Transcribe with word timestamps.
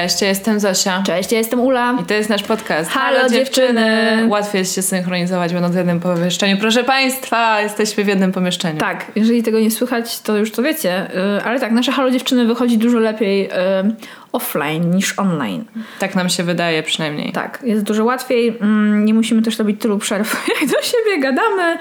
Cześć, 0.00 0.22
ja 0.22 0.28
jestem 0.28 0.60
Zosia. 0.60 1.02
Cześć, 1.06 1.32
ja 1.32 1.38
jestem 1.38 1.60
Ula. 1.60 1.98
I 2.02 2.04
to 2.04 2.14
jest 2.14 2.28
nasz 2.28 2.42
podcast. 2.42 2.90
Halo, 2.90 3.28
dziewczyny. 3.28 4.26
Łatwiej 4.28 4.58
jest 4.58 4.74
się 4.74 4.82
synchronizować, 4.82 5.52
będąc 5.52 5.74
w 5.74 5.78
jednym 5.78 6.00
pomieszczeniu. 6.00 6.56
Proszę 6.56 6.84
Państwa, 6.84 7.60
jesteśmy 7.60 8.04
w 8.04 8.06
jednym 8.06 8.32
pomieszczeniu. 8.32 8.80
Tak, 8.80 9.06
jeżeli 9.16 9.42
tego 9.42 9.60
nie 9.60 9.70
słychać, 9.70 10.20
to 10.20 10.36
już 10.36 10.52
to 10.52 10.62
wiecie. 10.62 11.10
Yy, 11.14 11.44
ale 11.44 11.60
tak, 11.60 11.72
nasze 11.72 11.92
Halo 11.92 12.10
Dziewczyny 12.10 12.46
wychodzi 12.46 12.78
dużo 12.78 12.98
lepiej 12.98 13.42
yy, 13.42 13.48
offline 14.32 14.90
niż 14.90 15.18
online. 15.18 15.64
Tak 15.98 16.14
nam 16.14 16.28
się 16.28 16.42
wydaje 16.42 16.82
przynajmniej. 16.82 17.32
Tak, 17.32 17.62
jest 17.62 17.84
dużo 17.84 18.04
łatwiej. 18.04 18.46
Yy, 18.46 18.56
nie 18.96 19.14
musimy 19.14 19.42
też 19.42 19.58
robić 19.58 19.80
tylu 19.80 19.98
przerw, 19.98 20.46
jak 20.60 20.70
do 20.70 20.82
siebie 20.82 21.20
gadamy. 21.20 21.78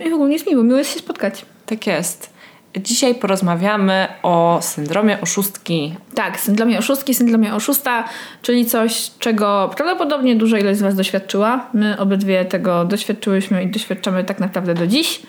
Y, 0.00 0.04
I 0.04 0.10
w 0.10 0.14
ogóle 0.14 0.32
jest 0.32 0.46
miło, 0.46 0.62
miło 0.62 0.78
jest 0.78 0.92
się 0.92 0.98
spotkać. 0.98 1.44
Tak 1.66 1.86
jest. 1.86 2.37
Dzisiaj 2.82 3.14
porozmawiamy 3.14 4.08
o 4.22 4.58
syndromie 4.62 5.20
oszustki. 5.20 5.94
Tak, 6.14 6.40
syndromie 6.40 6.78
oszustki, 6.78 7.14
syndromie 7.14 7.54
oszusta, 7.54 8.04
czyli 8.42 8.66
coś, 8.66 9.10
czego 9.18 9.70
prawdopodobnie 9.76 10.36
duża 10.36 10.58
ilość 10.58 10.78
z 10.78 10.82
Was 10.82 10.94
doświadczyła. 10.94 11.66
My 11.74 11.98
obydwie 11.98 12.44
tego 12.44 12.84
doświadczyłyśmy 12.84 13.62
i 13.62 13.70
doświadczamy 13.70 14.24
tak 14.24 14.40
naprawdę 14.40 14.74
do 14.74 14.86
dziś. 14.86 15.22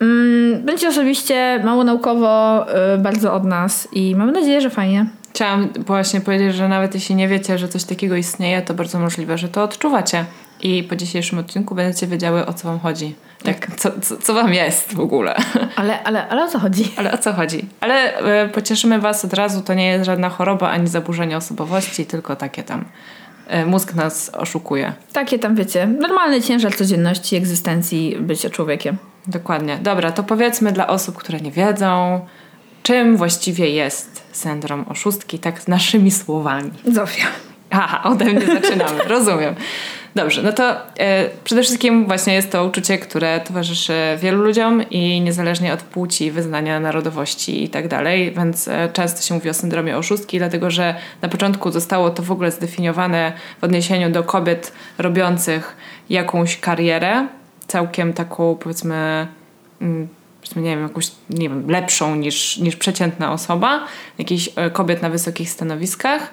Mm, 0.00 0.62
będzie 0.62 0.88
osobiście 0.88 1.60
mało 1.64 1.84
naukowo, 1.84 2.64
y, 2.94 2.98
bardzo 2.98 3.34
od 3.34 3.44
nas 3.44 3.88
i 3.92 4.16
mamy 4.16 4.32
nadzieję, 4.32 4.60
że 4.60 4.70
fajnie. 4.70 5.06
Chciałam 5.30 5.68
właśnie 5.86 6.20
powiedzieć, 6.20 6.54
że 6.54 6.68
nawet 6.68 6.94
jeśli 6.94 7.14
nie 7.14 7.28
wiecie, 7.28 7.58
że 7.58 7.68
coś 7.68 7.84
takiego 7.84 8.16
istnieje, 8.16 8.62
to 8.62 8.74
bardzo 8.74 8.98
możliwe, 8.98 9.38
że 9.38 9.48
to 9.48 9.62
odczuwacie. 9.62 10.24
I 10.62 10.82
po 10.82 10.96
dzisiejszym 10.96 11.38
odcinku 11.38 11.74
będziecie 11.74 12.06
wiedziały, 12.06 12.46
o 12.46 12.52
co 12.52 12.68
Wam 12.68 12.80
chodzi. 12.80 13.14
Tak, 13.42 13.76
co, 13.76 13.90
co, 14.00 14.16
co 14.16 14.34
Wam 14.34 14.54
jest 14.54 14.94
w 14.94 15.00
ogóle. 15.00 15.36
Ale, 15.76 16.02
ale, 16.02 16.28
ale 16.28 16.44
o 16.44 16.48
co 16.48 16.58
chodzi? 16.58 16.92
Ale 16.96 17.12
o 17.12 17.18
co 17.18 17.32
chodzi? 17.32 17.66
Ale 17.80 18.16
e, 18.16 18.48
pocieszymy 18.48 19.00
Was 19.00 19.24
od 19.24 19.34
razu, 19.34 19.62
to 19.62 19.74
nie 19.74 19.86
jest 19.86 20.04
żadna 20.04 20.28
choroba 20.28 20.70
ani 20.70 20.88
zaburzenie 20.88 21.36
osobowości, 21.36 22.06
tylko 22.06 22.36
takie 22.36 22.62
tam 22.62 22.84
e, 23.48 23.66
mózg 23.66 23.94
nas 23.94 24.30
oszukuje. 24.34 24.92
Takie 25.12 25.38
tam, 25.38 25.54
wiecie, 25.54 25.86
normalny 25.86 26.42
ciężar 26.42 26.76
codzienności, 26.76 27.36
egzystencji 27.36 28.16
bycia 28.20 28.50
człowiekiem. 28.50 28.96
Dokładnie. 29.26 29.78
Dobra, 29.82 30.12
to 30.12 30.22
powiedzmy 30.22 30.72
dla 30.72 30.86
osób, 30.86 31.16
które 31.16 31.40
nie 31.40 31.50
wiedzą, 31.50 32.20
czym 32.82 33.16
właściwie 33.16 33.70
jest 33.70 34.22
syndrom 34.32 34.84
oszustki, 34.88 35.38
tak 35.38 35.68
naszymi 35.68 36.10
słowami. 36.10 36.70
Zofia. 36.86 37.26
Aha, 37.70 38.10
ode 38.10 38.24
mnie 38.24 38.46
zaczynamy, 38.46 39.04
rozumiem. 39.04 39.54
Dobrze, 40.14 40.42
no 40.42 40.52
to 40.52 40.76
e, 40.98 41.30
przede 41.44 41.62
wszystkim 41.62 42.06
właśnie 42.06 42.34
jest 42.34 42.52
to 42.52 42.64
uczucie, 42.64 42.98
które 42.98 43.40
towarzyszy 43.40 43.94
wielu 44.18 44.42
ludziom 44.42 44.90
i 44.90 45.20
niezależnie 45.20 45.72
od 45.72 45.82
płci, 45.82 46.30
wyznania, 46.30 46.80
narodowości 46.80 47.64
i 47.64 47.68
tak 47.68 47.88
dalej, 47.88 48.32
więc 48.36 48.68
e, 48.68 48.88
często 48.92 49.22
się 49.22 49.34
mówi 49.34 49.50
o 49.50 49.54
syndromie 49.54 49.98
oszustki, 49.98 50.38
dlatego 50.38 50.70
że 50.70 50.94
na 51.22 51.28
początku 51.28 51.70
zostało 51.70 52.10
to 52.10 52.22
w 52.22 52.30
ogóle 52.30 52.50
zdefiniowane 52.50 53.32
w 53.60 53.64
odniesieniu 53.64 54.10
do 54.10 54.22
kobiet 54.22 54.72
robiących 54.98 55.76
jakąś 56.10 56.60
karierę, 56.60 57.26
całkiem 57.66 58.12
taką 58.12 58.54
powiedzmy 58.54 59.26
mm, 59.80 60.08
nie 60.56 60.70
wiem, 60.70 60.82
jakąś 60.82 61.10
nie 61.30 61.48
wiem, 61.48 61.70
lepszą 61.70 62.16
niż, 62.16 62.58
niż 62.58 62.76
przeciętna 62.76 63.32
osoba, 63.32 63.86
jakichś 64.18 64.48
e, 64.56 64.70
kobiet 64.70 65.02
na 65.02 65.10
wysokich 65.10 65.50
stanowiskach. 65.50 66.32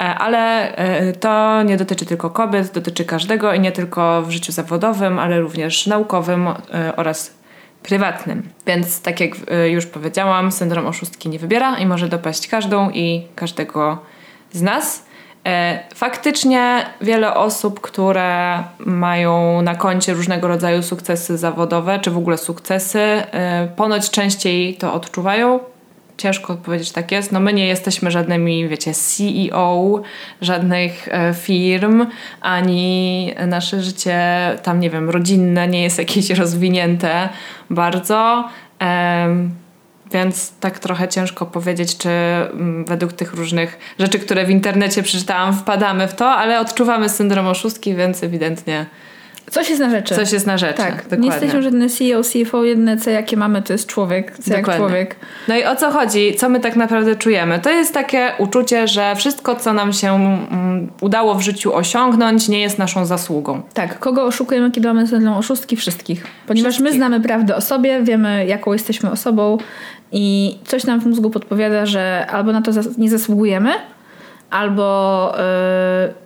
E, 0.00 0.14
ale 0.14 0.76
e, 0.76 1.12
to 1.12 1.62
nie 1.62 1.76
dotyczy 1.76 2.06
tylko 2.06 2.30
kobiet, 2.30 2.72
dotyczy 2.72 3.04
każdego 3.04 3.54
i 3.54 3.60
nie 3.60 3.72
tylko 3.72 4.22
w 4.22 4.30
życiu 4.30 4.52
zawodowym, 4.52 5.18
ale 5.18 5.40
również 5.40 5.86
naukowym 5.86 6.48
e, 6.48 6.96
oraz 6.96 7.34
prywatnym. 7.82 8.48
Więc 8.66 9.02
tak 9.02 9.20
jak 9.20 9.30
już 9.70 9.86
powiedziałam, 9.86 10.52
syndrom 10.52 10.86
oszustki 10.86 11.28
nie 11.28 11.38
wybiera 11.38 11.78
i 11.78 11.86
może 11.86 12.08
dopaść 12.08 12.48
każdą 12.48 12.90
i 12.90 13.26
każdego 13.34 13.98
z 14.52 14.62
nas. 14.62 15.06
Faktycznie 15.94 16.86
wiele 17.00 17.34
osób, 17.34 17.80
które 17.80 18.62
mają 18.78 19.62
na 19.62 19.74
koncie 19.74 20.14
różnego 20.14 20.48
rodzaju 20.48 20.82
sukcesy 20.82 21.38
zawodowe, 21.38 21.98
czy 21.98 22.10
w 22.10 22.18
ogóle 22.18 22.38
sukcesy, 22.38 23.22
ponoć 23.76 24.10
częściej 24.10 24.74
to 24.74 24.94
odczuwają, 24.94 25.60
ciężko 26.16 26.52
odpowiedzieć, 26.52 26.92
tak 26.92 27.12
jest. 27.12 27.32
No 27.32 27.40
my 27.40 27.52
nie 27.52 27.66
jesteśmy 27.66 28.10
żadnymi, 28.10 28.68
wiecie, 28.68 28.92
CEO 28.94 30.02
żadnych 30.40 31.08
e, 31.08 31.34
firm, 31.34 32.06
ani 32.40 33.34
nasze 33.46 33.82
życie 33.82 34.18
tam, 34.62 34.80
nie 34.80 34.90
wiem, 34.90 35.10
rodzinne 35.10 35.68
nie 35.68 35.82
jest 35.82 35.98
jakieś 35.98 36.30
rozwinięte 36.40 37.28
bardzo. 37.70 38.48
Więc 40.12 40.52
tak 40.60 40.78
trochę 40.78 41.08
ciężko 41.08 41.46
powiedzieć, 41.46 41.98
czy 41.98 42.08
mm, 42.08 42.84
według 42.84 43.12
tych 43.12 43.34
różnych 43.34 43.94
rzeczy, 43.98 44.18
które 44.18 44.46
w 44.46 44.50
internecie 44.50 45.02
przeczytałam, 45.02 45.54
wpadamy 45.54 46.08
w 46.08 46.14
to, 46.14 46.30
ale 46.30 46.60
odczuwamy 46.60 47.08
syndrom 47.08 47.46
oszustki, 47.46 47.94
więc 47.94 48.22
ewidentnie 48.22 48.86
Coś 49.50 49.70
jest 49.70 49.80
na 49.80 49.90
rzeczy. 49.90 50.14
Coś 50.14 50.32
jest 50.32 50.46
na 50.46 50.58
rzeczy. 50.58 50.74
Tak, 50.74 50.96
dokładnie. 50.96 51.18
nie 51.18 51.26
jesteśmy 51.26 51.62
żadne 51.62 51.88
CEO, 51.88 52.22
CFO, 52.22 52.64
jedyne 52.64 52.96
co 52.96 53.10
jakie 53.10 53.36
mamy 53.36 53.62
to 53.62 53.72
jest 53.72 53.86
człowiek, 53.86 54.30
co 54.30 54.50
dokładnie. 54.50 54.72
jak 54.72 54.76
człowiek. 54.76 55.16
No 55.48 55.56
i 55.56 55.64
o 55.64 55.76
co 55.76 55.90
chodzi? 55.90 56.34
Co 56.34 56.48
my 56.48 56.60
tak 56.60 56.76
naprawdę 56.76 57.16
czujemy? 57.16 57.58
To 57.58 57.70
jest 57.70 57.94
takie 57.94 58.32
uczucie, 58.38 58.88
że 58.88 59.16
wszystko 59.16 59.56
co 59.56 59.72
nam 59.72 59.92
się 59.92 60.12
um, 60.12 60.90
udało 61.00 61.34
w 61.34 61.40
życiu 61.40 61.74
osiągnąć 61.74 62.48
nie 62.48 62.60
jest 62.60 62.78
naszą 62.78 63.06
zasługą. 63.06 63.62
Tak, 63.74 63.98
kogo 63.98 64.24
oszukujemy, 64.24 64.70
kiedy 64.70 64.88
mamy 64.88 65.06
syndrom 65.06 65.34
oszustki? 65.34 65.76
Wszystkich. 65.76 66.26
Ponieważ 66.46 66.72
Wszystkich. 66.72 66.92
my 66.92 66.96
znamy 66.96 67.20
prawdę 67.20 67.56
o 67.56 67.60
sobie, 67.60 68.02
wiemy 68.02 68.46
jaką 68.46 68.72
jesteśmy 68.72 69.10
osobą 69.10 69.58
i 70.12 70.56
coś 70.64 70.84
nam 70.84 71.00
w 71.00 71.06
mózgu 71.06 71.30
podpowiada, 71.30 71.86
że 71.86 72.26
albo 72.30 72.52
na 72.52 72.62
to 72.62 72.70
nie 72.98 73.10
zasługujemy, 73.10 73.70
albo... 74.50 75.32
Yy, 76.08 76.23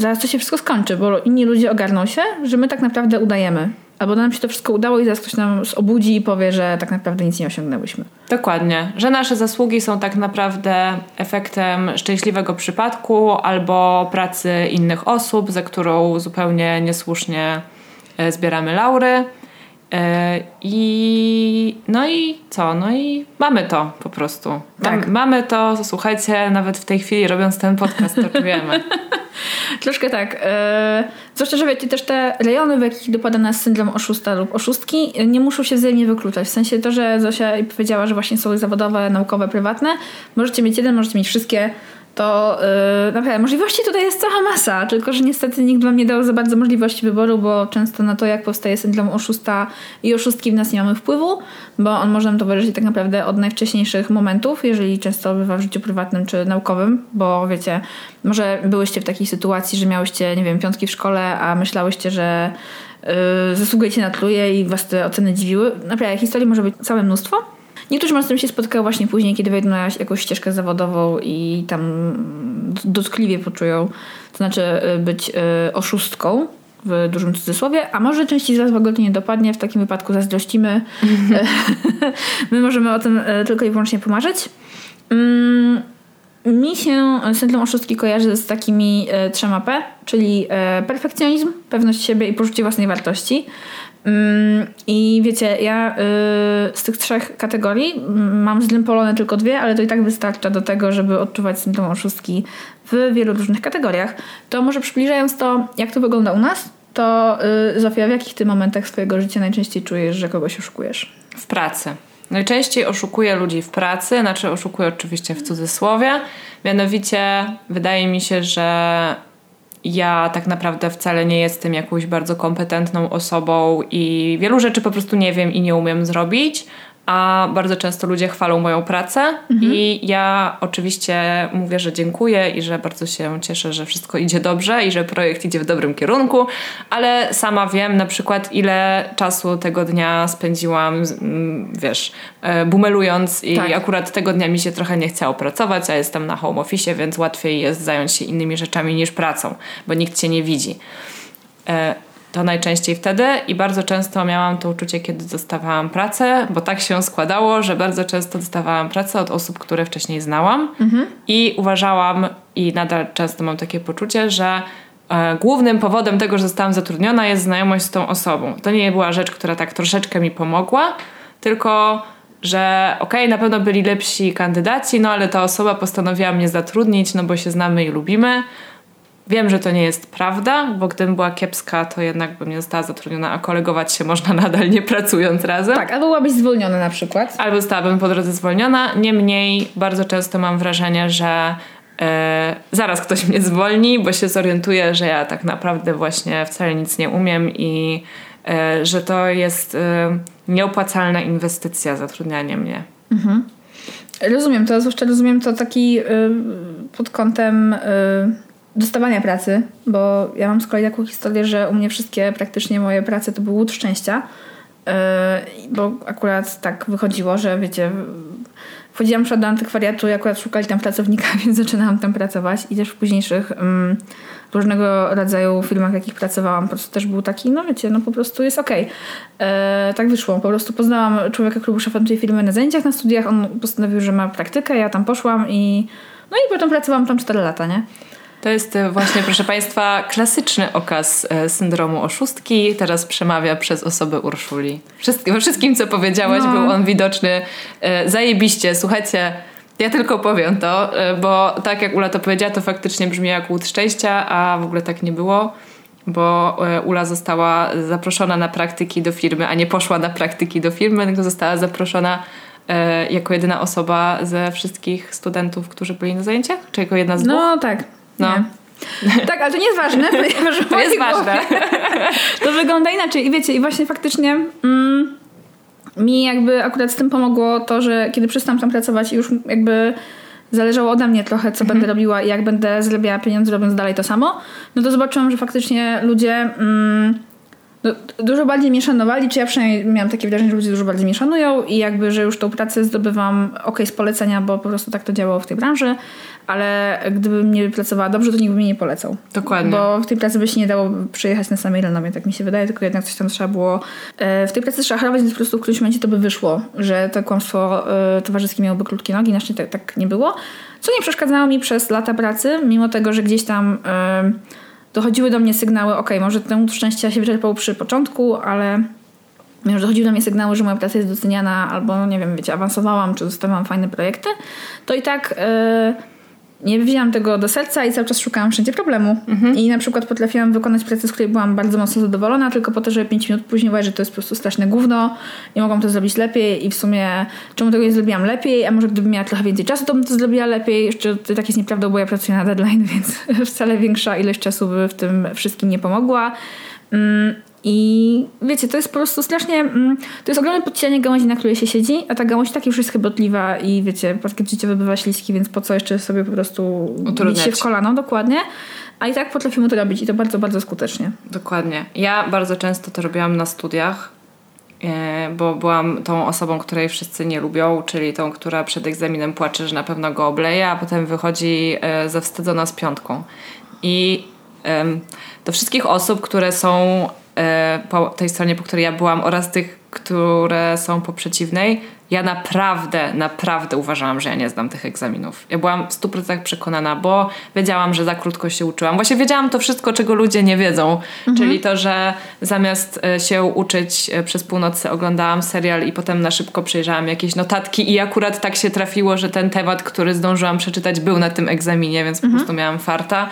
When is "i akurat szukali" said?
220.08-220.66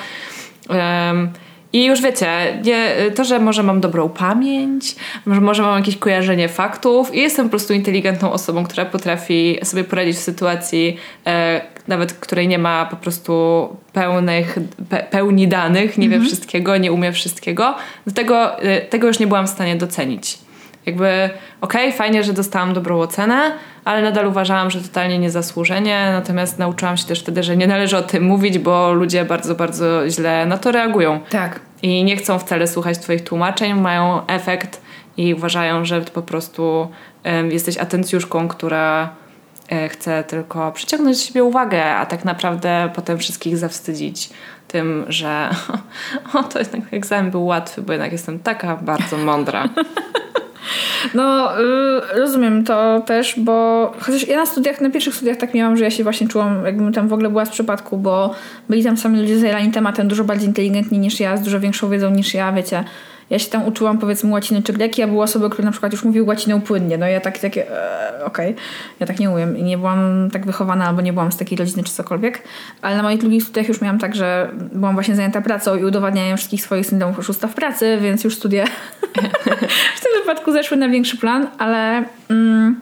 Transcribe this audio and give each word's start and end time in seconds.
Um, 0.69 1.33
i 1.73 1.85
już 1.85 2.03
wiecie, 2.03 2.27
nie, 2.65 2.95
to, 3.15 3.25
że 3.25 3.39
może 3.39 3.63
mam 3.63 3.81
dobrą 3.81 4.09
pamięć, 4.09 4.97
może, 5.27 5.41
może 5.41 5.63
mam 5.63 5.79
jakieś 5.79 5.97
kojarzenie 5.97 6.49
faktów 6.49 7.15
i 7.15 7.21
jestem 7.21 7.47
po 7.47 7.51
prostu 7.51 7.73
inteligentną 7.73 8.33
osobą, 8.33 8.65
która 8.65 8.85
potrafi 8.85 9.59
sobie 9.63 9.85
poradzić 9.85 10.17
w 10.17 10.21
sytuacji, 10.21 10.97
e, 11.27 11.61
nawet 11.89 12.13
której 12.13 12.49
nie 12.49 12.59
ma 12.59 12.87
po 12.87 12.97
prostu 12.97 13.69
pełnych, 13.93 14.59
pe, 14.89 15.03
pełni 15.03 15.49
danych, 15.49 15.99
nie 15.99 16.05
mhm. 16.05 16.23
wie 16.23 16.29
wszystkiego, 16.29 16.77
nie 16.77 16.93
umie 16.93 17.13
wszystkiego. 17.13 17.75
Dlatego 18.07 18.63
e, 18.63 18.81
tego 18.81 19.07
już 19.07 19.19
nie 19.19 19.27
byłam 19.27 19.47
w 19.47 19.51
stanie 19.51 19.77
docenić. 19.77 20.39
Jakby, 20.89 21.31
okej, 21.61 21.87
okay, 21.87 21.99
fajnie, 21.99 22.25
że 22.25 22.33
dostałam 22.33 22.75
dobrą 22.75 23.01
ocenę, 23.01 23.53
ale 23.85 24.03
nadal 24.03 24.27
uważałam, 24.27 24.71
że 24.71 24.81
totalnie 24.81 25.19
niezasłużenie. 25.19 26.09
Natomiast 26.13 26.59
nauczyłam 26.59 26.97
się 26.97 27.07
też 27.07 27.21
wtedy, 27.21 27.43
że 27.43 27.57
nie 27.57 27.67
należy 27.67 27.97
o 27.97 28.03
tym 28.03 28.25
mówić, 28.25 28.59
bo 28.59 28.93
ludzie 28.93 29.25
bardzo, 29.25 29.55
bardzo 29.55 30.11
źle 30.11 30.47
na 30.47 30.59
to 30.59 30.73
reagują. 30.73 31.21
Tak. 31.31 31.61
I 31.83 32.05
nie 32.05 32.17
chcą 32.17 32.39
wcale 32.39 32.67
słuchać 32.67 32.99
Twoich 32.99 33.25
tłumaczeń, 33.25 33.75
mają 33.75 34.27
efekt 34.27 34.81
i 35.17 35.35
uważają, 35.35 35.85
że 35.85 36.01
po 36.01 36.23
prostu 36.23 36.89
um, 37.25 37.51
jesteś 37.51 37.79
atencjuszką, 37.79 38.49
która 38.49 39.09
e, 39.69 39.89
chce 39.89 40.25
tylko 40.25 40.73
przyciągnąć 40.73 41.17
do 41.17 41.23
siebie 41.25 41.45
uwagę, 41.45 41.85
a 41.85 42.07
tak 42.07 42.25
naprawdę 42.25 42.91
potem 42.95 43.19
wszystkich 43.19 43.57
zawstydzić 43.57 44.31
tym, 44.69 45.05
że 45.09 45.51
o, 46.35 46.43
to 46.43 46.59
jednak 46.59 46.95
egzamin 46.95 47.31
był 47.31 47.47
łatwy, 47.47 47.83
bo 47.83 47.93
jednak 47.93 48.13
jestem 48.13 48.39
taka 48.39 48.77
bardzo 48.77 49.17
mądra. 49.17 49.69
No, 51.15 51.53
y, 51.61 52.19
rozumiem 52.19 52.65
to 52.65 53.01
też, 53.01 53.41
bo 53.41 53.93
chociaż 54.01 54.29
ja 54.29 54.37
na 54.37 54.47
studiach, 54.47 54.81
na 54.81 54.91
pierwszych 54.91 55.15
studiach 55.15 55.37
tak 55.37 55.55
miałam, 55.55 55.77
że 55.77 55.85
ja 55.85 55.91
się 55.91 56.03
właśnie 56.03 56.29
czułam, 56.29 56.65
jakbym 56.65 56.93
tam 56.93 57.09
w 57.09 57.13
ogóle 57.13 57.29
była 57.31 57.45
z 57.45 57.51
przypadku, 57.51 57.99
bo 57.99 58.35
byli 58.69 58.85
tam 58.85 58.97
sami 58.97 59.21
ludzie 59.21 59.39
zajęli 59.39 59.71
tematem 59.71 60.09
dużo 60.09 60.25
bardziej 60.25 60.49
inteligentni 60.49 60.99
niż 60.99 61.21
ja, 61.21 61.37
z 61.37 61.43
dużo 61.43 61.61
większą 61.61 61.91
wiedzą 61.91 62.11
niż 62.11 62.35
ja, 62.35 62.53
wiecie 62.53 62.85
ja 63.31 63.39
się 63.39 63.51
tam 63.51 63.67
uczyłam 63.67 63.99
powiedzmy 63.99 64.31
łaciny 64.31 64.63
czy 64.63 64.73
greki, 64.73 65.03
a 65.03 65.07
były 65.07 65.23
osoby, 65.23 65.51
które 65.51 65.65
na 65.65 65.73
przykład 65.73 65.93
już 65.93 66.05
mówiły 66.05 66.27
łacinę 66.27 66.61
płynnie. 66.61 66.99
No 66.99 67.07
ja 67.07 67.21
tak, 67.21 67.39
takie, 67.39 67.71
e, 67.71 68.25
okej, 68.25 68.51
okay. 68.51 68.63
ja 69.01 69.07
tak 69.07 69.19
nie 69.19 69.31
umiem 69.31 69.57
i 69.57 69.63
nie 69.63 69.79
byłam 69.79 70.29
tak 70.33 70.47
wychowana 70.47 70.85
albo 70.85 71.01
nie 71.01 71.13
byłam 71.13 71.33
z 71.33 71.37
takiej 71.37 71.59
rodziny 71.59 71.85
czy 71.85 71.93
cokolwiek, 71.93 72.43
ale 72.83 72.97
na 72.97 73.03
moich 73.03 73.21
drugich 73.21 73.43
studiach 73.43 73.69
już 73.69 73.81
miałam 73.81 73.99
tak, 73.99 74.15
że 74.15 74.51
byłam 74.73 74.95
właśnie 74.95 75.15
zajęta 75.15 75.41
pracą 75.41 75.77
i 75.77 75.85
udowadnianiem 75.85 76.37
wszystkich 76.37 76.63
swoich 76.63 76.87
syndromów 76.87 77.19
oszusta 77.19 77.49
w 77.49 77.55
pracy, 77.55 77.99
więc 78.03 78.25
już 78.25 78.37
studia 78.37 78.65
w 79.97 80.01
tym 80.01 80.13
wypadku 80.21 80.53
zeszły 80.53 80.77
na 80.77 80.89
większy 80.89 81.17
plan, 81.17 81.47
ale 81.59 82.05
mm, 82.31 82.81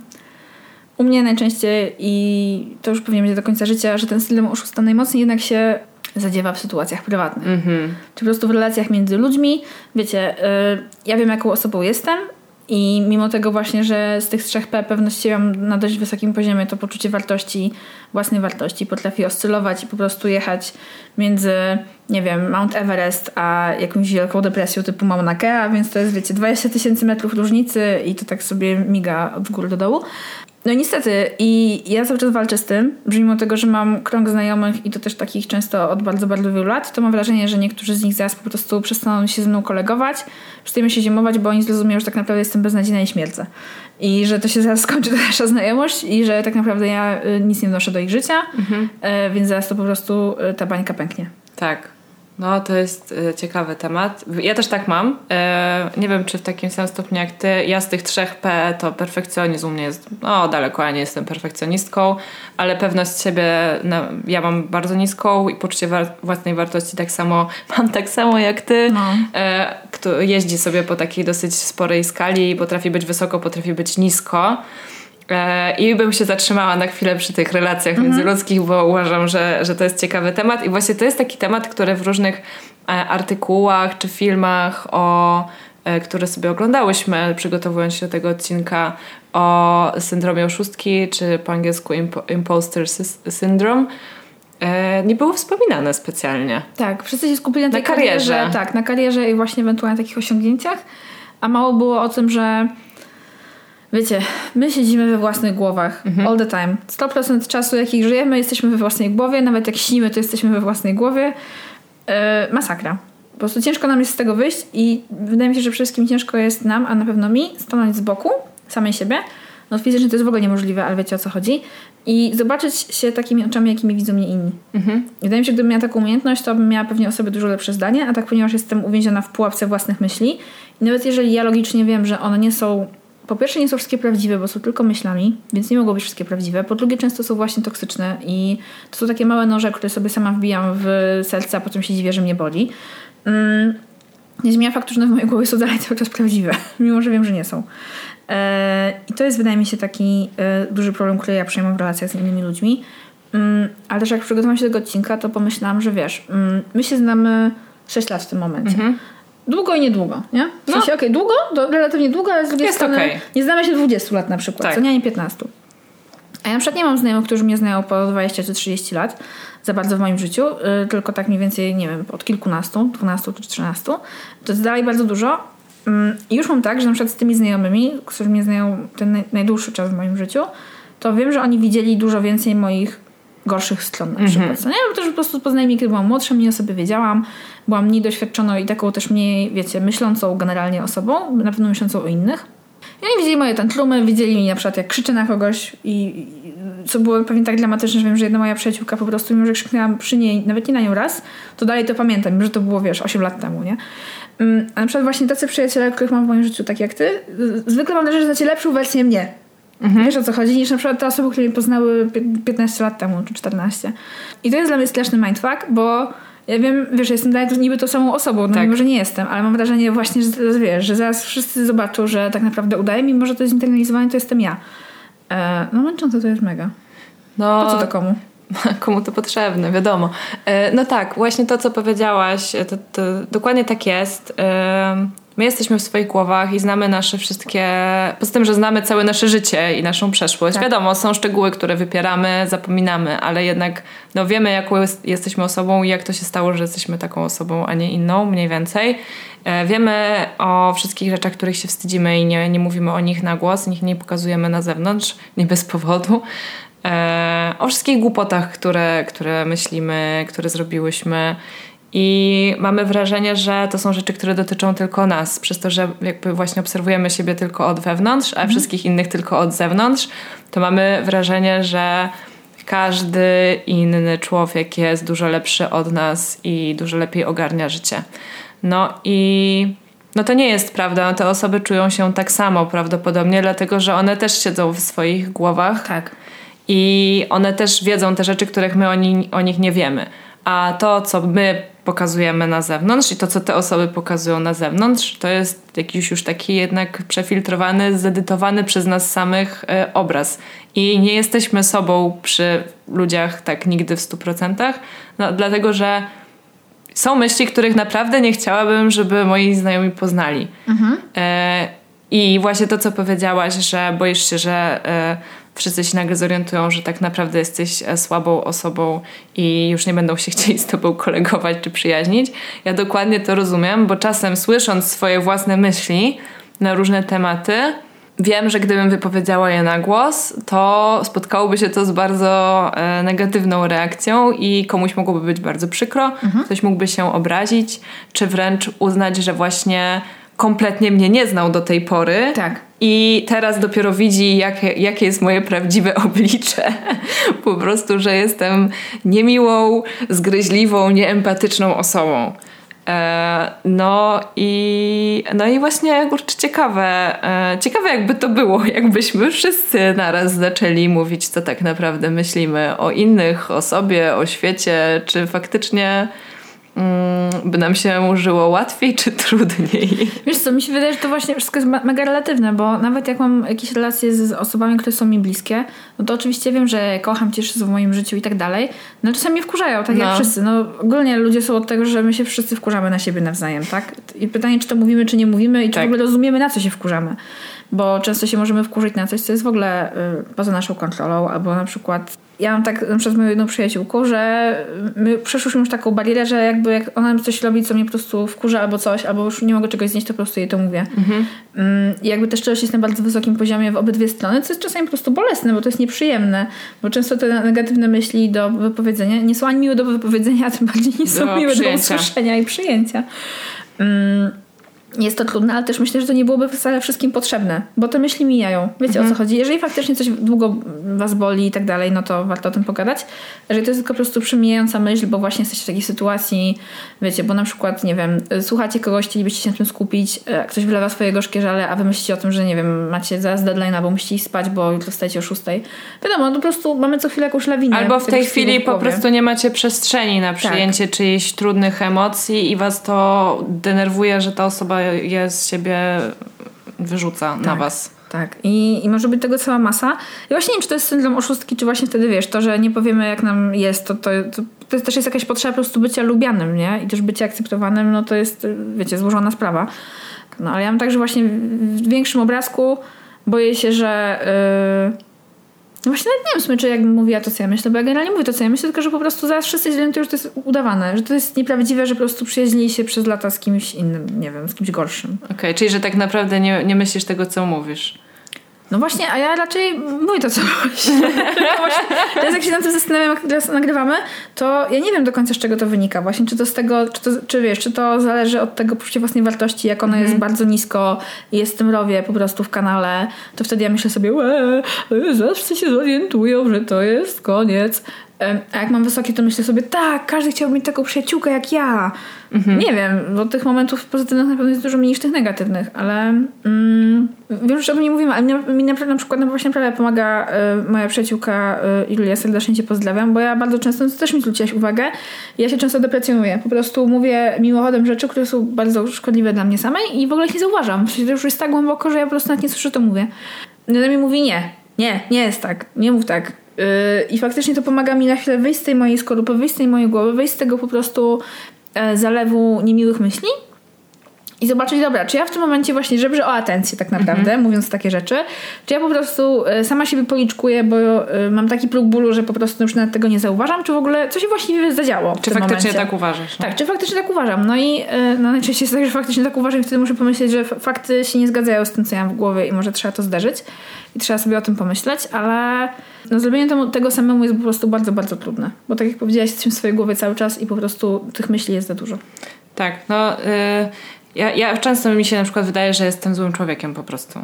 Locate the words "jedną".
393.29-393.46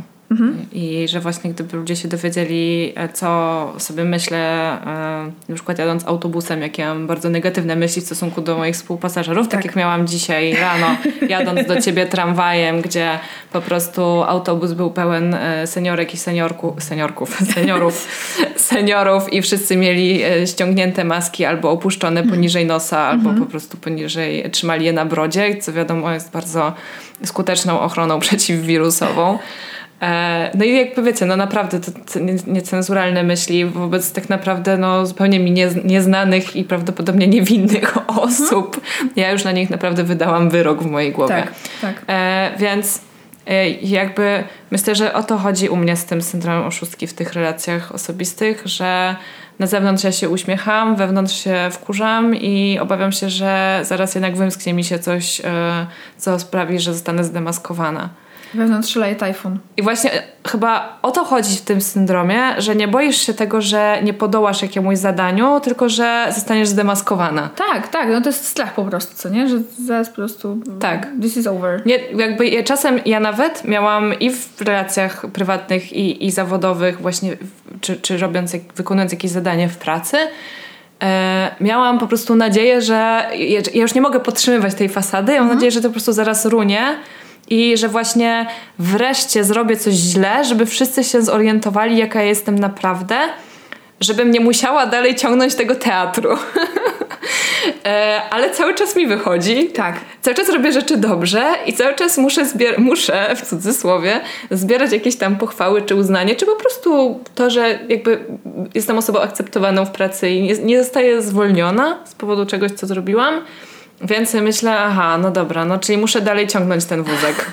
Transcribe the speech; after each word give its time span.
I 0.72 1.08
że 1.08 1.20
właśnie 1.20 1.50
gdyby 1.50 1.76
ludzie 1.76 1.96
się 1.96 2.08
dowiedzieli, 2.08 2.92
e, 2.96 3.08
co 3.08 3.72
sobie 3.78 4.04
myślę, 4.04 4.38
e, 4.38 5.32
na 5.48 5.54
przykład 5.54 5.78
jadąc 5.78 6.06
autobusem, 6.06 6.62
jakie 6.62 6.86
mam 6.86 7.06
bardzo 7.06 7.30
negatywne 7.30 7.76
myśli 7.76 8.02
w 8.02 8.04
stosunku 8.04 8.40
do 8.40 8.56
moich 8.56 8.74
współpasażerów, 8.74 9.48
tak, 9.48 9.52
Tak. 9.52 9.64
jak 9.64 9.76
miałam 9.76 10.06
dzisiaj 10.06 10.54
rano, 10.54 10.86
jadąc 11.28 11.68
do 11.68 11.80
ciebie 11.80 12.06
tramwajem, 12.06 12.80
gdzie 12.80 13.18
po 13.52 13.60
prostu 13.60 14.02
autobus 14.22 14.72
był 14.72 14.90
pełen 14.90 15.34
e, 15.34 15.66
seniorek 15.66 16.14
i 16.14 16.16
seniorku, 16.16 16.76
seniorków, 16.78 17.38
seniorów, 17.54 18.08
seniorów 18.56 19.32
i 19.32 19.42
wszyscy 19.42 19.76
mieli 19.76 20.20
ściągnięte 20.46 21.04
maski 21.04 21.44
albo 21.44 21.70
opuszczone 21.70 22.22
poniżej 22.22 22.66
nosa, 22.66 22.98
albo 22.98 23.34
po 23.34 23.46
prostu 23.46 23.76
poniżej, 23.76 24.50
trzymali 24.50 24.86
je 24.86 24.92
na 24.92 25.04
brodzie, 25.04 25.56
co 25.56 25.72
wiadomo 25.72 26.12
jest 26.12 26.30
bardzo 26.30 26.72
skuteczną 27.24 27.80
ochroną 27.80 28.20
przeciwwirusową. 28.26 29.38
E, 30.02 30.50
No 30.54 30.64
i 30.64 30.76
jakby 30.76 31.02
wiecie, 31.02 31.26
no 31.26 31.36
naprawdę 31.36 31.78
nie- 32.20 32.52
niecenzuralne 32.54 33.22
myśli 33.22 33.64
wobec 33.64 34.12
tak 34.12 34.28
naprawdę 34.28 34.76
no, 34.78 35.06
zupełnie 35.06 35.40
mi 35.40 35.50
nie, 35.50 35.68
nieznanych 35.84 36.56
i 36.56 36.64
prawdopodobnie 36.64 37.28
niewinnych 37.28 37.94
osób. 38.20 38.80
Ja 39.16 39.30
już 39.30 39.44
na 39.44 39.52
nich 39.52 39.70
naprawdę 39.70 40.04
wydałam 40.04 40.50
wyrok 40.50 40.82
w 40.82 40.86
mojej 40.86 41.12
głowie. 41.12 41.34
Tak, 41.34 41.52
tak. 41.80 42.02
E, 42.08 42.50
więc 42.58 43.00
e, 43.46 43.70
jakby 43.70 44.44
myślę, 44.70 44.94
że 44.94 45.14
o 45.14 45.22
to 45.22 45.38
chodzi 45.38 45.68
u 45.68 45.76
mnie 45.76 45.96
z 45.96 46.04
tym 46.04 46.22
syndromem 46.22 46.66
oszustki 46.66 47.06
w 47.06 47.14
tych 47.14 47.32
relacjach 47.32 47.92
osobistych, 47.94 48.62
że 48.64 49.16
na 49.58 49.66
zewnątrz 49.66 50.04
ja 50.04 50.12
się 50.12 50.28
uśmiecham, 50.28 50.96
wewnątrz 50.96 51.44
się 51.44 51.68
wkurzam 51.72 52.34
i 52.36 52.78
obawiam 52.78 53.12
się, 53.12 53.30
że 53.30 53.80
zaraz 53.82 54.14
jednak 54.14 54.36
wymsknie 54.36 54.74
mi 54.74 54.84
się 54.84 54.98
coś, 54.98 55.40
e, 55.40 55.44
co 56.16 56.38
sprawi, 56.38 56.78
że 56.78 56.92
zostanę 56.92 57.24
zdemaskowana. 57.24 58.08
Wewnątrz 58.54 58.92
szaleje 58.92 59.14
tajfun. 59.16 59.58
I 59.76 59.82
właśnie 59.82 60.12
e, 60.14 60.22
chyba 60.48 60.98
o 61.02 61.10
to 61.10 61.24
chodzi 61.24 61.56
w 61.56 61.60
tym 61.62 61.80
syndromie, 61.80 62.40
że 62.58 62.76
nie 62.76 62.88
boisz 62.88 63.16
się 63.16 63.34
tego, 63.34 63.60
że 63.62 63.98
nie 64.02 64.14
podołasz 64.14 64.62
jakiemuś 64.62 64.98
zadaniu, 64.98 65.60
tylko 65.60 65.88
że 65.88 66.26
zostaniesz 66.34 66.68
zdemaskowana. 66.68 67.50
Tak, 67.56 67.88
tak, 67.88 68.08
no 68.08 68.20
to 68.20 68.28
jest 68.28 68.44
strach 68.48 68.74
po 68.74 68.84
prostu, 68.84 69.14
co 69.16 69.28
nie? 69.28 69.48
Że 69.48 69.56
zaraz 69.86 70.08
po 70.08 70.14
prostu 70.14 70.58
Tak. 70.80 71.08
this 71.22 71.36
is 71.36 71.46
over. 71.46 71.82
Nie, 71.86 71.96
jakby 71.96 72.48
ja- 72.48 72.62
czasem 72.62 73.00
ja 73.06 73.20
nawet 73.20 73.64
miałam 73.64 74.14
i 74.20 74.30
w 74.30 74.60
relacjach 74.60 75.26
prywatnych 75.32 75.92
i, 75.92 76.26
i 76.26 76.30
zawodowych 76.30 77.00
właśnie, 77.00 77.36
czy, 77.80 77.96
czy 77.96 78.18
robiąc, 78.18 78.52
jak, 78.52 78.62
wykonując 78.76 79.12
jakieś 79.12 79.30
zadanie 79.30 79.68
w 79.68 79.76
pracy, 79.76 80.16
e, 81.02 81.50
miałam 81.60 81.98
po 81.98 82.06
prostu 82.06 82.34
nadzieję, 82.34 82.82
że 82.82 83.26
ja, 83.38 83.60
już 83.74 83.94
nie 83.94 84.00
mogę 84.00 84.20
podtrzymywać 84.20 84.74
tej 84.74 84.88
fasady, 84.88 85.32
ja 85.32 85.42
mam 85.44 85.54
nadzieję, 85.54 85.72
że 85.72 85.80
to 85.80 85.88
po 85.88 85.92
prostu 85.92 86.12
zaraz 86.12 86.46
runie 86.46 86.96
i 87.50 87.76
że 87.76 87.88
właśnie 87.88 88.46
wreszcie 88.78 89.44
zrobię 89.44 89.76
coś 89.76 89.94
źle, 89.94 90.44
żeby 90.44 90.66
wszyscy 90.66 91.04
się 91.04 91.22
zorientowali, 91.22 91.98
jaka 91.98 92.20
ja 92.22 92.28
jestem 92.28 92.58
naprawdę, 92.58 93.16
żebym 94.00 94.30
nie 94.30 94.40
musiała 94.40 94.86
dalej 94.86 95.14
ciągnąć 95.14 95.54
tego 95.54 95.74
teatru. 95.74 96.30
e, 97.84 98.22
ale 98.30 98.50
cały 98.50 98.74
czas 98.74 98.96
mi 98.96 99.06
wychodzi. 99.06 99.66
Tak. 99.66 99.94
Cały 100.20 100.34
czas 100.34 100.48
robię 100.48 100.72
rzeczy 100.72 100.96
dobrze 100.96 101.44
i 101.66 101.72
cały 101.72 101.94
czas 101.94 102.18
muszę, 102.18 102.44
zbier- 102.44 102.78
muszę 102.78 103.36
w 103.36 103.42
cudzysłowie 103.42 104.20
zbierać 104.50 104.92
jakieś 104.92 105.16
tam 105.16 105.36
pochwały 105.36 105.82
czy 105.82 105.94
uznanie, 105.94 106.36
czy 106.36 106.46
po 106.46 106.56
prostu 106.56 107.20
to, 107.34 107.50
że 107.50 107.78
jakby 107.88 108.24
jestem 108.74 108.98
osobą 108.98 109.20
akceptowaną 109.20 109.84
w 109.84 109.90
pracy 109.90 110.30
i 110.30 110.42
nie, 110.42 110.54
nie 110.54 110.84
zostaję 110.84 111.22
zwolniona 111.22 111.98
z 112.04 112.14
powodu 112.14 112.46
czegoś, 112.46 112.72
co 112.72 112.86
zrobiłam. 112.86 113.40
Więc 114.02 114.30
sobie 114.30 114.42
myślę, 114.44 114.78
aha, 114.78 115.18
no 115.18 115.30
dobra, 115.30 115.64
no 115.64 115.78
czyli 115.78 115.98
muszę 115.98 116.20
dalej 116.20 116.46
ciągnąć 116.46 116.84
ten 116.84 117.02
wózek. 117.02 117.50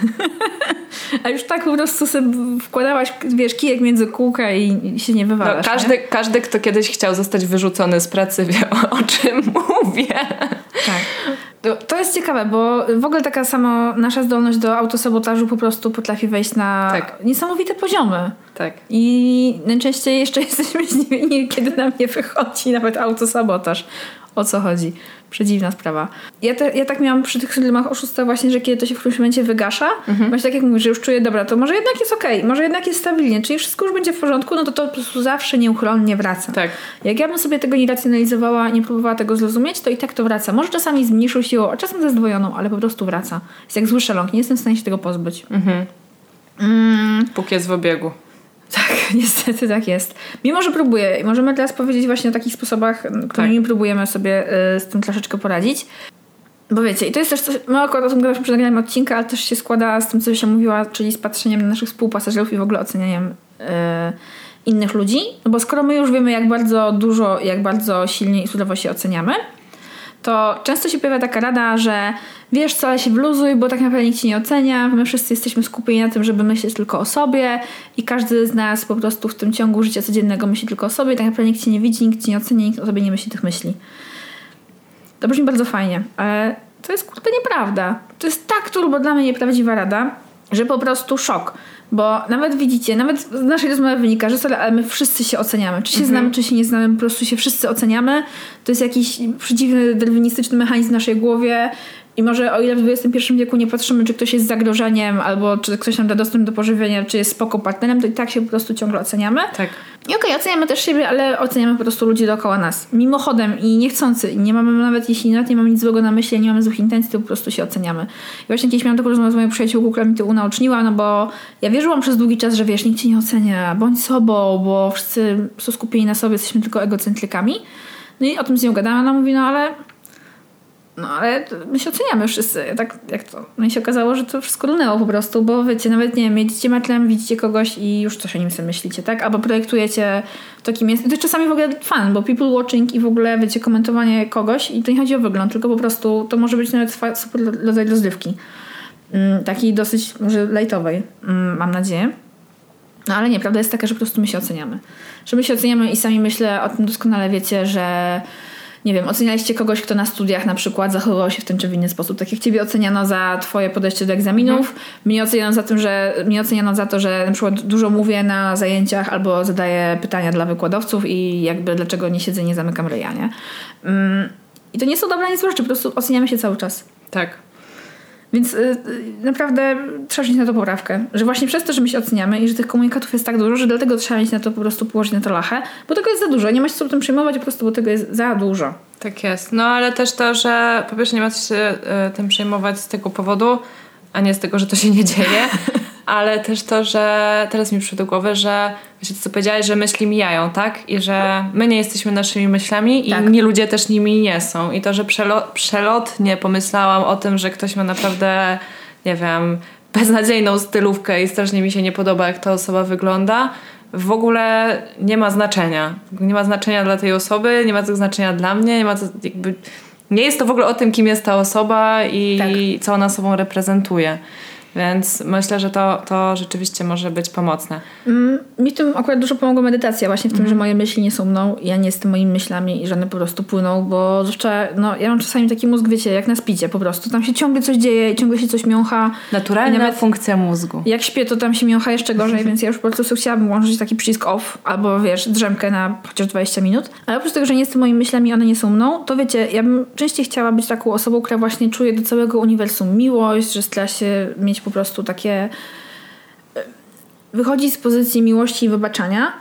A 1.24 1.30
już 1.30 1.44
tak 1.44 1.64
po 1.64 1.74
prostu 1.78 2.08
sobie 2.08 2.28
wkładałaś, 2.62 3.14
wiesz, 3.36 3.56
kijek 3.56 3.82
między 3.82 4.08
kółka 4.08 4.52
i, 4.52 5.00
się 5.00 5.14
nie 5.14 5.26
No, 5.26 5.30
wywalasz. 5.36 5.66
nie? 5.66 5.72
każdy, 5.72 5.98
każdy, 5.98 6.42
kto 6.42 6.60
kiedyś 6.60 6.90
chciał 6.92 7.16
zostać 7.16 7.46
wyrzucony 7.46 8.00
z 8.02 8.08
pracy, 8.08 8.46
wie 8.46 8.70
o, 8.70 8.90
o 8.90 9.04
czym 9.04 9.42
mówię. 9.84 10.08
Tak. 10.86 11.02
To, 11.62 11.76
to 11.76 11.98
jest 11.98 12.16
ciekawe, 12.16 12.46
bo 12.46 12.86
w 13.00 13.06
ogóle 13.06 13.22
taka 13.22 13.46
sama 13.46 13.94
nasza 13.98 14.24
zdolność 14.24 14.58
do 14.58 14.78
autosabotażu 14.78 15.48
po 15.48 15.58
prostu 15.58 15.92
potrafi 15.92 16.28
wejść 16.28 16.56
na 16.56 16.90
Tak. 16.92 17.18
niesamowite 17.24 17.76
poziomy. 17.76 18.32
Tak. 18.56 18.74
I 18.90 19.60
najczęściej 19.66 20.20
jeszcze 20.20 20.42
jesteśmy 20.50 20.88
zdziwieni, 20.88 21.48
kiedy 21.48 21.78
nam 21.78 21.92
nie 22.00 22.08
wychodzi 22.08 22.72
nawet 22.72 22.98
autosabotaż. 22.98 23.86
O 24.36 24.44
co 24.44 24.60
chodzi? 24.60 24.94
Przedziwna 25.30 25.72
sprawa. 25.72 26.08
Ja, 26.42 26.56
te, 26.56 26.78
ja 26.78 26.86
tak 26.86 27.00
miałam 27.00 27.24
przy 27.24 27.40
tych 27.40 27.54
syndromach 27.54 27.92
oszusta 27.92 28.26
właśnie, 28.26 28.52
że 28.52 28.62
kiedy 28.62 28.78
to 28.78 28.86
się 28.86 28.96
w 28.96 29.00
którymś 29.00 29.20
momencie 29.20 29.44
wygasza, 29.44 29.90
właśnie 30.30 30.44
tak 30.44 30.54
jak 30.54 30.64
mówisz, 30.64 30.84
że 30.84 30.90
już 30.90 31.02
czuję, 31.02 31.22
dobra, 31.22 31.46
to 31.46 31.58
może 31.58 31.76
jednak 31.76 32.00
jest 32.00 32.14
okej, 32.14 32.44
może 32.44 32.64
jednak 32.64 32.88
jest 32.88 33.00
stabilnie, 33.00 33.42
czyli 33.42 33.60
wszystko 33.60 33.86
już 33.86 33.94
będzie 33.94 34.14
w 34.14 34.20
porządku, 34.20 34.56
no 34.56 34.64
to 34.64 34.72
to 34.72 34.88
po 34.88 34.94
prostu 34.94 35.22
zawsze 35.22 35.58
nieuchronnie 35.58 36.16
wraca. 36.16 36.52
Tak. 36.52 36.70
Jak 37.04 37.20
ja 37.20 37.28
bym 37.28 37.38
sobie 37.38 37.60
tego 37.60 37.78
nie 37.78 37.88
racjonalizowała, 37.88 38.70
nie 38.70 38.82
próbowała 38.82 39.16
tego 39.16 39.36
zrozumieć, 39.36 39.80
to 39.80 39.90
i 39.90 39.98
tak 39.98 40.14
to 40.14 40.24
wraca. 40.24 40.54
Może 40.54 40.70
czasami 40.70 41.06
z 41.06 41.12
mniejszą 41.12 41.42
siłą, 41.42 41.72
a 41.72 41.78
czasem 41.78 42.02
ze 42.02 42.10
zdwojoną, 42.10 42.56
ale 42.56 42.70
po 42.70 42.78
prostu 42.78 43.06
wraca. 43.06 43.42
Jest 43.64 43.76
jak 43.76 43.88
zły 43.88 44.02
szeląg, 44.02 44.34
nie 44.34 44.40
jestem 44.40 44.58
w 44.58 44.60
stanie 44.60 44.76
się 44.76 44.84
tego 44.84 44.98
pozbyć. 44.98 45.46
Póki 47.34 47.56
jest 47.56 47.68
w 47.68 47.72
obiegu. 47.72 48.12
Tak, 48.72 48.92
niestety 49.22 49.68
tak 49.68 49.88
jest. 49.88 50.16
Mimo, 50.44 50.62
że 50.62 50.72
próbuję 50.72 51.18
i 51.20 51.24
możemy 51.24 51.54
teraz 51.54 51.74
powiedzieć 51.74 52.06
właśnie 52.06 52.30
o 52.30 52.34
takich 52.34 52.54
sposobach, 52.54 53.04
którymi 53.30 53.62
próbujemy 53.62 54.08
sobie 54.08 54.54
y, 54.76 54.80
z 54.80 54.88
tym 54.88 55.02
troszeczkę 55.02 55.38
poradzić. 55.38 55.86
Bo 56.72 56.82
wiecie, 56.82 57.08
i 57.08 57.12
to 57.12 57.20
jest 57.20 57.32
też 57.32 57.42
coś, 57.42 57.56
my 57.68 57.80
akurat 57.80 58.06
o 58.06 58.10
tym 58.10 58.18
gadaliśmy 58.18 58.44
przed 58.44 58.56
nagraniem 58.56 58.78
odcinka, 58.78 59.16
ale 59.16 59.26
też 59.26 59.40
się 59.40 59.56
składa 59.56 60.02
z 60.02 60.10
tym, 60.10 60.22
co 60.22 60.36
się 60.36 60.48
mówiła, 60.48 60.86
czyli 60.86 61.12
z 61.12 61.18
patrzeniem 61.18 61.62
na 61.62 61.68
naszych 61.68 61.90
współpasażerów 61.90 62.54
i 62.54 62.58
w 62.58 62.62
ogóle 62.62 62.80
ocenianiem 62.80 63.28
y, 63.28 63.64
innych 64.66 64.94
ludzi. 64.94 65.20
No 65.46 65.52
bo 65.52 65.60
skoro 65.60 65.84
my 65.84 65.96
już 65.96 66.12
wiemy, 66.12 66.32
jak 66.32 66.48
bardzo 66.48 66.92
dużo, 66.92 67.40
jak 67.40 67.62
bardzo 67.62 68.08
silnie 68.08 68.44
i 68.44 68.48
surowo 68.48 68.76
się 68.76 68.92
oceniamy, 68.92 69.34
to 70.22 70.60
często 70.64 70.90
się 70.90 71.00
pojawia 71.00 71.20
taka 71.20 71.40
rada, 71.40 71.78
że 71.78 72.14
wiesz 72.52 72.74
co, 72.74 72.88
ale 72.88 73.00
się 73.00 73.10
wluzuj, 73.10 73.56
bo 73.56 73.68
tak 73.68 73.82
naprawdę 73.82 74.06
nikt 74.06 74.20
ci 74.20 74.28
nie 74.28 74.38
ocenia, 74.38 74.88
my 74.88 75.06
wszyscy 75.06 75.34
jesteśmy 75.34 75.64
skupieni 75.64 76.02
na 76.02 76.10
tym, 76.10 76.24
żeby 76.24 76.44
myśleć 76.44 76.74
tylko 76.74 77.00
o 77.00 77.06
sobie 77.06 77.60
i 77.98 78.04
każdy 78.04 78.48
z 78.48 78.54
nas 78.54 78.86
po 78.86 78.96
prostu 78.96 79.28
w 79.28 79.36
tym 79.36 79.54
ciągu 79.54 79.84
życia 79.84 80.02
codziennego 80.02 80.48
myśli 80.48 80.68
tylko 80.68 80.86
o 80.86 80.90
sobie 80.90 81.16
tak 81.16 81.26
naprawdę 81.26 81.52
nikt 81.52 81.64
ci 81.64 81.70
nie 81.70 81.80
widzi, 81.80 82.08
nikt 82.08 82.26
ci 82.26 82.32
nie 82.32 82.38
ocenia, 82.38 82.66
nikt 82.66 82.80
o 82.80 82.86
sobie 82.86 83.02
nie 83.02 83.12
myśli 83.12 83.32
tych 83.32 83.44
myśli. 83.44 83.74
To 85.20 85.28
brzmi 85.28 85.46
bardzo 85.46 85.66
fajnie, 85.66 86.04
ale 86.18 86.56
to 86.82 86.92
jest 86.92 87.12
kurde 87.12 87.32
nieprawda. 87.32 88.00
To 88.20 88.28
jest 88.28 88.48
tak 88.48 88.70
turbo 88.70 89.00
dla 89.00 89.14
mnie 89.14 89.24
nieprawdziwa 89.24 89.76
rada 89.76 90.16
że 90.52 90.66
po 90.66 90.80
prostu 90.80 91.18
szok. 91.18 91.54
Bo 91.92 92.22
nawet 92.30 92.56
widzicie, 92.58 92.96
nawet 92.96 93.22
z 93.22 93.44
naszej 93.44 93.70
rozmowy 93.70 93.98
wynika, 93.98 94.30
że 94.30 94.38
sorry, 94.38 94.56
ale 94.56 94.72
my 94.72 94.84
wszyscy 94.84 95.24
się 95.24 95.40
oceniamy. 95.40 95.82
Czy 95.84 95.92
się 95.94 96.00
Mhm. 96.00 96.10
znamy, 96.10 96.32
czy 96.32 96.44
się 96.44 96.56
nie 96.56 96.66
znamy, 96.66 96.94
po 96.94 97.00
prostu 97.00 97.26
się 97.26 97.38
wszyscy 97.38 97.70
oceniamy. 97.70 98.24
To 98.64 98.72
jest 98.72 98.82
jakiś 98.82 99.20
przeciwny, 99.40 99.96
darwinistyczny 99.96 100.58
mechanizm 100.58 100.90
w 100.90 100.92
naszej 100.92 101.16
głowie. 101.16 101.70
I 102.20 102.24
może 102.24 102.54
o 102.54 102.62
ile 102.62 102.76
w 102.76 102.90
XXI 102.90 103.34
wieku 103.34 103.58
nie 103.58 103.68
patrzymy, 103.68 104.04
czy 104.04 104.14
ktoś 104.14 104.34
jest 104.34 104.48
zagrożeniem, 104.48 105.20
albo 105.20 105.58
czy 105.58 105.78
ktoś 105.78 105.98
nam 105.98 106.08
da 106.08 106.16
dostęp 106.16 106.44
do 106.44 106.52
pożywienia, 106.52 107.06
czy 107.06 107.18
jest 107.18 107.32
spoko 107.32 107.60
partnerem, 107.60 108.02
to 108.02 108.08
i 108.08 108.12
tak 108.12 108.30
się 108.30 108.42
po 108.42 108.50
prostu 108.50 108.74
ciągle 108.74 109.00
oceniamy. 109.00 109.42
Tak. 109.58 109.70
I 110.10 110.16
okej, 110.16 110.36
oceniamy 110.36 110.68
też 110.68 110.80
siebie, 110.80 111.10
ale 111.10 111.40
oceniamy 111.40 111.78
po 111.78 111.84
prostu 111.84 112.06
ludzi 112.06 112.26
dookoła 112.26 112.58
nas. 112.58 112.88
Mimochodem 112.94 113.60
i 113.60 113.78
niechcący. 113.78 114.36
Nie 114.36 114.54
mamy 114.54 114.72
nawet, 114.72 115.10
jeśli 115.10 115.32
nawet 115.32 115.50
nie 115.50 115.56
mamy 115.56 115.70
nic 115.70 115.80
złego 115.80 116.02
na 116.02 116.12
myśli, 116.12 116.40
nie 116.40 116.48
mamy 116.48 116.64
złych 116.64 116.80
intencji, 116.80 117.12
to 117.12 117.20
po 117.20 117.28
prostu 117.28 117.52
się 117.52 117.64
oceniamy. 117.64 118.04
I 118.44 118.48
właśnie 118.48 118.70
kiedyś 118.70 118.84
miałam 118.84 118.98
taką 118.98 119.10
rozmowę 119.10 119.32
z 119.32 119.36
moją 119.36 119.50
przyjaciółką, 119.50 119.92
która 119.92 120.06
mi 120.06 120.16
to 120.16 120.26
unaoczniła, 120.26 120.84
no 120.84 120.92
bo 120.92 121.30
ja 121.62 121.70
wierzyłam 121.70 122.02
przez 122.02 122.18
długi 122.18 122.38
czas, 122.38 122.54
że 122.54 122.66
wiesz, 122.66 122.86
nikt 122.86 123.00
cię 123.00 123.10
nie 123.10 123.18
ocenia, 123.18 123.76
bądź 123.76 124.04
sobą, 124.04 124.62
bo 124.66 124.92
wszyscy 124.92 125.50
są 125.58 125.72
skupieni 125.72 126.06
na 126.06 126.16
sobie, 126.16 126.34
jesteśmy 126.34 126.62
tylko 126.62 126.84
egocentrykami. 126.84 127.56
No 128.20 128.28
i 128.28 128.38
o 128.38 128.44
tym 128.44 128.58
z 128.58 128.64
nią 128.64 128.74
gadałam, 128.74 129.00
ona 129.00 129.14
mówi, 129.14 129.34
no 129.34 129.42
ale 129.42 129.70
no 131.02 131.10
ale 131.10 131.46
my 131.72 131.80
się 131.80 131.90
oceniamy 131.90 132.28
wszyscy. 132.28 132.64
Tak, 132.78 133.00
jak 133.12 133.24
to? 133.24 133.46
No 133.58 133.66
i 133.66 133.72
się 133.72 133.80
okazało, 133.80 134.16
że 134.16 134.24
to 134.24 134.42
wszystko 134.42 134.68
runęło 134.68 135.00
po 135.00 135.06
prostu, 135.06 135.42
bo 135.42 135.64
wiecie, 135.64 135.90
nawet 135.90 136.16
nie 136.16 136.24
wiem, 136.24 136.38
jedziecie 136.38 136.70
metlem, 136.70 137.08
widzicie 137.08 137.38
kogoś 137.38 137.78
i 137.78 138.02
już 138.02 138.18
coś 138.18 138.36
o 138.36 138.40
nim 138.40 138.52
sobie 138.52 138.66
myślicie, 138.66 139.04
tak? 139.04 139.24
Albo 139.24 139.40
projektujecie 139.40 140.24
to, 140.64 140.74
kim 140.74 140.90
jest. 140.90 141.04
I 141.04 141.06
to 141.06 141.12
jest 141.12 141.22
czasami 141.22 141.48
w 141.48 141.52
ogóle 141.52 141.70
fan, 141.82 142.14
bo 142.14 142.24
people 142.24 142.48
watching 142.48 142.94
i 142.96 143.00
w 143.00 143.06
ogóle, 143.06 143.40
wiecie, 143.40 143.60
komentowanie 143.60 144.26
kogoś 144.26 144.72
i 144.72 144.84
to 144.84 144.92
nie 144.92 144.98
chodzi 144.98 145.16
o 145.16 145.20
wygląd, 145.20 145.52
tylko 145.52 145.70
po 145.70 145.76
prostu 145.76 146.28
to 146.30 146.38
może 146.38 146.58
być 146.58 146.72
nawet 146.72 146.94
super 147.16 147.42
rodzaj 147.66 147.88
rozrywki. 147.88 148.34
Mm, 149.12 149.44
takiej 149.44 149.74
dosyć 149.74 150.20
może 150.20 150.46
lejtowej, 150.46 151.04
mm, 151.24 151.58
mam 151.58 151.72
nadzieję. 151.72 152.12
No 153.08 153.16
ale 153.16 153.30
nie, 153.30 153.40
prawda 153.40 153.60
jest 153.60 153.72
taka, 153.72 153.88
że 153.88 153.94
po 153.94 153.98
prostu 153.98 154.22
my 154.22 154.28
się 154.28 154.38
oceniamy. 154.38 154.80
Że 155.26 155.38
my 155.38 155.44
się 155.44 155.54
oceniamy 155.54 155.92
i 155.92 155.96
sami 155.96 156.20
myślę, 156.20 156.64
o 156.64 156.70
tym 156.70 156.86
doskonale 156.86 157.30
wiecie, 157.30 157.66
że 157.66 158.22
nie 158.86 158.94
wiem, 158.94 159.08
ocenialiście 159.08 159.54
kogoś, 159.54 159.82
kto 159.82 159.96
na 159.96 160.06
studiach 160.06 160.46
na 160.46 160.56
przykład 160.56 160.92
zachowywał 160.92 161.32
się 161.32 161.42
w 161.42 161.46
ten 161.46 161.58
czy 161.58 161.68
w 161.68 161.74
inny 161.74 161.90
sposób. 161.90 162.20
Tak 162.20 162.32
jak 162.32 162.42
ciebie 162.42 162.62
oceniano 162.62 163.06
za 163.06 163.38
twoje 163.42 163.70
podejście 163.70 164.06
do 164.06 164.14
egzaminów, 164.14 164.76
mnie 165.06 165.24
oceniano 165.24 165.54
za 165.54 165.64
tym, 165.64 165.78
że 165.78 166.14
mnie 166.26 166.42
oceniano 166.42 166.76
za 166.76 166.86
to, 166.86 167.00
że 167.00 167.24
na 167.26 167.32
przykład 167.32 167.62
dużo 167.62 167.90
mówię 167.90 168.24
na 168.24 168.56
zajęciach 168.56 169.14
albo 169.14 169.46
zadaję 169.46 169.98
pytania 170.02 170.32
dla 170.32 170.46
wykładowców 170.46 171.06
i 171.06 171.42
jakby 171.42 171.76
dlaczego 171.76 172.10
nie 172.10 172.20
siedzę, 172.20 172.44
nie 172.44 172.56
zamykam 172.56 172.88
ryja, 172.88 173.14
nie? 173.14 173.30
Mm, 173.84 174.30
I 174.74 174.80
to 174.80 174.86
nie 174.86 174.98
są 174.98 175.10
dobre 175.10 175.38
rzeczy, 175.38 175.64
po 175.64 175.68
prostu 175.68 175.92
oceniamy 175.96 176.28
się 176.28 176.38
cały 176.38 176.58
czas. 176.58 176.86
Tak. 177.12 177.49
Więc 178.34 178.54
y, 178.54 178.58
y, 178.58 178.78
naprawdę 179.24 179.78
trzeba 180.08 180.28
mieć 180.28 180.38
na 180.38 180.46
to 180.46 180.54
poprawkę. 180.54 181.06
Że 181.14 181.26
właśnie 181.26 181.48
przez 181.48 181.64
to, 181.64 181.74
że 181.74 181.82
my 181.82 181.90
się 181.90 181.98
oceniamy 181.98 182.40
i 182.40 182.48
że 182.48 182.54
tych 182.54 182.68
komunikatów 182.68 183.14
jest 183.14 183.26
tak 183.26 183.38
dużo, 183.38 183.56
że 183.56 183.68
dlatego 183.68 183.98
trzeba 183.98 184.20
mieć 184.20 184.32
na 184.32 184.40
to 184.40 184.52
po 184.52 184.62
prostu 184.62 184.86
położyć 184.86 185.14
na 185.14 185.22
to 185.22 185.30
lachę, 185.30 185.62
bo 185.88 185.96
tego 185.96 186.10
jest 186.10 186.22
za 186.22 186.28
dużo. 186.28 186.52
Nie 186.52 186.62
ma 186.62 186.70
się 186.70 186.76
co 186.76 186.90
tym 186.90 187.00
przejmować, 187.00 187.36
po 187.36 187.42
prostu 187.42 187.66
bo 187.66 187.72
tego 187.72 187.90
jest 187.90 188.16
za 188.16 188.36
dużo. 188.36 188.74
Tak 189.00 189.24
jest. 189.24 189.52
No 189.52 189.64
ale 189.64 189.92
też 189.92 190.12
to, 190.12 190.34
że 190.34 190.84
po 190.90 190.96
pierwsze 190.96 191.16
nie 191.16 191.22
ma 191.22 191.32
co 191.32 191.48
się 191.48 191.56
e, 191.56 192.12
tym 192.16 192.28
przejmować 192.28 192.80
z 192.80 192.88
tego 192.88 193.10
powodu, 193.10 193.60
a 194.14 194.22
nie 194.22 194.34
z 194.34 194.40
tego, 194.40 194.60
że 194.60 194.68
to 194.68 194.76
się 194.76 194.90
nie 194.90 195.06
dzieje, 195.06 195.48
ale 196.10 196.40
też 196.40 196.64
to, 196.64 196.84
że 196.84 197.48
teraz 197.52 197.72
mi 197.72 197.80
przyszło 197.80 197.98
do 197.98 198.06
głowy, 198.06 198.36
że 198.36 198.72
wiecie 199.02 199.14
co 199.22 199.30
powiedziałeś, 199.30 199.66
że 199.66 199.76
myśli 199.76 200.08
mijają, 200.08 200.50
tak? 200.50 200.90
I 200.90 201.02
że 201.02 201.46
my 201.54 201.68
nie 201.68 201.78
jesteśmy 201.78 202.12
naszymi 202.12 202.48
myślami 202.48 203.08
i 203.08 203.12
Tak. 203.12 203.24
inni 203.24 203.42
ludzie 203.42 203.68
też 203.68 203.90
nimi 203.90 204.22
nie 204.22 204.42
są. 204.42 204.72
I 204.72 204.82
to, 204.82 204.94
że 204.94 205.04
przelo- 205.04 205.42
przelotnie 205.54 206.38
pomyślałam 206.38 207.04
o 207.04 207.16
tym, 207.16 207.38
że 207.38 207.50
ktoś 207.50 207.76
ma 207.76 207.84
naprawdę, 207.84 208.58
nie 209.06 209.16
wiem, 209.16 209.58
beznadziejną 209.94 210.60
stylówkę 210.60 211.24
i 211.24 211.28
strasznie 211.28 211.62
mi 211.62 211.72
się 211.72 211.82
nie 211.82 211.92
podoba, 211.92 212.28
jak 212.28 212.40
ta 212.40 212.52
osoba 212.52 212.84
wygląda, 212.84 213.50
w 213.94 214.12
ogóle 214.12 214.78
nie 215.02 215.18
ma 215.18 215.30
znaczenia. 215.30 215.94
Nie 216.20 216.34
ma 216.34 216.44
znaczenia 216.44 216.84
dla 216.84 216.98
tej 216.98 217.14
osoby, 217.14 217.64
nie 217.66 217.74
ma 217.74 217.84
to 217.84 217.96
znaczenia 217.96 218.34
dla 218.34 218.56
mnie, 218.56 218.78
nie 218.78 218.86
ma 218.86 218.96
to 218.96 219.06
jakby... 219.24 219.54
Nie 220.12 220.24
jest 220.24 220.40
to 220.40 220.46
w 220.46 220.52
ogóle 220.52 220.66
o 220.66 220.74
tym, 220.74 220.92
kim 220.92 221.08
jest 221.08 221.26
ta 221.26 221.36
osoba 221.36 222.04
i 222.04 222.38
Tak. 222.38 222.48
co 222.82 222.94
ona 222.94 223.10
sobą 223.10 223.36
reprezentuje. 223.36 224.18
Więc 224.76 225.24
myślę, 225.26 225.60
że 225.60 225.70
to, 225.70 226.02
to 226.06 226.36
rzeczywiście 226.36 226.84
może 226.84 227.12
być 227.12 227.30
pomocne. 227.30 227.82
Mm, 228.08 228.40
mi 228.60 228.72
w 228.72 228.74
tym 228.74 228.98
akurat 228.98 229.20
dużo 229.20 229.36
pomogła 229.36 229.62
medytacja, 229.62 230.08
właśnie 230.08 230.30
w 230.30 230.34
tym, 230.34 230.48
że 230.48 230.56
moje 230.56 230.76
myśli 230.76 231.04
nie 231.04 231.12
są 231.12 231.26
mną, 231.26 231.56
ja 231.62 231.78
nie 231.78 231.86
jestem 231.86 232.12
moimi 232.12 232.32
myślami 232.32 232.84
i 232.84 232.88
że 232.88 232.96
one 232.96 233.08
po 233.08 233.18
prostu 233.18 233.44
płyną, 233.44 233.84
bo 233.84 234.24
zwłaszcza, 234.24 234.68
no 234.76 234.98
ja 234.98 235.10
mam 235.10 235.20
czasami 235.20 235.50
taki 235.50 235.68
mózg, 235.68 235.88
wiecie, 235.88 236.12
jak 236.12 236.28
na 236.28 236.36
spicie 236.36 236.70
po 236.70 236.80
prostu. 236.80 237.10
Tam 237.10 237.24
się 237.24 237.34
ciągle 237.34 237.62
coś 237.62 237.78
dzieje 237.78 238.12
i 238.12 238.16
ciągle 238.16 238.38
się 238.38 238.48
coś 238.48 238.66
miącha. 238.66 239.12
Naturalna 239.32 239.78
nawet- 239.80 239.96
funkcja 239.96 240.38
mózgu. 240.38 240.84
Jak 240.86 241.02
śpię, 241.02 241.26
to 241.26 241.38
tam 241.38 241.54
się 241.54 241.66
miącha 241.66 241.92
jeszcze 241.92 242.16
gorzej, 242.16 242.44
więc 242.46 242.62
ja 242.62 242.68
już 242.68 242.78
po 242.78 242.92
prostu 242.92 243.16
chciałabym 243.16 243.48
włączyć 243.48 243.78
taki 243.78 243.96
przycisk 243.96 244.28
off, 244.28 244.58
albo 244.64 245.00
wiesz, 245.00 245.30
drzemkę 245.30 245.72
na 245.72 245.98
chociaż 246.08 246.28
20 246.28 246.62
minut. 246.62 246.90
Ale 247.06 247.18
oprócz 247.18 247.34
tego, 247.34 247.46
że 247.46 247.54
nie 247.54 247.60
jestem 247.60 247.80
moimi 247.80 247.98
myślami, 247.98 248.34
one 248.34 248.46
nie 248.46 248.56
są 248.56 248.70
mną, 248.70 249.04
to 249.06 249.16
wiecie, 249.16 249.48
ja 249.52 249.64
bym 249.64 249.86
częściej 249.96 250.26
chciała 250.26 250.52
być 250.52 250.68
taką 250.68 250.94
osobą, 250.94 251.22
która 251.22 251.38
właśnie 251.38 251.70
czuje 251.70 251.94
do 251.94 252.02
całego 252.02 252.40
uniwersum 252.40 252.98
miłość, 252.98 253.54
że 253.54 253.62
stara 253.62 253.88
się 253.88 254.28
mieć 254.38 254.59
po 254.62 254.72
prostu 254.72 255.04
takie... 255.04 255.50
e, 256.56 256.64
Wychodzi 257.34 257.72
z 257.72 257.78
pozycji 257.78 258.22
miłości 258.22 258.66
i 258.66 258.70
wybaczania. 258.70 259.32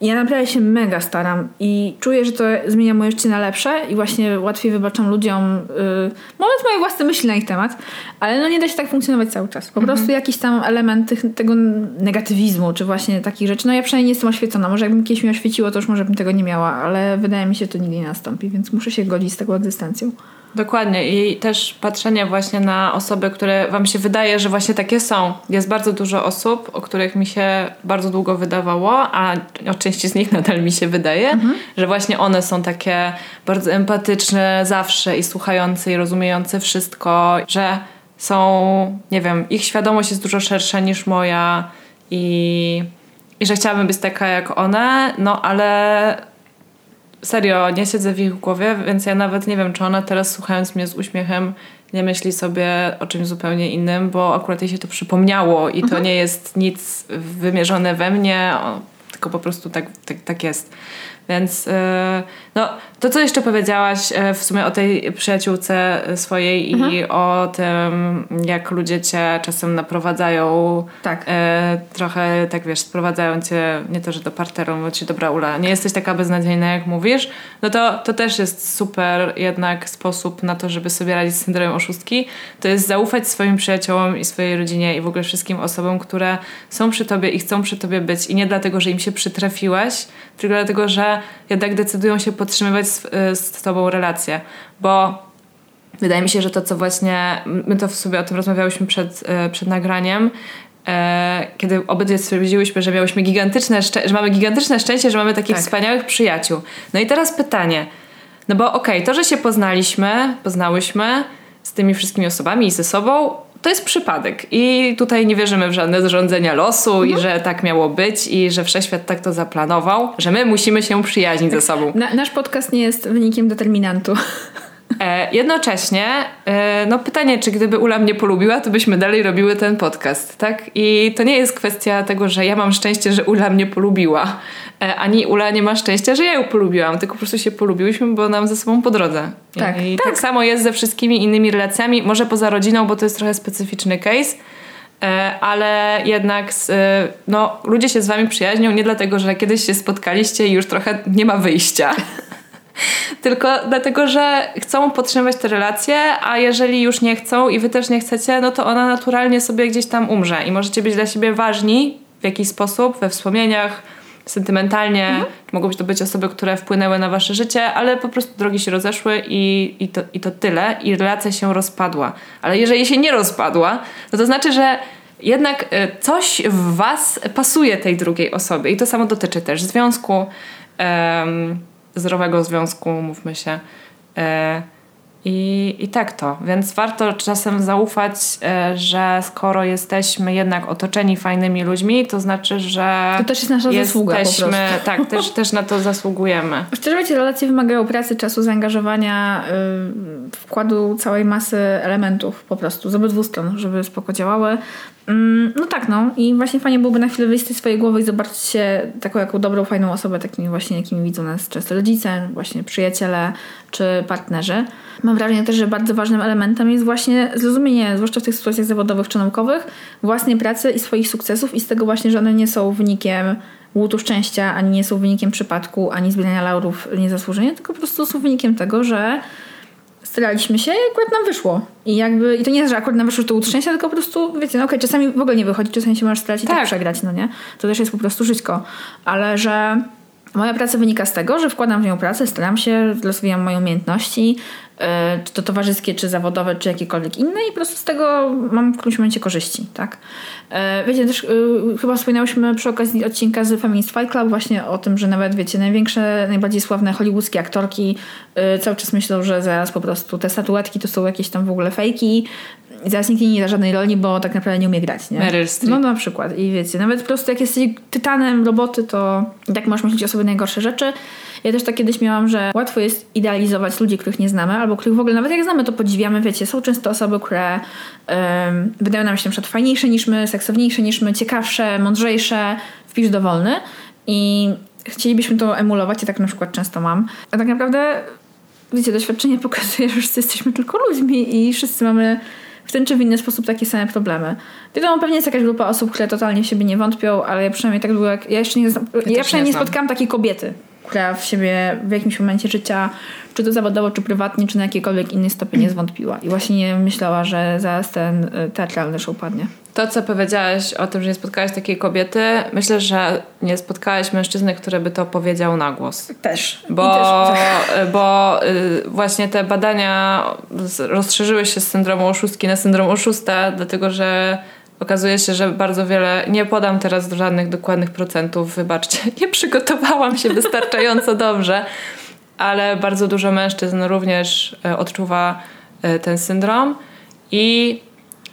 Ja 0.00 0.14
naprawdę 0.14 0.46
się 0.46 0.60
mega 0.60 1.00
staram 1.00 1.48
i 1.60 1.96
czuję, 2.00 2.24
że 2.24 2.32
to 2.32 2.44
zmienia 2.66 2.94
moje 2.94 3.10
życie 3.10 3.28
na 3.28 3.38
lepsze 3.38 3.80
i 3.90 3.94
właśnie 3.94 4.40
łatwiej 4.40 4.72
wybaczam 4.72 5.10
ludziom 5.10 5.42
yy, 5.68 6.10
nawet 6.38 6.64
moje 6.64 6.78
własne 6.78 7.04
myśli 7.04 7.28
na 7.28 7.34
ich 7.34 7.46
temat, 7.46 7.78
ale 8.20 8.40
no 8.40 8.48
nie 8.48 8.60
da 8.60 8.68
się 8.68 8.74
tak 8.76 8.88
funkcjonować 8.88 9.28
cały 9.32 9.48
czas. 9.48 9.70
Po 9.70 9.80
prostu 9.80 10.12
jakiś 10.12 10.36
tam 10.36 10.62
element 10.64 11.08
tych, 11.08 11.34
tego 11.34 11.54
negatywizmu, 12.00 12.72
czy 12.72 12.84
właśnie 12.84 13.20
takich 13.20 13.48
rzeczy. 13.48 13.66
No 13.66 13.72
ja 13.72 13.82
przynajmniej 13.82 14.04
nie 14.06 14.12
jestem 14.12 14.28
oświecona. 14.28 14.68
Może 14.68 14.84
jakbym 14.84 15.04
kiedyś 15.04 15.22
mnie 15.22 15.32
oświeciło, 15.32 15.70
to 15.70 15.78
już 15.78 15.88
może 15.88 16.04
bym 16.04 16.14
tego 16.14 16.32
nie 16.32 16.44
miała, 16.44 16.72
ale 16.72 17.16
wydaje 17.16 17.46
mi 17.46 17.54
się, 17.54 17.64
że 17.64 17.72
to 17.72 17.78
nigdy 17.78 17.96
nie 17.96 18.06
nastąpi, 18.06 18.50
więc 18.50 18.72
muszę 18.72 18.90
się 18.90 19.04
godzić 19.04 19.32
z 19.32 19.36
taką 19.36 19.54
egzystencją. 19.54 20.12
Dokładnie 20.54 21.08
i 21.08 21.36
też 21.36 21.74
patrzenie 21.80 22.26
właśnie 22.26 22.60
na 22.60 22.94
osoby, 22.94 23.30
które 23.30 23.68
wam 23.70 23.86
się 23.86 23.98
wydaje, 23.98 24.38
że 24.38 24.48
właśnie 24.48 24.74
takie 24.74 25.00
są. 25.00 25.32
Jest 25.50 25.68
bardzo 25.68 25.92
dużo 25.92 26.24
osób, 26.24 26.70
o 26.72 26.80
których 26.80 27.16
mi 27.16 27.26
się 27.26 27.70
bardzo 27.84 28.10
długo 28.10 28.36
wydawało, 28.36 28.92
a 29.12 29.34
o 29.70 29.74
części 29.74 30.08
z 30.08 30.14
nich 30.14 30.32
nadal 30.38 30.62
mi 30.62 30.72
się 30.72 30.88
wydaje, 30.88 31.38
że 31.76 31.86
właśnie 31.86 32.18
one 32.18 32.42
są 32.42 32.62
takie 32.62 33.12
bardzo 33.46 33.72
empatyczne 33.72 34.62
zawsze 34.66 35.18
i 35.18 35.22
słuchające 35.22 35.92
i 35.92 35.96
rozumiejące 35.96 36.60
wszystko, 36.60 37.36
że 37.48 37.78
są, 38.18 38.98
nie 39.10 39.20
wiem, 39.20 39.48
ich 39.50 39.64
świadomość 39.64 40.10
jest 40.10 40.22
dużo 40.22 40.40
szersza 40.40 40.80
niż 40.80 41.06
moja 41.06 41.70
i, 42.10 42.82
i 43.40 43.46
że 43.46 43.54
chciałabym 43.54 43.86
być 43.86 43.96
taka 43.96 44.26
jak 44.26 44.58
one, 44.58 45.14
no 45.18 45.42
ale 45.42 46.28
serio, 47.22 47.70
nie 47.70 47.86
siedzę 47.86 48.12
w 48.12 48.20
ich 48.20 48.40
głowie, 48.40 48.76
więc 48.86 49.06
ja 49.06 49.14
nawet 49.14 49.46
nie 49.46 49.56
wiem, 49.56 49.72
czy 49.72 49.84
ona 49.84 50.02
teraz 50.02 50.30
słuchając 50.30 50.74
mnie 50.74 50.86
z 50.86 50.94
uśmiechem 50.94 51.54
nie 51.92 52.02
myśli 52.02 52.32
sobie 52.32 52.96
o 53.00 53.06
czymś 53.06 53.26
zupełnie 53.26 53.70
innym, 53.70 54.10
bo 54.10 54.34
akurat 54.34 54.62
jej 54.62 54.68
się 54.68 54.78
to 54.78 54.88
przypomniało 54.88 55.68
i 55.68 55.82
to 55.82 55.98
nie 55.98 56.14
jest 56.14 56.56
nic 56.56 57.04
wymierzone 57.18 57.94
we 57.94 58.10
mnie, 58.10 58.54
o, 58.62 58.80
tylko 59.12 59.30
po 59.30 59.38
prostu 59.38 59.70
tak, 59.70 59.86
tak, 60.04 60.16
tak 60.24 60.44
jest. 60.44 60.72
Więc 61.28 61.66
yy, 61.66 61.72
no, 62.58 62.68
to, 63.00 63.10
co 63.10 63.20
jeszcze 63.20 63.42
powiedziałaś 63.42 64.10
yy, 64.10 64.34
w 64.34 64.44
sumie 64.44 64.66
o 64.66 64.70
tej 64.70 65.12
przyjaciółce 65.12 66.02
swojej 66.14 66.70
i 66.70 67.08
o 67.08 67.52
tym, 67.56 68.26
jak 68.46 68.70
ludzie 68.70 69.00
cię 69.00 69.40
czasem 69.42 69.74
naprowadzają 69.74 70.84
Tak. 71.02 71.24
e, 71.28 71.80
trochę, 71.92 72.46
tak 72.50 72.66
wiesz, 72.66 72.78
sprowadzają 72.78 73.42
cię 73.42 73.82
nie 73.88 74.00
to, 74.00 74.12
że 74.12 74.20
do 74.20 74.30
parteru, 74.30 74.76
bo 74.76 74.90
ci 74.90 75.06
dobra 75.06 75.30
Ula, 75.30 75.58
nie 75.58 75.68
jesteś 75.68 75.92
taka 75.92 76.14
beznadziejna 76.14 76.66
jak 76.66 76.86
mówisz, 76.86 77.30
no 77.62 77.70
to, 77.70 77.98
to 77.98 78.14
też 78.14 78.38
jest 78.38 78.76
super 78.76 79.32
jednak 79.36 79.88
sposób 79.88 80.42
na 80.42 80.56
to, 80.56 80.68
żeby 80.68 80.90
sobie 80.90 81.14
radzić 81.14 81.34
z 81.34 81.44
syndromem 81.44 81.74
oszustki. 81.76 82.26
To 82.60 82.68
jest 82.68 82.86
zaufać 82.86 83.28
swoim 83.28 83.56
przyjaciołom 83.56 84.18
i 84.18 84.24
swojej 84.24 84.56
rodzinie 84.56 84.96
i 84.96 85.00
w 85.00 85.06
ogóle 85.06 85.24
wszystkim 85.24 85.60
osobom, 85.60 85.98
które 85.98 86.38
są 86.70 86.90
przy 86.90 87.04
tobie 87.04 87.28
i 87.28 87.38
chcą 87.38 87.62
przy 87.62 87.76
tobie 87.76 88.00
być 88.00 88.26
i 88.26 88.34
nie 88.34 88.46
dlatego, 88.46 88.80
że 88.80 88.90
im 88.90 88.98
się 88.98 89.12
przytrafiłaś, 89.12 90.06
tylko 90.36 90.54
dlatego, 90.54 90.88
że 90.88 91.20
jednak 91.50 91.74
decydują 91.74 92.18
się 92.18 92.32
podtrzymywać 92.48 92.88
z, 92.88 93.02
z 93.40 93.62
tobą 93.62 93.90
relacje, 93.90 94.40
bo 94.80 95.28
Wydaje 96.00 96.22
mi 96.22 96.28
się, 96.28 96.42
że 96.42 96.50
to, 96.50 96.62
co 96.62 96.76
właśnie, 96.76 97.42
my 97.46 97.76
to 97.76 97.88
w 97.88 97.94
sobie 97.94 98.20
o 98.20 98.22
tym 98.22 98.36
rozmawiałyśmy 98.36 98.86
przed, 98.86 99.24
e, 99.26 99.50
przed 99.50 99.68
nagraniem, 99.68 100.30
e, 100.88 101.46
kiedy 101.58 101.86
obydwie 101.86 102.18
stwierdziłyśmy, 102.18 102.82
że 102.82 102.92
miałyśmy 102.92 103.22
gigantyczne, 103.22 103.82
że 103.82 104.14
mamy 104.14 104.30
gigantyczne 104.30 104.80
szczęście, 104.80 105.10
że 105.10 105.18
mamy 105.18 105.34
takich 105.34 105.56
Tak. 105.56 105.64
wspaniałych 105.64 106.06
przyjaciół. 106.06 106.60
No 106.94 107.00
i 107.00 107.06
teraz 107.06 107.32
pytanie, 107.32 107.86
no 108.48 108.54
bo 108.54 108.72
okej, 108.72 109.04
to, 109.04 109.14
że 109.14 109.24
się 109.24 109.36
poznaliśmy, 109.36 110.36
poznałyśmy 110.44 111.24
z 111.62 111.72
tymi 111.72 111.94
wszystkimi 111.94 112.26
osobami 112.26 112.66
i 112.66 112.70
ze 112.70 112.84
sobą, 112.84 113.34
to 113.62 113.68
jest 113.68 113.84
przypadek. 113.84 114.46
I 114.50 114.94
tutaj 114.98 115.26
nie 115.26 115.36
wierzymy 115.36 115.68
w 115.68 115.72
żadne 115.72 116.02
zrządzenia 116.02 116.54
losu 116.54 117.04
i 117.04 117.18
że 117.18 117.40
tak 117.40 117.62
miało 117.62 117.88
być 117.88 118.26
i 118.26 118.50
że 118.50 118.64
wszechświat 118.64 119.06
tak 119.06 119.20
to 119.20 119.32
zaplanował, 119.32 120.12
że 120.18 120.30
my 120.30 120.46
musimy 120.46 120.82
się 120.82 121.02
przyjaźnić 121.02 121.52
ze 121.52 121.60
sobą. 121.60 121.92
Na, 121.94 122.14
nasz 122.14 122.30
podcast 122.30 122.72
nie 122.72 122.82
jest 122.82 123.08
wynikiem 123.08 123.48
determinantu. 123.48 124.14
E, 125.00 125.34
jednocześnie, 125.34 126.06
e, 126.44 126.86
no 126.86 126.98
pytanie, 126.98 127.38
czy 127.38 127.50
gdyby 127.50 127.78
Ula 127.78 127.98
mnie 127.98 128.14
polubiła, 128.14 128.60
to 128.60 128.70
byśmy 128.70 128.98
dalej 128.98 129.22
robiły 129.22 129.56
ten 129.56 129.76
podcast, 129.76 130.38
tak? 130.38 130.70
I 130.74 131.14
to 131.16 131.22
nie 131.22 131.36
jest 131.36 131.52
kwestia 131.52 132.02
tego, 132.02 132.28
że 132.28 132.46
ja 132.46 132.56
mam 132.56 132.72
szczęście, 132.72 133.12
że 133.12 133.24
Ula 133.24 133.50
mnie 133.50 133.66
polubiła, 133.66 134.36
ani 134.80 135.26
Ula 135.26 135.50
nie 135.50 135.62
ma 135.62 135.76
szczęścia, 135.76 136.14
że 136.14 136.24
ja 136.24 136.32
ją 136.32 136.44
polubiłam, 136.44 136.98
tylko 136.98 137.14
po 137.14 137.18
prostu 137.18 137.38
się 137.38 137.50
polubiłyśmy, 137.50 138.06
bo 138.06 138.28
nam 138.28 138.48
ze 138.48 138.56
sobą 138.56 138.82
po 138.82 138.90
drodze. 138.90 139.30
Tak, 139.54 139.82
I 139.82 139.96
tak. 139.96 140.06
tak 140.06 140.18
samo 140.18 140.42
jest 140.42 140.62
ze 140.62 140.72
wszystkimi 140.72 141.22
innymi 141.22 141.50
relacjami, 141.50 142.02
może 142.02 142.26
poza 142.26 142.50
rodziną, 142.50 142.86
bo 142.86 142.96
to 142.96 143.04
jest 143.04 143.16
trochę 143.16 143.34
specyficzny 143.34 143.98
case, 143.98 144.36
E, 145.02 145.40
ale 145.40 146.00
jednak 146.04 146.52
e, 146.68 147.08
no, 147.28 147.58
ludzie 147.64 147.88
się 147.88 148.02
z 148.02 148.06
wami 148.06 148.28
przyjaźnią 148.28 148.70
nie 148.70 148.84
dlatego, 148.84 149.18
że 149.18 149.34
kiedyś 149.34 149.66
się 149.66 149.74
spotkaliście 149.74 150.46
i 150.46 150.52
już 150.52 150.66
trochę 150.66 150.98
nie 151.06 151.24
ma 151.24 151.36
wyjścia. 151.36 151.94
Tylko 153.22 153.48
dlatego, 153.68 154.06
że 154.06 154.52
chcą 154.60 154.90
podtrzymywać 154.90 155.36
te 155.36 155.48
relacje, 155.48 155.96
a 156.22 156.38
jeżeli 156.38 156.82
już 156.82 157.00
nie 157.00 157.16
chcą 157.16 157.48
i 157.48 157.58
wy 157.58 157.70
też 157.70 157.88
nie 157.88 158.00
chcecie, 158.00 158.40
no 158.40 158.50
to 158.50 158.66
ona 158.66 158.86
naturalnie 158.86 159.40
sobie 159.40 159.68
gdzieś 159.68 159.86
tam 159.86 160.10
umrze 160.10 160.44
i 160.46 160.52
możecie 160.52 160.82
być 160.82 160.94
dla 160.94 161.06
siebie 161.06 161.32
ważni 161.32 161.98
w 162.20 162.24
jakiś 162.24 162.48
sposób, 162.48 163.00
we 163.00 163.08
wspomnieniach, 163.08 163.82
sentymentalnie. 164.30 165.08
Mhm. 165.08 165.26
Mogą 165.52 165.68
być 165.68 165.78
to 165.78 165.84
być 165.84 166.02
osoby, 166.02 166.28
które 166.28 166.56
wpłynęły 166.56 166.98
na 166.98 167.08
wasze 167.08 167.34
życie, 167.34 167.74
ale 167.74 167.96
po 167.96 168.08
prostu 168.08 168.38
drogi 168.38 168.58
się 168.58 168.70
rozeszły 168.70 169.22
i, 169.28 169.76
i, 169.80 169.88
to, 169.88 170.00
i 170.12 170.20
to 170.20 170.30
tyle. 170.30 170.76
I 170.82 170.96
relacja 170.96 171.32
się 171.32 171.54
rozpadła. 171.54 172.12
Ale 172.42 172.58
jeżeli 172.58 172.86
się 172.86 172.96
nie 172.96 173.12
rozpadła, 173.12 173.78
no 174.12 174.18
to 174.18 174.26
znaczy, 174.26 174.52
że 174.52 174.78
jednak 175.20 175.66
e, 175.70 175.98
coś 176.00 176.42
w 176.48 176.76
was 176.76 177.20
pasuje 177.34 177.76
tej 177.76 177.96
drugiej 177.96 178.30
osobie. 178.30 178.70
I 178.70 178.76
to 178.76 178.86
samo 178.86 179.06
dotyczy 179.06 179.40
też 179.40 179.62
związku, 179.62 180.26
um, 180.78 181.58
zdrowego 181.94 182.44
związku, 182.44 182.90
mówmy 182.90 183.34
się. 183.34 183.58
E, 184.16 184.62
i, 185.24 185.76
I 185.78 185.88
tak 185.88 186.12
to, 186.12 186.38
więc 186.44 186.72
warto 186.72 187.12
czasem 187.12 187.62
zaufać, 187.62 188.14
e, 188.42 188.76
że 188.76 189.20
skoro 189.22 189.64
jesteśmy 189.64 190.34
jednak 190.34 190.68
otoczeni 190.68 191.16
fajnymi 191.16 191.64
ludźmi, 191.64 192.06
to 192.06 192.20
znaczy, 192.20 192.60
że. 192.60 193.14
To 193.18 193.24
też 193.24 193.38
jest 193.38 193.50
nasza 193.50 193.72
zasługa. 193.72 194.16
Po 194.16 194.22
prostu. 194.22 194.44
Tak, 194.84 195.06
też, 195.06 195.30
też 195.38 195.52
na 195.52 195.62
to 195.62 195.80
zasługujemy. 195.80 196.64
Szczerze 196.74 196.96
mówiąc, 196.96 197.10
relacje 197.10 197.48
wymagają 197.48 197.86
pracy, 197.86 198.16
czasu, 198.16 198.42
zaangażowania, 198.42 199.44
yy, 200.24 200.30
wkładu 200.30 200.96
całej 201.00 201.24
masy 201.24 201.56
elementów 201.56 202.44
po 202.44 202.56
prostu 202.56 202.90
z 202.90 202.94
obydwu 202.94 203.22
stron, 203.22 203.58
żeby 203.58 203.84
spoko 203.84 204.12
działały. 204.12 204.58
Mm, 205.08 205.52
no 205.56 205.66
tak, 205.66 205.88
no 205.88 206.10
i 206.16 206.34
właśnie 206.34 206.60
fajnie 206.60 206.78
byłoby 206.78 206.98
na 206.98 207.08
chwilę 207.08 207.28
wyjść 207.28 207.46
z 207.46 207.56
swojej 207.56 207.78
głowy 207.78 208.00
i 208.00 208.04
zobaczyć 208.04 208.36
się 208.36 208.92
taką 209.00 209.18
jaką 209.18 209.38
dobrą, 209.38 209.64
fajną 209.64 209.92
osobę, 209.92 210.18
takimi 210.18 210.48
właśnie, 210.48 210.76
jakimi 210.76 211.02
widzą 211.02 211.22
nas 211.22 211.48
często 211.48 211.74
rodzice, 211.74 212.28
właśnie 212.32 212.64
przyjaciele 212.64 213.32
czy 213.70 213.84
partnerzy. 214.08 214.64
Mam 215.02 215.16
wrażenie 215.16 215.44
też, 215.44 215.56
że 215.56 215.66
bardzo 215.66 215.94
ważnym 215.94 216.20
elementem 216.20 216.70
jest 216.70 216.84
właśnie 216.84 217.30
zrozumienie, 217.34 217.92
zwłaszcza 217.96 218.20
w 218.20 218.22
tych 218.22 218.34
sytuacjach 218.34 218.66
zawodowych 218.66 219.08
czy 219.08 219.18
naukowych, 219.18 219.66
własnej 220.02 220.36
pracy 220.36 220.70
i 220.70 220.78
swoich 220.78 221.08
sukcesów 221.08 221.54
i 221.54 221.60
z 221.60 221.66
tego 221.66 221.84
właśnie, 221.84 222.10
że 222.10 222.18
one 222.18 222.34
nie 222.34 222.46
są 222.46 222.72
wynikiem 222.72 223.36
łutu 223.74 223.98
szczęścia, 223.98 224.54
ani 224.54 224.70
nie 224.70 224.84
są 224.84 224.98
wynikiem 224.98 225.30
przypadku, 225.30 225.92
ani 225.92 226.12
zbierania 226.12 226.42
laurów 226.42 226.88
niezasłużenie, 226.98 227.54
tylko 227.54 227.72
po 227.72 227.78
prostu 227.78 228.06
są 228.06 228.20
wynikiem 228.20 228.54
tego, 228.54 228.84
że 228.84 229.20
staraliśmy 230.10 230.58
się 230.58 230.72
i 230.72 230.90
akurat 230.92 231.12
nam 231.12 231.24
wyszło. 231.24 231.66
I 231.86 231.96
jakby, 231.96 232.36
i 232.36 232.44
to 232.44 232.50
nie 232.50 232.58
jest, 232.58 232.70
że 232.70 232.76
akurat 232.76 232.96
nam 232.96 233.06
wyszło 233.06 233.24
to 233.24 233.34
łód 233.34 233.46
szczęścia, 233.46 233.70
tylko 233.70 233.88
po 233.88 233.96
prostu, 233.96 234.32
wiecie, 234.32 234.58
no 234.58 234.64
okej, 234.64 234.78
okay, 234.78 234.88
czasami 234.88 235.08
w 235.08 235.20
ogóle 235.20 235.36
nie 235.36 235.44
wychodzi, 235.44 235.70
czasami 235.70 235.96
się 235.96 236.06
możesz 236.06 236.24
starać 236.24 236.44
i 236.44 236.46
tak. 236.46 236.56
tak 236.56 236.66
przegrać, 236.66 237.02
no 237.02 237.12
nie? 237.12 237.28
To 237.58 237.68
też 237.68 237.78
jest 237.78 237.92
po 237.92 237.98
prostu 237.98 238.24
żyćko. 238.24 238.62
Ale 239.04 239.38
że 239.38 239.82
Moja 240.34 240.54
praca 240.54 240.78
wynika 240.78 241.06
z 241.06 241.12
tego, 241.12 241.38
że 241.38 241.50
wkładam 241.50 241.82
w 241.82 241.86
nią 241.86 241.98
pracę, 241.98 242.26
staram 242.26 242.56
się, 242.56 242.94
rozwijam 243.04 243.42
moje 243.42 243.58
umiejętności, 243.58 244.36
czy 245.24 245.32
to 245.32 245.42
towarzyskie, 245.42 245.94
czy 245.94 246.08
zawodowe, 246.08 246.56
czy 246.56 246.68
jakiekolwiek 246.68 247.18
inne 247.18 247.40
i 247.44 247.48
po 247.48 247.54
prostu 247.54 247.76
z 247.76 247.84
tego 247.84 248.34
mam 248.52 248.72
w 248.72 248.76
którymś 248.76 248.98
momencie 248.98 249.20
korzyści, 249.20 249.66
tak? 249.74 249.98
E, 250.50 250.84
wiecie, 250.84 251.06
też 251.06 251.24
e, 251.24 251.28
chyba 251.80 251.96
wspominałyśmy 251.96 252.54
przy 252.54 252.68
okazji 252.68 253.04
odcinka 253.04 253.44
z 253.44 253.60
Feminist 253.60 253.90
Fight 253.90 254.10
Club 254.10 254.28
właśnie 254.28 254.64
o 254.64 254.78
tym, 254.78 254.98
że 254.98 255.06
nawet, 255.06 255.34
wiecie, 255.34 255.58
największe, 255.58 256.26
najbardziej 256.28 256.60
sławne 256.60 256.92
hollywoodzkie 256.92 257.40
aktorki 257.40 257.96
cały 258.60 258.76
czas 258.76 258.92
myślą, 258.92 259.22
że 259.22 259.42
zaraz 259.42 259.72
po 259.72 259.80
prostu 259.80 260.18
te 260.18 260.30
statuetki 260.30 260.80
to 260.80 260.88
są 260.88 261.06
jakieś 261.06 261.28
tam 261.28 261.44
w 261.44 261.50
ogóle 261.50 261.70
fejki 261.70 262.24
i 262.84 262.90
zaraz 262.90 263.08
nikt 263.08 263.22
nie 263.22 263.40
da 263.40 263.48
żadnej 263.48 263.72
roli, 263.72 263.96
bo 263.96 264.20
tak 264.20 264.34
naprawdę 264.34 264.58
nie 264.58 264.68
umie 264.68 264.80
grać, 264.80 265.10
nie? 265.10 265.18
Meryl 265.18 265.48
Streep. 265.48 265.70
No 265.70 265.78
na 265.78 265.94
przykład. 265.94 266.38
I 266.38 266.52
wiecie, 266.52 266.78
nawet 266.78 267.00
po 267.00 267.06
prostu 267.06 267.30
jak 267.30 267.40
jesteś 267.40 267.68
tytanem 267.90 268.44
roboty, 268.44 268.84
to 268.84 269.24
tak 269.54 269.66
możesz 269.66 269.84
myśleć 269.84 270.04
o 270.04 270.08
sobie 270.08 270.24
najgorsze 270.24 270.60
rzeczy. 270.60 270.92
Ja 271.44 271.52
też 271.52 271.62
tak 271.62 271.74
kiedyś 271.74 272.00
miałam, 272.00 272.28
że 272.28 272.50
łatwo 272.54 272.80
jest 272.80 273.10
idealizować 273.14 273.80
ludzi, 273.80 273.98
których 273.98 274.18
nie 274.18 274.28
znamy, 274.28 274.52
albo 274.52 274.76
których 274.76 274.96
w 274.96 275.00
ogóle 275.00 275.14
nawet 275.14 275.32
jak 275.32 275.44
znamy, 275.44 275.64
to 275.64 275.72
podziwiamy, 275.72 276.20
wiecie, 276.20 276.46
są 276.46 276.62
często 276.62 276.90
osoby, 276.90 277.20
które 277.20 277.60
um, 278.08 278.74
wydają 278.80 279.04
nam 279.04 279.16
się 279.16 279.28
na 279.28 279.30
przykład 279.30 279.50
fajniejsze 279.50 279.88
niż 279.88 280.06
my, 280.06 280.26
seksowniejsze 280.26 280.82
niż 280.82 281.02
my, 281.02 281.12
ciekawsze, 281.12 281.78
mądrzejsze, 281.78 282.56
wpisz 282.86 283.08
dowolny 283.08 283.54
i 284.06 284.50
chcielibyśmy 284.84 285.36
to 285.36 285.58
emulować 285.58 286.02
i 286.02 286.06
tak 286.06 286.20
na 286.20 286.26
przykład 286.26 286.52
często 286.52 286.80
mam. 286.80 287.08
A 287.30 287.38
tak 287.38 287.48
naprawdę, 287.48 288.00
wiecie, 288.72 288.92
doświadczenie 288.92 289.38
pokazuje, 289.38 289.88
że 289.88 289.94
wszyscy 289.94 290.20
jesteśmy 290.20 290.52
tylko 290.52 290.78
ludźmi 290.88 291.48
i 291.48 291.52
wszyscy 291.52 291.84
mamy 291.84 292.20
w 292.68 292.72
ten 292.72 292.86
czy 292.86 292.96
w 292.96 293.00
inny 293.00 293.18
sposób 293.18 293.46
takie 293.46 293.66
same 293.66 293.86
problemy. 293.86 294.36
Wiadomo, 294.74 294.98
pewnie 294.98 295.14
jest 295.14 295.26
jakaś 295.26 295.42
grupa 295.42 295.66
osób, 295.66 295.90
które 295.90 296.08
totalnie 296.08 296.42
w 296.42 296.46
siebie 296.46 296.64
nie 296.64 296.76
wątpią, 296.76 297.24
ale 297.24 297.44
ja 297.44 297.50
przynajmniej 297.50 297.80
tak 297.80 297.92
długo 297.92 298.06
jak... 298.06 298.30
Ja 298.30 298.38
jeszcze 298.38 298.60
nie, 298.60 298.66
ja, 298.66 298.72
ja 299.06 299.24
przynajmniej 299.24 299.54
nie 299.54 299.60
spotkałam 299.60 299.88
takiej 299.88 300.08
kobiety, 300.08 300.52
która 300.88 301.14
w 301.14 301.24
siebie 301.24 301.80
w 301.84 301.90
jakimś 301.90 302.20
momencie 302.20 302.48
życia, 302.48 302.90
czy 303.34 303.44
to 303.44 303.52
zawodowo, 303.52 303.90
czy 303.90 304.02
prywatnie, 304.02 304.46
czy 304.46 304.56
na 304.56 304.62
jakikolwiek 304.62 305.12
inny 305.12 305.30
stopień 305.30 305.60
nie 305.60 305.70
zwątpiła. 305.70 306.18
I 306.22 306.28
właśnie 306.28 306.56
nie 306.56 306.74
myślała, 306.74 307.24
że 307.24 307.56
zaraz 307.60 307.90
ten 307.90 308.24
y, 308.24 308.50
teatralny 308.54 308.98
show 308.98 309.16
padnie. 309.16 309.46
To, 309.74 309.86
co 309.86 310.02
powiedziałaś 310.02 310.74
o 310.74 310.86
tym, 310.86 311.02
że 311.02 311.08
nie 311.08 311.14
spotkałaś 311.14 311.52
takiej 311.52 311.78
kobiety, 311.78 312.20
myślę, 312.52 312.80
że 312.80 313.22
nie 313.42 313.56
spotkałaś 313.56 314.12
mężczyzny, 314.12 314.54
który 314.54 314.80
by 314.80 314.90
to 314.90 315.06
powiedział 315.06 315.56
na 315.56 315.72
głos. 315.72 316.12
Też. 316.22 316.64
Bo, 316.70 316.94
też. 316.94 317.88
bo 317.92 318.40
y, 318.46 318.82
właśnie 318.86 319.28
te 319.28 319.44
badania 319.44 320.24
rozszerzyły 320.78 321.46
się 321.46 321.60
z 321.60 321.68
syndromu 321.68 322.06
oszustki 322.06 322.48
na 322.48 322.56
syndrom 322.56 322.88
oszusta, 322.90 323.52
dlatego 323.52 323.90
że 323.90 324.38
Okazuje 324.80 325.18
się, 325.18 325.34
że 325.34 325.48
bardzo 325.48 325.86
wiele, 325.86 326.24
nie 326.28 326.46
podam 326.46 326.78
teraz 326.78 327.12
żadnych 327.12 327.48
dokładnych 327.48 327.90
procentów, 327.90 328.54
wybaczcie, 328.54 328.98
nie 329.20 329.28
przygotowałam 329.28 330.18
się 330.18 330.28
wystarczająco 330.28 331.14
dobrze, 331.14 331.64
ale 332.38 332.76
bardzo 332.76 333.08
dużo 333.08 333.32
mężczyzn 333.32 333.82
również 333.82 334.56
e, 334.64 334.78
odczuwa 334.78 335.42
e, 335.82 335.98
ten 335.98 336.18
syndrom 336.18 336.76
i 337.32 337.80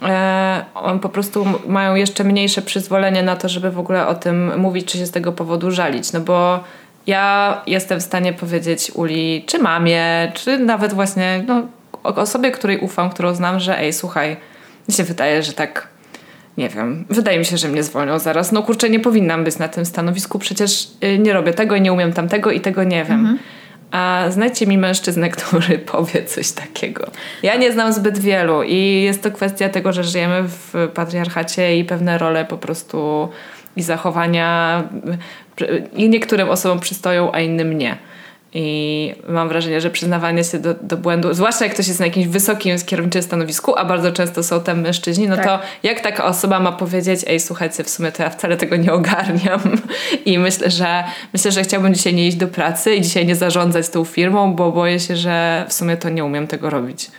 e, 0.02 0.64
on 0.74 1.00
po 1.00 1.08
prostu 1.08 1.46
mają 1.66 1.94
jeszcze 1.94 2.24
mniejsze 2.24 2.62
przyzwolenie 2.62 3.22
na 3.22 3.36
to, 3.36 3.48
żeby 3.48 3.70
w 3.70 3.78
ogóle 3.78 4.06
o 4.06 4.14
tym 4.14 4.60
mówić, 4.60 4.92
czy 4.92 4.98
się 4.98 5.06
z 5.06 5.10
tego 5.10 5.32
powodu 5.32 5.70
żalić. 5.70 6.12
No 6.12 6.20
bo 6.20 6.64
ja 7.06 7.62
jestem 7.66 8.00
w 8.00 8.02
stanie 8.02 8.32
powiedzieć 8.32 8.90
Uli, 8.94 9.44
czy 9.46 9.58
mamie, 9.58 10.32
czy 10.34 10.58
nawet 10.58 10.92
właśnie 10.92 11.44
no, 11.46 11.62
osobie, 12.02 12.50
której 12.50 12.78
ufam, 12.78 13.10
którą 13.10 13.34
znam, 13.34 13.60
że 13.60 13.78
ej, 13.78 13.92
słuchaj, 13.92 14.36
mi 14.88 14.94
się 14.94 15.04
wydaje, 15.04 15.42
że 15.42 15.52
tak 15.52 15.95
nie 16.58 16.68
wiem, 16.68 17.04
wydaje 17.10 17.38
mi 17.38 17.44
się, 17.44 17.56
że 17.56 17.68
mnie 17.68 17.82
zwolnią 17.82 18.18
zaraz. 18.18 18.52
No 18.52 18.62
kurczę, 18.62 18.90
nie 18.90 19.00
powinnam 19.00 19.44
być 19.44 19.58
na 19.58 19.68
tym 19.68 19.86
stanowisku, 19.86 20.38
przecież 20.38 20.88
y, 21.04 21.18
nie 21.18 21.32
robię 21.32 21.54
tego 21.54 21.76
i 21.76 21.80
nie 21.80 21.92
umiem 21.92 22.12
tamtego 22.12 22.50
i 22.50 22.60
tego 22.60 22.84
nie 22.84 23.04
wiem. 23.04 23.20
Mhm. 23.20 23.38
A 23.90 24.24
znajdźcie 24.30 24.66
mi 24.66 24.78
mężczyznę, 24.78 25.28
który 25.36 25.78
powie 25.78 26.24
coś 26.24 26.52
takiego. 26.52 27.06
Ja 27.42 27.56
nie 27.56 27.72
znam 27.72 27.92
zbyt 27.92 28.18
wielu 28.18 28.62
i 28.62 29.02
jest 29.02 29.22
to 29.22 29.30
kwestia 29.30 29.68
tego, 29.68 29.92
że 29.92 30.04
żyjemy 30.04 30.42
w 30.48 30.88
patriarchacie 30.94 31.78
i 31.78 31.84
pewne 31.84 32.18
role 32.18 32.44
po 32.44 32.58
prostu 32.58 33.28
i 33.76 33.82
zachowania 33.82 34.82
y, 35.60 35.88
i 35.96 36.08
niektórym 36.08 36.48
osobom 36.48 36.80
przystoją, 36.80 37.32
a 37.32 37.40
innym 37.40 37.78
nie. 37.78 37.96
I 38.58 39.14
mam 39.28 39.48
wrażenie, 39.48 39.80
że 39.80 39.90
przyznawanie 39.90 40.44
się 40.44 40.58
do, 40.58 40.74
do 40.74 40.96
błędu, 40.96 41.34
zwłaszcza 41.34 41.64
jak 41.64 41.74
ktoś 41.74 41.88
jest 41.88 42.00
na 42.00 42.06
jakimś 42.06 42.26
wysokim 42.26 42.76
kierowniczym 42.86 43.22
stanowisku, 43.22 43.76
a 43.76 43.84
bardzo 43.84 44.12
często 44.12 44.42
są 44.42 44.60
tam 44.60 44.80
mężczyźni, 44.80 45.28
no 45.28 45.36
tak. 45.36 45.44
to 45.44 45.58
jak 45.82 46.00
taka 46.00 46.24
osoba 46.24 46.60
ma 46.60 46.72
powiedzieć, 46.72 47.20
ej 47.26 47.40
słuchajcie, 47.40 47.84
w 47.84 47.90
sumie 47.90 48.12
to 48.12 48.22
ja 48.22 48.30
wcale 48.30 48.56
tego 48.56 48.76
nie 48.76 48.92
ogarniam 48.92 49.60
i 50.24 50.38
myślę, 50.38 50.70
że 50.70 51.04
myślę, 51.32 51.52
że 51.52 51.62
chciałbym 51.62 51.94
dzisiaj 51.94 52.14
nie 52.14 52.28
iść 52.28 52.36
do 52.36 52.48
pracy 52.48 52.94
i 52.94 53.00
dzisiaj 53.00 53.26
nie 53.26 53.36
zarządzać 53.36 53.88
tą 53.88 54.04
firmą, 54.04 54.54
bo 54.54 54.72
boję 54.72 55.00
się, 55.00 55.16
że 55.16 55.66
w 55.68 55.72
sumie 55.72 55.96
to 55.96 56.08
nie 56.08 56.24
umiem 56.24 56.46
tego 56.46 56.70
robić. 56.70 57.10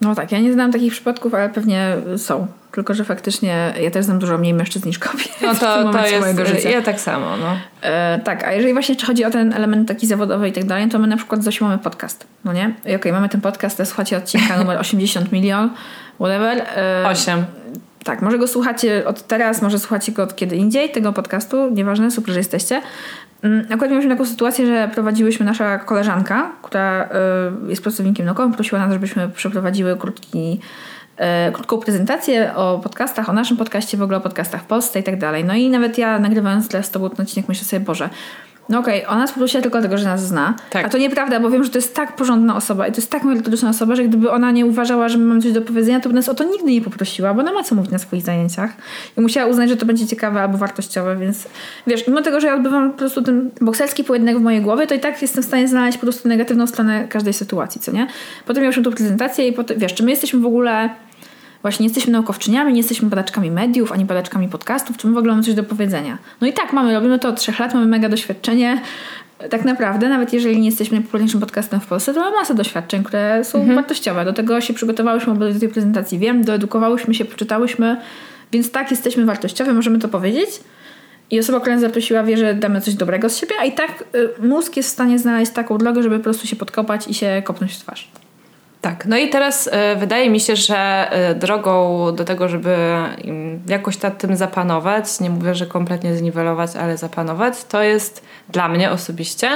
No 0.00 0.14
tak, 0.14 0.32
ja 0.32 0.38
nie 0.38 0.52
znam 0.52 0.72
takich 0.72 0.92
przypadków, 0.92 1.34
ale 1.34 1.50
pewnie 1.50 1.96
są. 2.16 2.46
Tylko, 2.72 2.94
że 2.94 3.04
faktycznie 3.04 3.74
ja 3.80 3.90
też 3.90 4.04
znam 4.04 4.18
dużo 4.18 4.38
mniej 4.38 4.54
mężczyzn 4.54 4.88
niż 4.88 4.98
kobiet. 4.98 5.28
No 5.42 5.54
to, 5.54 5.92
to 5.92 6.06
jest, 6.06 6.20
mojego 6.20 6.46
życia. 6.46 6.70
ja 6.70 6.82
tak 6.82 7.00
samo. 7.00 7.36
No. 7.36 7.56
E, 7.82 8.20
tak, 8.24 8.44
a 8.44 8.52
jeżeli 8.52 8.72
właśnie 8.72 8.96
chodzi 9.06 9.24
o 9.24 9.30
ten 9.30 9.52
element 9.52 9.88
taki 9.88 10.06
zawodowy 10.06 10.48
i 10.48 10.52
tak 10.52 10.64
dalej, 10.64 10.88
to 10.88 10.98
my 10.98 11.06
na 11.06 11.16
przykład 11.16 11.40
z 11.40 11.44
Zosią 11.44 11.64
mamy 11.64 11.78
podcast, 11.78 12.26
no 12.44 12.52
nie? 12.52 12.74
I 12.78 12.80
okej, 12.80 12.96
okay, 12.96 13.12
mamy 13.12 13.28
ten 13.28 13.40
podcast, 13.40 13.76
to 13.76 13.86
słuchacie 13.86 14.16
odcinka 14.16 14.58
numer 14.58 14.78
80 14.86 15.32
milion, 15.32 15.70
whatever. 16.14 16.64
E, 16.76 17.08
8. 17.08 17.44
tak, 18.04 18.22
może 18.22 18.38
go 18.38 18.48
słuchacie 18.48 19.06
od 19.06 19.26
teraz, 19.26 19.62
może 19.62 19.78
słuchacie 19.78 20.12
go 20.12 20.22
od 20.22 20.36
kiedy 20.36 20.56
indziej, 20.56 20.90
tego 20.90 21.12
podcastu, 21.12 21.70
nieważne, 21.70 22.10
super, 22.10 22.32
że 22.32 22.40
jesteście. 22.40 22.82
Mm, 23.42 23.66
Akurat 23.70 23.90
mieliśmy 23.90 24.10
taką 24.10 24.26
sytuację, 24.26 24.66
że 24.66 24.90
prowadziłyśmy 24.94 25.46
nasza 25.46 25.78
koleżanka, 25.78 26.52
która 26.62 27.08
y, 27.66 27.70
jest 27.70 27.82
pracownikiem 27.82 28.26
naukowym, 28.26 28.52
prosiła 28.52 28.80
nas, 28.80 28.92
żebyśmy 28.92 29.28
przeprowadziły 29.28 29.96
krótki, 29.96 30.60
krótką 31.52 31.78
prezentację 31.78 32.54
o 32.54 32.80
podcastach, 32.82 33.28
o 33.28 33.32
naszym 33.32 33.56
podcaście, 33.56 33.96
w 33.96 34.02
ogóle 34.02 34.18
o 34.18 34.20
podcastach 34.20 34.62
w 34.62 34.64
Polsce 34.64 35.00
i 35.00 35.02
tak 35.02 35.18
dalej. 35.18 35.44
No 35.44 35.54
i 35.54 35.70
nawet 35.70 35.98
ja 35.98 36.18
nagrywając 36.18 36.68
teraz 36.68 36.90
to 36.90 36.98
był 36.98 37.08
ten 37.08 37.26
odcinek 37.26 37.48
myślę 37.48 37.64
sobie, 37.64 37.80
Boże, 37.80 38.10
no 38.68 38.78
okej, 38.78 39.06
ona 39.06 39.18
nas 39.18 39.32
poprosiła 39.32 39.62
tylko 39.62 39.78
dlatego, 39.78 39.98
że 39.98 40.04
nas 40.04 40.26
zna. 40.26 40.54
Tak. 40.70 40.86
A 40.86 40.88
to 40.88 40.98
nieprawda, 40.98 41.40
bo 41.40 41.50
wiem, 41.50 41.64
że 41.64 41.70
to 41.70 41.78
jest 41.78 41.94
tak 41.94 42.16
porządna 42.16 42.56
osoba 42.56 42.86
i 42.86 42.92
to 42.92 42.96
jest 42.96 43.10
tak 43.10 43.24
merytoryczna 43.24 43.70
osoba, 43.70 43.96
że 43.96 44.04
gdyby 44.04 44.30
ona 44.30 44.50
nie 44.50 44.66
uważała, 44.66 45.08
że 45.08 45.18
my 45.18 45.24
mamy 45.24 45.42
coś 45.42 45.52
do 45.52 45.62
powiedzenia, 45.62 46.00
to 46.00 46.08
by 46.08 46.14
nas 46.14 46.28
o 46.28 46.34
to 46.34 46.44
nigdy 46.44 46.72
nie 46.72 46.80
poprosiła, 46.80 47.34
bo 47.34 47.40
ona 47.40 47.52
ma 47.52 47.62
co 47.62 47.74
mówić 47.74 47.90
na 47.90 47.98
swoich 47.98 48.22
zajęciach. 48.22 48.70
I 49.18 49.20
musiała 49.20 49.50
uznać, 49.50 49.68
że 49.68 49.76
to 49.76 49.86
będzie 49.86 50.06
ciekawe 50.06 50.42
albo 50.42 50.58
wartościowe, 50.58 51.16
więc 51.16 51.48
wiesz, 51.86 52.06
mimo 52.06 52.22
tego, 52.22 52.40
że 52.40 52.46
ja 52.46 52.54
odbywam 52.54 52.90
po 52.92 52.98
prostu 52.98 53.22
ten 53.22 53.50
bokserski 53.60 54.04
pojedynek 54.04 54.38
w 54.38 54.40
mojej 54.40 54.60
głowie, 54.60 54.86
to 54.86 54.94
i 54.94 55.00
tak 55.00 55.22
jestem 55.22 55.42
w 55.42 55.46
stanie 55.46 55.68
znaleźć 55.68 55.98
po 55.98 56.02
prostu 56.06 56.28
negatywną 56.28 56.66
stronę 56.66 57.08
każdej 57.08 57.32
sytuacji, 57.32 57.80
co 57.80 57.92
nie? 57.92 58.06
Potem 58.46 58.62
mieliśmy 58.62 58.82
tu 58.82 58.90
prezentację 58.90 59.48
i 59.48 59.52
potem, 59.52 59.78
wiesz, 59.78 59.94
czy 59.94 60.02
my 60.02 60.10
jesteśmy 60.10 60.40
w 60.40 60.46
ogóle 60.46 60.90
Właśnie 61.62 61.84
nie 61.84 61.88
jesteśmy 61.88 62.12
naukowczyniami, 62.12 62.72
nie 62.72 62.78
jesteśmy 62.78 63.08
badaczkami 63.08 63.50
mediów, 63.50 63.92
ani 63.92 64.04
badaczkami 64.04 64.48
podcastów, 64.48 64.96
czy 64.96 65.06
my 65.06 65.14
w 65.14 65.16
ogóle 65.16 65.32
mamy 65.32 65.44
coś 65.44 65.54
do 65.54 65.64
powiedzenia. 65.64 66.18
No 66.40 66.46
i 66.46 66.52
tak, 66.52 66.72
mamy, 66.72 66.94
robimy 66.94 67.18
to 67.18 67.28
od 67.28 67.36
trzech 67.36 67.58
lat, 67.58 67.74
mamy 67.74 67.86
mega 67.86 68.08
doświadczenie. 68.08 68.80
Tak 69.50 69.64
naprawdę, 69.64 70.08
nawet 70.08 70.32
jeżeli 70.32 70.60
nie 70.60 70.66
jesteśmy 70.66 70.96
najpopularniejszym 70.96 71.40
podcastem 71.40 71.80
w 71.80 71.86
Polsce, 71.86 72.14
to 72.14 72.20
mamy 72.20 72.36
masę 72.36 72.54
doświadczeń, 72.54 73.04
które 73.04 73.44
są 73.44 73.74
wartościowe. 73.74 74.24
Do 74.24 74.32
tego 74.32 74.60
się 74.60 74.74
przygotowałyśmy 74.74 75.34
do 75.34 75.60
tej 75.60 75.68
prezentacji, 75.68 76.18
wiem, 76.18 76.44
doedukowałyśmy 76.44 77.14
się, 77.14 77.24
poczytałyśmy, 77.24 77.96
więc 78.52 78.70
tak, 78.70 78.90
jesteśmy 78.90 79.24
wartościowe, 79.24 79.72
możemy 79.72 79.98
to 79.98 80.08
powiedzieć. 80.08 80.50
I 81.30 81.38
osoba, 81.38 81.60
która 81.60 81.74
nas 81.74 81.82
zaprosiła, 81.82 82.22
wie, 82.22 82.36
że 82.36 82.54
damy 82.54 82.80
coś 82.80 82.94
dobrego 82.94 83.28
z 83.30 83.36
siebie, 83.36 83.54
a 83.60 83.64
i 83.64 83.72
tak 83.72 84.04
y, 84.40 84.46
mózg 84.46 84.76
jest 84.76 84.88
w 84.88 84.92
stanie 84.92 85.18
znaleźć 85.18 85.52
taką 85.52 85.78
drogę, 85.78 86.02
żeby 86.02 86.18
po 86.18 86.24
prostu 86.24 86.46
się 86.46 86.56
podkopać 86.56 87.08
i 87.08 87.14
się 87.14 87.42
kopnąć 87.44 87.72
w 87.72 87.78
twarz. 87.78 88.10
Tak, 88.82 89.06
no 89.06 89.16
i 89.16 89.28
teraz 89.28 89.68
e, 89.72 89.96
wydaje 89.96 90.30
mi 90.30 90.40
się, 90.40 90.56
że 90.56 90.76
e, 91.10 91.34
drogą 91.34 92.06
do 92.14 92.24
tego, 92.24 92.48
żeby 92.48 92.76
jakoś 93.66 94.02
nad 94.02 94.18
tym 94.18 94.36
zapanować, 94.36 95.20
nie 95.20 95.30
mówię, 95.30 95.54
że 95.54 95.66
kompletnie 95.66 96.16
zniwelować, 96.16 96.76
ale 96.76 96.96
zapanować, 96.96 97.64
to 97.64 97.82
jest 97.82 98.24
dla 98.48 98.68
mnie 98.68 98.90
osobiście 98.90 99.48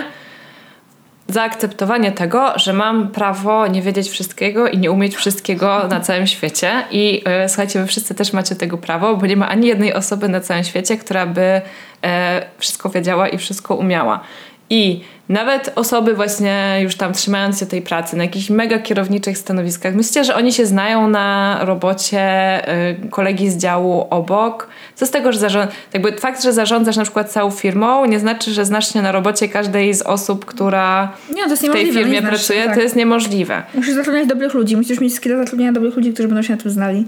zaakceptowanie 1.28 2.12
tego, 2.12 2.52
że 2.56 2.72
mam 2.72 3.08
prawo 3.08 3.66
nie 3.66 3.82
wiedzieć 3.82 4.08
wszystkiego 4.08 4.68
i 4.68 4.78
nie 4.78 4.90
umieć 4.90 5.16
wszystkiego 5.16 5.88
na 5.88 6.00
całym 6.00 6.26
świecie. 6.26 6.84
I 6.90 7.22
e, 7.24 7.48
słuchajcie, 7.48 7.80
wy 7.80 7.86
wszyscy 7.86 8.14
też 8.14 8.32
macie 8.32 8.54
tego 8.54 8.78
prawo, 8.78 9.16
bo 9.16 9.26
nie 9.26 9.36
ma 9.36 9.48
ani 9.48 9.66
jednej 9.66 9.94
osoby 9.94 10.28
na 10.28 10.40
całym 10.40 10.64
świecie, 10.64 10.96
która 10.96 11.26
by 11.26 11.60
wszystko 12.58 12.88
wiedziała 12.88 13.28
i 13.28 13.38
wszystko 13.38 13.74
umiała. 13.74 14.20
I 14.70 15.00
nawet 15.28 15.72
osoby 15.74 16.14
właśnie 16.14 16.78
już 16.82 16.94
tam 16.94 17.12
trzymając 17.12 17.60
się 17.60 17.66
tej 17.66 17.82
pracy 17.82 18.16
na 18.16 18.24
jakichś 18.24 18.50
mega 18.50 18.78
kierowniczych 18.78 19.38
stanowiskach, 19.38 19.94
myślcie, 19.94 20.24
że 20.24 20.34
oni 20.34 20.52
się 20.52 20.66
znają 20.66 21.08
na 21.10 21.58
robocie 21.62 22.20
y, 23.04 23.08
kolegi 23.10 23.50
z 23.50 23.56
działu 23.56 24.06
obok. 24.10 24.68
Co 24.94 25.06
z 25.06 25.10
tego, 25.10 25.32
że 25.32 25.38
zarząd... 25.38 25.70
jakby 25.92 26.12
fakt, 26.12 26.42
że 26.42 26.52
zarządzasz 26.52 26.96
na 26.96 27.02
przykład 27.02 27.30
całą 27.30 27.50
firmą, 27.50 28.04
nie 28.04 28.18
znaczy, 28.18 28.50
że 28.52 28.64
znasz 28.64 28.92
się 28.92 29.02
na 29.02 29.12
robocie 29.12 29.48
każdej 29.48 29.94
z 29.94 30.02
osób, 30.02 30.44
która 30.44 31.12
Nie, 31.34 31.56
w 31.56 31.60
tej 31.72 31.92
firmie 31.92 32.20
znasz 32.20 32.22
się, 32.22 32.28
pracuje. 32.28 32.64
tak. 32.64 32.74
To 32.74 32.80
jest 32.80 32.96
niemożliwe. 32.96 33.62
Musisz 33.74 33.94
zatrudniać 33.94 34.28
dobrych 34.28 34.54
ludzi, 34.54 34.76
musisz 34.76 35.00
mieć 35.00 35.14
skilla 35.14 35.36
zatrudniania 35.36 35.72
dobrych 35.72 35.96
ludzi, 35.96 36.12
którzy 36.12 36.28
będą 36.28 36.42
się 36.42 36.52
na 36.56 36.62
tym 36.62 36.70
znali. 36.70 37.06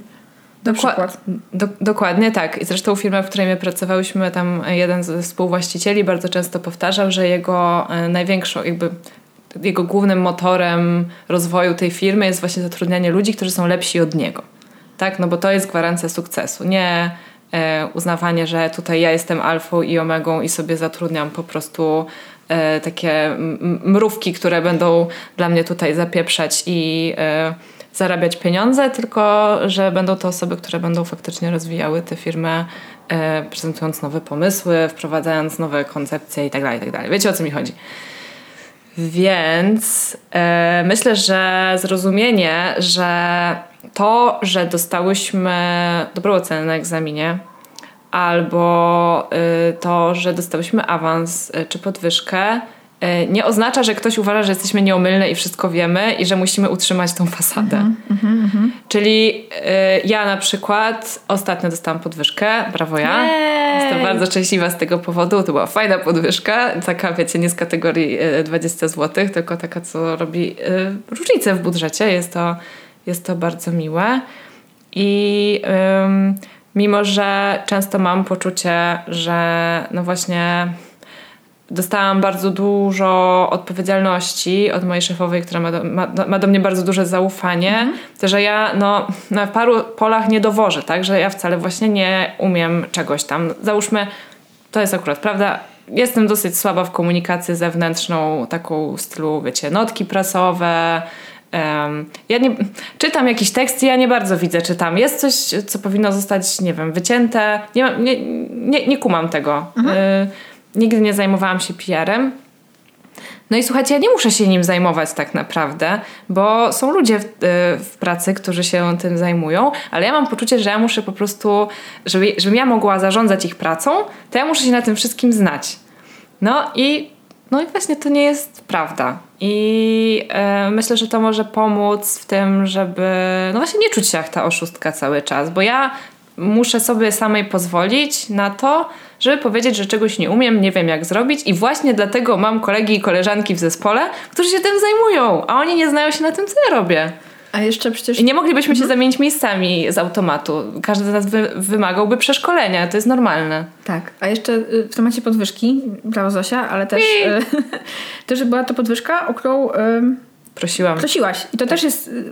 Dokła-. 0.64 1.08
Do, 1.52 1.68
dokładnie 1.80 2.32
tak. 2.32 2.62
I 2.62 2.64
zresztą 2.64 2.96
firma, 2.96 3.22
w 3.22 3.28
której 3.28 3.46
my 3.46 3.56
pracowałyśmy, 3.56 4.30
tam 4.30 4.62
jeden 4.68 5.04
ze 5.04 5.22
współwłaścicieli 5.22 6.04
bardzo 6.04 6.28
często 6.28 6.60
powtarzał, 6.60 7.10
że 7.10 7.28
jego 7.28 7.86
e, 7.90 8.08
największą, 8.08 8.64
jakby 8.64 8.90
jego 9.62 9.84
głównym 9.84 10.20
motorem 10.20 11.08
rozwoju 11.28 11.74
tej 11.74 11.90
firmy 11.90 12.26
jest 12.26 12.40
właśnie 12.40 12.62
zatrudnianie 12.62 13.10
ludzi, 13.10 13.34
którzy 13.34 13.50
są 13.50 13.66
lepsi 13.66 14.00
od 14.00 14.14
niego. 14.14 14.42
Tak, 14.98 15.18
no 15.18 15.26
bo 15.26 15.36
to 15.36 15.50
jest 15.50 15.68
gwarancja 15.68 16.08
sukcesu. 16.08 16.64
Nie 16.64 17.10
e, 17.52 17.88
uznawanie, 17.94 18.46
że 18.46 18.70
tutaj 18.70 19.00
ja 19.00 19.10
jestem 19.10 19.40
alfą 19.40 19.82
i 19.82 19.98
omegą 19.98 20.40
i 20.40 20.48
sobie 20.48 20.76
zatrudniam 20.76 21.30
po 21.30 21.42
prostu 21.42 22.06
e, 22.48 22.80
takie 22.80 23.36
mrówki, 23.84 24.32
które 24.32 24.62
będą 24.62 25.06
dla 25.36 25.48
mnie 25.48 25.64
tutaj 25.64 25.94
zapieprzać 25.94 26.62
i 26.66 27.14
e, 27.18 27.54
zarabiać 27.98 28.36
pieniądze, 28.36 28.90
tylko 28.90 29.58
że 29.66 29.92
będą 29.92 30.16
to 30.16 30.28
osoby, 30.28 30.56
które 30.56 30.80
będą 30.80 31.04
faktycznie 31.04 31.50
rozwijały 31.50 32.02
tę 32.02 32.16
firmę, 32.16 32.64
e, 33.08 33.42
prezentując 33.42 34.02
nowe 34.02 34.20
pomysły, 34.20 34.88
wprowadzając 34.88 35.58
nowe 35.58 35.84
koncepcje 35.84 36.44
itd., 36.44 36.74
itd. 36.74 37.08
Wiecie 37.10 37.30
o 37.30 37.32
co 37.32 37.44
mi 37.44 37.50
chodzi. 37.50 37.72
Więc 38.98 40.16
e, 40.30 40.84
myślę, 40.86 41.16
że 41.16 41.72
zrozumienie, 41.76 42.74
że 42.78 43.56
to, 43.94 44.38
że 44.42 44.66
dostałyśmy 44.66 45.56
dobrą 46.14 46.34
ocenę 46.34 46.64
na 46.64 46.74
egzaminie, 46.74 47.38
albo 48.10 49.28
y, 49.70 49.72
to, 49.72 50.14
że 50.14 50.32
dostałyśmy 50.32 50.86
awans 50.86 51.50
y, 51.50 51.66
czy 51.68 51.78
podwyżkę, 51.78 52.60
nie 53.28 53.44
oznacza, 53.44 53.82
że 53.82 53.94
ktoś 53.94 54.18
uważa, 54.18 54.42
że 54.42 54.52
jesteśmy 54.52 54.82
nieomylne 54.82 55.30
i 55.30 55.34
wszystko 55.34 55.70
wiemy 55.70 56.12
i 56.12 56.26
że 56.26 56.36
musimy 56.36 56.68
utrzymać 56.68 57.12
tą 57.12 57.26
fasadę. 57.26 57.90
Czyli 58.88 59.46
y, 60.04 60.08
ja 60.08 60.26
na 60.26 60.36
przykład 60.36 61.20
ostatnio 61.28 61.70
dostałam 61.70 62.00
podwyżkę, 62.00 62.70
brawo 62.72 62.98
ja. 62.98 63.24
Jej! 63.24 63.82
Jestem 63.82 64.02
bardzo 64.02 64.26
szczęśliwa 64.26 64.70
z 64.70 64.76
tego 64.76 64.98
powodu. 64.98 65.42
To 65.42 65.52
była 65.52 65.66
fajna 65.66 65.98
podwyżka, 65.98 66.70
taka 66.80 67.12
wiecie, 67.12 67.38
nie 67.38 67.50
z 67.50 67.54
kategorii 67.54 68.20
y, 68.20 68.44
20 68.44 68.88
zł, 68.88 69.28
tylko 69.28 69.56
taka, 69.56 69.80
co 69.80 70.16
robi 70.16 70.56
y, 71.10 71.14
różnicę 71.16 71.54
w 71.54 71.62
budżecie. 71.62 72.12
Jest 72.12 72.32
to, 72.32 72.56
jest 73.06 73.26
to 73.26 73.36
bardzo 73.36 73.72
miłe. 73.72 74.20
I 74.92 75.60
ym, 76.04 76.34
mimo, 76.74 77.04
że 77.04 77.62
często 77.66 77.98
mam 77.98 78.24
poczucie, 78.24 78.98
że 79.08 79.86
no 79.90 80.02
właśnie 80.02 80.68
dostałam 81.70 82.20
bardzo 82.20 82.50
dużo 82.50 83.48
odpowiedzialności 83.50 84.72
od 84.72 84.84
mojej 84.84 85.02
szefowej, 85.02 85.42
która 85.42 85.60
ma 85.60 85.72
do, 85.72 85.84
ma, 85.84 86.08
ma 86.28 86.38
do 86.38 86.46
mnie 86.46 86.60
bardzo 86.60 86.82
duże 86.82 87.06
zaufanie, 87.06 87.92
to 88.20 88.28
że 88.28 88.42
ja 88.42 88.70
no, 88.78 89.06
na 89.30 89.46
paru 89.46 89.84
polach 89.84 90.28
nie 90.28 90.40
dowożę, 90.40 90.82
tak? 90.82 91.04
Że 91.04 91.20
ja 91.20 91.30
wcale 91.30 91.58
właśnie 91.58 91.88
nie 91.88 92.32
umiem 92.38 92.86
czegoś 92.92 93.24
tam. 93.24 93.54
Załóżmy, 93.62 94.06
to 94.70 94.80
jest 94.80 94.94
akurat 94.94 95.18
prawda, 95.18 95.60
jestem 95.88 96.26
dosyć 96.26 96.58
słaba 96.58 96.84
w 96.84 96.90
komunikację 96.90 97.56
zewnętrzną, 97.56 98.46
taką 98.46 98.96
w 98.96 99.00
stylu, 99.00 99.42
wiecie, 99.42 99.70
notki 99.70 100.04
prasowe, 100.04 101.02
ja 102.28 102.38
nie, 102.38 102.50
czytam 102.98 103.28
jakiś 103.28 103.50
tekst 103.50 103.82
i 103.82 103.86
ja 103.86 103.96
nie 103.96 104.08
bardzo 104.08 104.36
widzę, 104.36 104.62
czy 104.62 104.76
tam 104.76 104.98
jest 104.98 105.20
coś, 105.20 105.34
co 105.66 105.78
powinno 105.78 106.12
zostać, 106.12 106.60
nie 106.60 106.74
wiem, 106.74 106.92
wycięte. 106.92 107.60
Nie, 107.74 107.90
nie, 107.98 108.20
nie, 108.50 108.86
nie 108.86 108.98
kumam 108.98 109.28
tego. 109.28 109.66
Y, 109.76 109.82
nigdy 110.78 111.00
nie 111.00 111.14
zajmowałam 111.14 111.60
się 111.60 111.74
PR-em. 111.74 112.32
No 113.50 113.56
i 113.56 113.62
słuchajcie, 113.62 113.94
ja 113.94 114.00
nie 114.00 114.10
muszę 114.10 114.30
się 114.30 114.48
nim 114.48 114.64
zajmować 114.64 115.12
tak 115.12 115.34
naprawdę, 115.34 116.00
bo 116.28 116.72
są 116.72 116.90
ludzie 116.90 117.18
w, 117.18 117.24
y, 117.24 117.28
w 117.84 117.96
pracy, 118.00 118.34
którzy 118.34 118.64
się 118.64 118.96
tym 118.98 119.18
zajmują, 119.18 119.72
ale 119.90 120.06
ja 120.06 120.12
mam 120.12 120.26
poczucie, 120.26 120.58
że 120.58 120.70
ja 120.70 120.78
muszę 120.78 121.02
po 121.02 121.12
prostu, 121.12 121.68
żeby, 122.06 122.34
żebym 122.38 122.56
ja 122.56 122.66
mogła 122.66 122.98
zarządzać 122.98 123.44
ich 123.44 123.56
pracą, 123.56 123.90
to 124.30 124.38
ja 124.38 124.44
muszę 124.44 124.64
się 124.64 124.70
na 124.70 124.82
tym 124.82 124.96
wszystkim 124.96 125.32
znać. 125.32 125.76
No 126.40 126.70
i, 126.74 127.10
no 127.50 127.62
i 127.62 127.66
właśnie 127.66 127.96
to 127.96 128.08
nie 128.08 128.22
jest 128.22 128.64
prawda. 128.64 129.18
I 129.40 130.24
e, 130.28 130.70
myślę, 130.70 130.96
że 130.96 131.08
to 131.08 131.20
może 131.20 131.44
pomóc 131.44 132.18
w 132.18 132.26
tym, 132.26 132.66
żeby 132.66 133.10
no 133.52 133.60
właśnie 133.60 133.80
nie 133.80 133.90
czuć 133.90 134.08
się 134.08 134.18
jak 134.18 134.28
ta 134.28 134.44
oszustka 134.44 134.92
cały 134.92 135.22
czas, 135.22 135.50
bo 135.50 135.62
ja 135.62 135.90
muszę 136.36 136.80
sobie 136.80 137.12
samej 137.12 137.44
pozwolić 137.44 138.28
na 138.28 138.50
to, 138.50 138.88
żeby 139.20 139.36
powiedzieć, 139.36 139.76
że 139.76 139.86
czegoś 139.86 140.18
nie 140.18 140.30
umiem, 140.30 140.60
nie 140.60 140.72
wiem 140.72 140.88
jak 140.88 141.04
zrobić 141.04 141.40
i 141.46 141.54
właśnie 141.54 141.94
dlatego 141.94 142.36
mam 142.36 142.60
kolegi 142.60 142.94
i 142.96 143.00
koleżanki 143.00 143.54
w 143.54 143.58
zespole, 143.58 144.00
którzy 144.32 144.50
się 144.50 144.60
tym 144.60 144.80
zajmują, 144.80 145.46
a 145.46 145.60
oni 145.60 145.74
nie 145.76 145.90
znają 145.90 146.10
się 146.10 146.22
na 146.22 146.32
tym, 146.32 146.46
co 146.46 146.54
ja 146.68 146.76
robię. 146.76 147.12
A 147.52 147.60
jeszcze 147.60 147.90
przecież... 147.90 148.20
I 148.20 148.24
nie 148.24 148.34
moglibyśmy 148.34 148.76
się 148.76 148.86
zamienić 148.86 149.18
miejscami 149.18 149.86
z 149.92 149.98
automatu. 149.98 150.64
Każdy 150.82 151.04
z 151.04 151.12
nas 151.12 151.26
wy- 151.26 151.50
wymagałby 151.56 152.16
przeszkolenia, 152.16 152.86
to 152.86 152.96
jest 152.96 153.06
normalne. 153.06 153.64
Tak, 153.84 154.10
a 154.20 154.26
jeszcze 154.28 154.52
y, 154.52 154.88
w 154.90 154.94
temacie 154.94 155.22
podwyżki, 155.22 155.82
brawo 156.04 156.30
Zosia, 156.30 156.68
ale 156.68 156.86
też, 156.86 157.02
y, 157.02 157.62
też 158.26 158.44
była 158.44 158.64
to 158.64 158.74
podwyżka, 158.74 159.26
o 159.26 159.34
którą 159.34 159.70
y, 159.70 159.74
Prosiłam. 160.58 160.98
prosiłaś. 160.98 161.46
I 161.54 161.56
to 161.56 161.66
też 161.66 161.82
jest 161.82 162.08
y, 162.08 162.24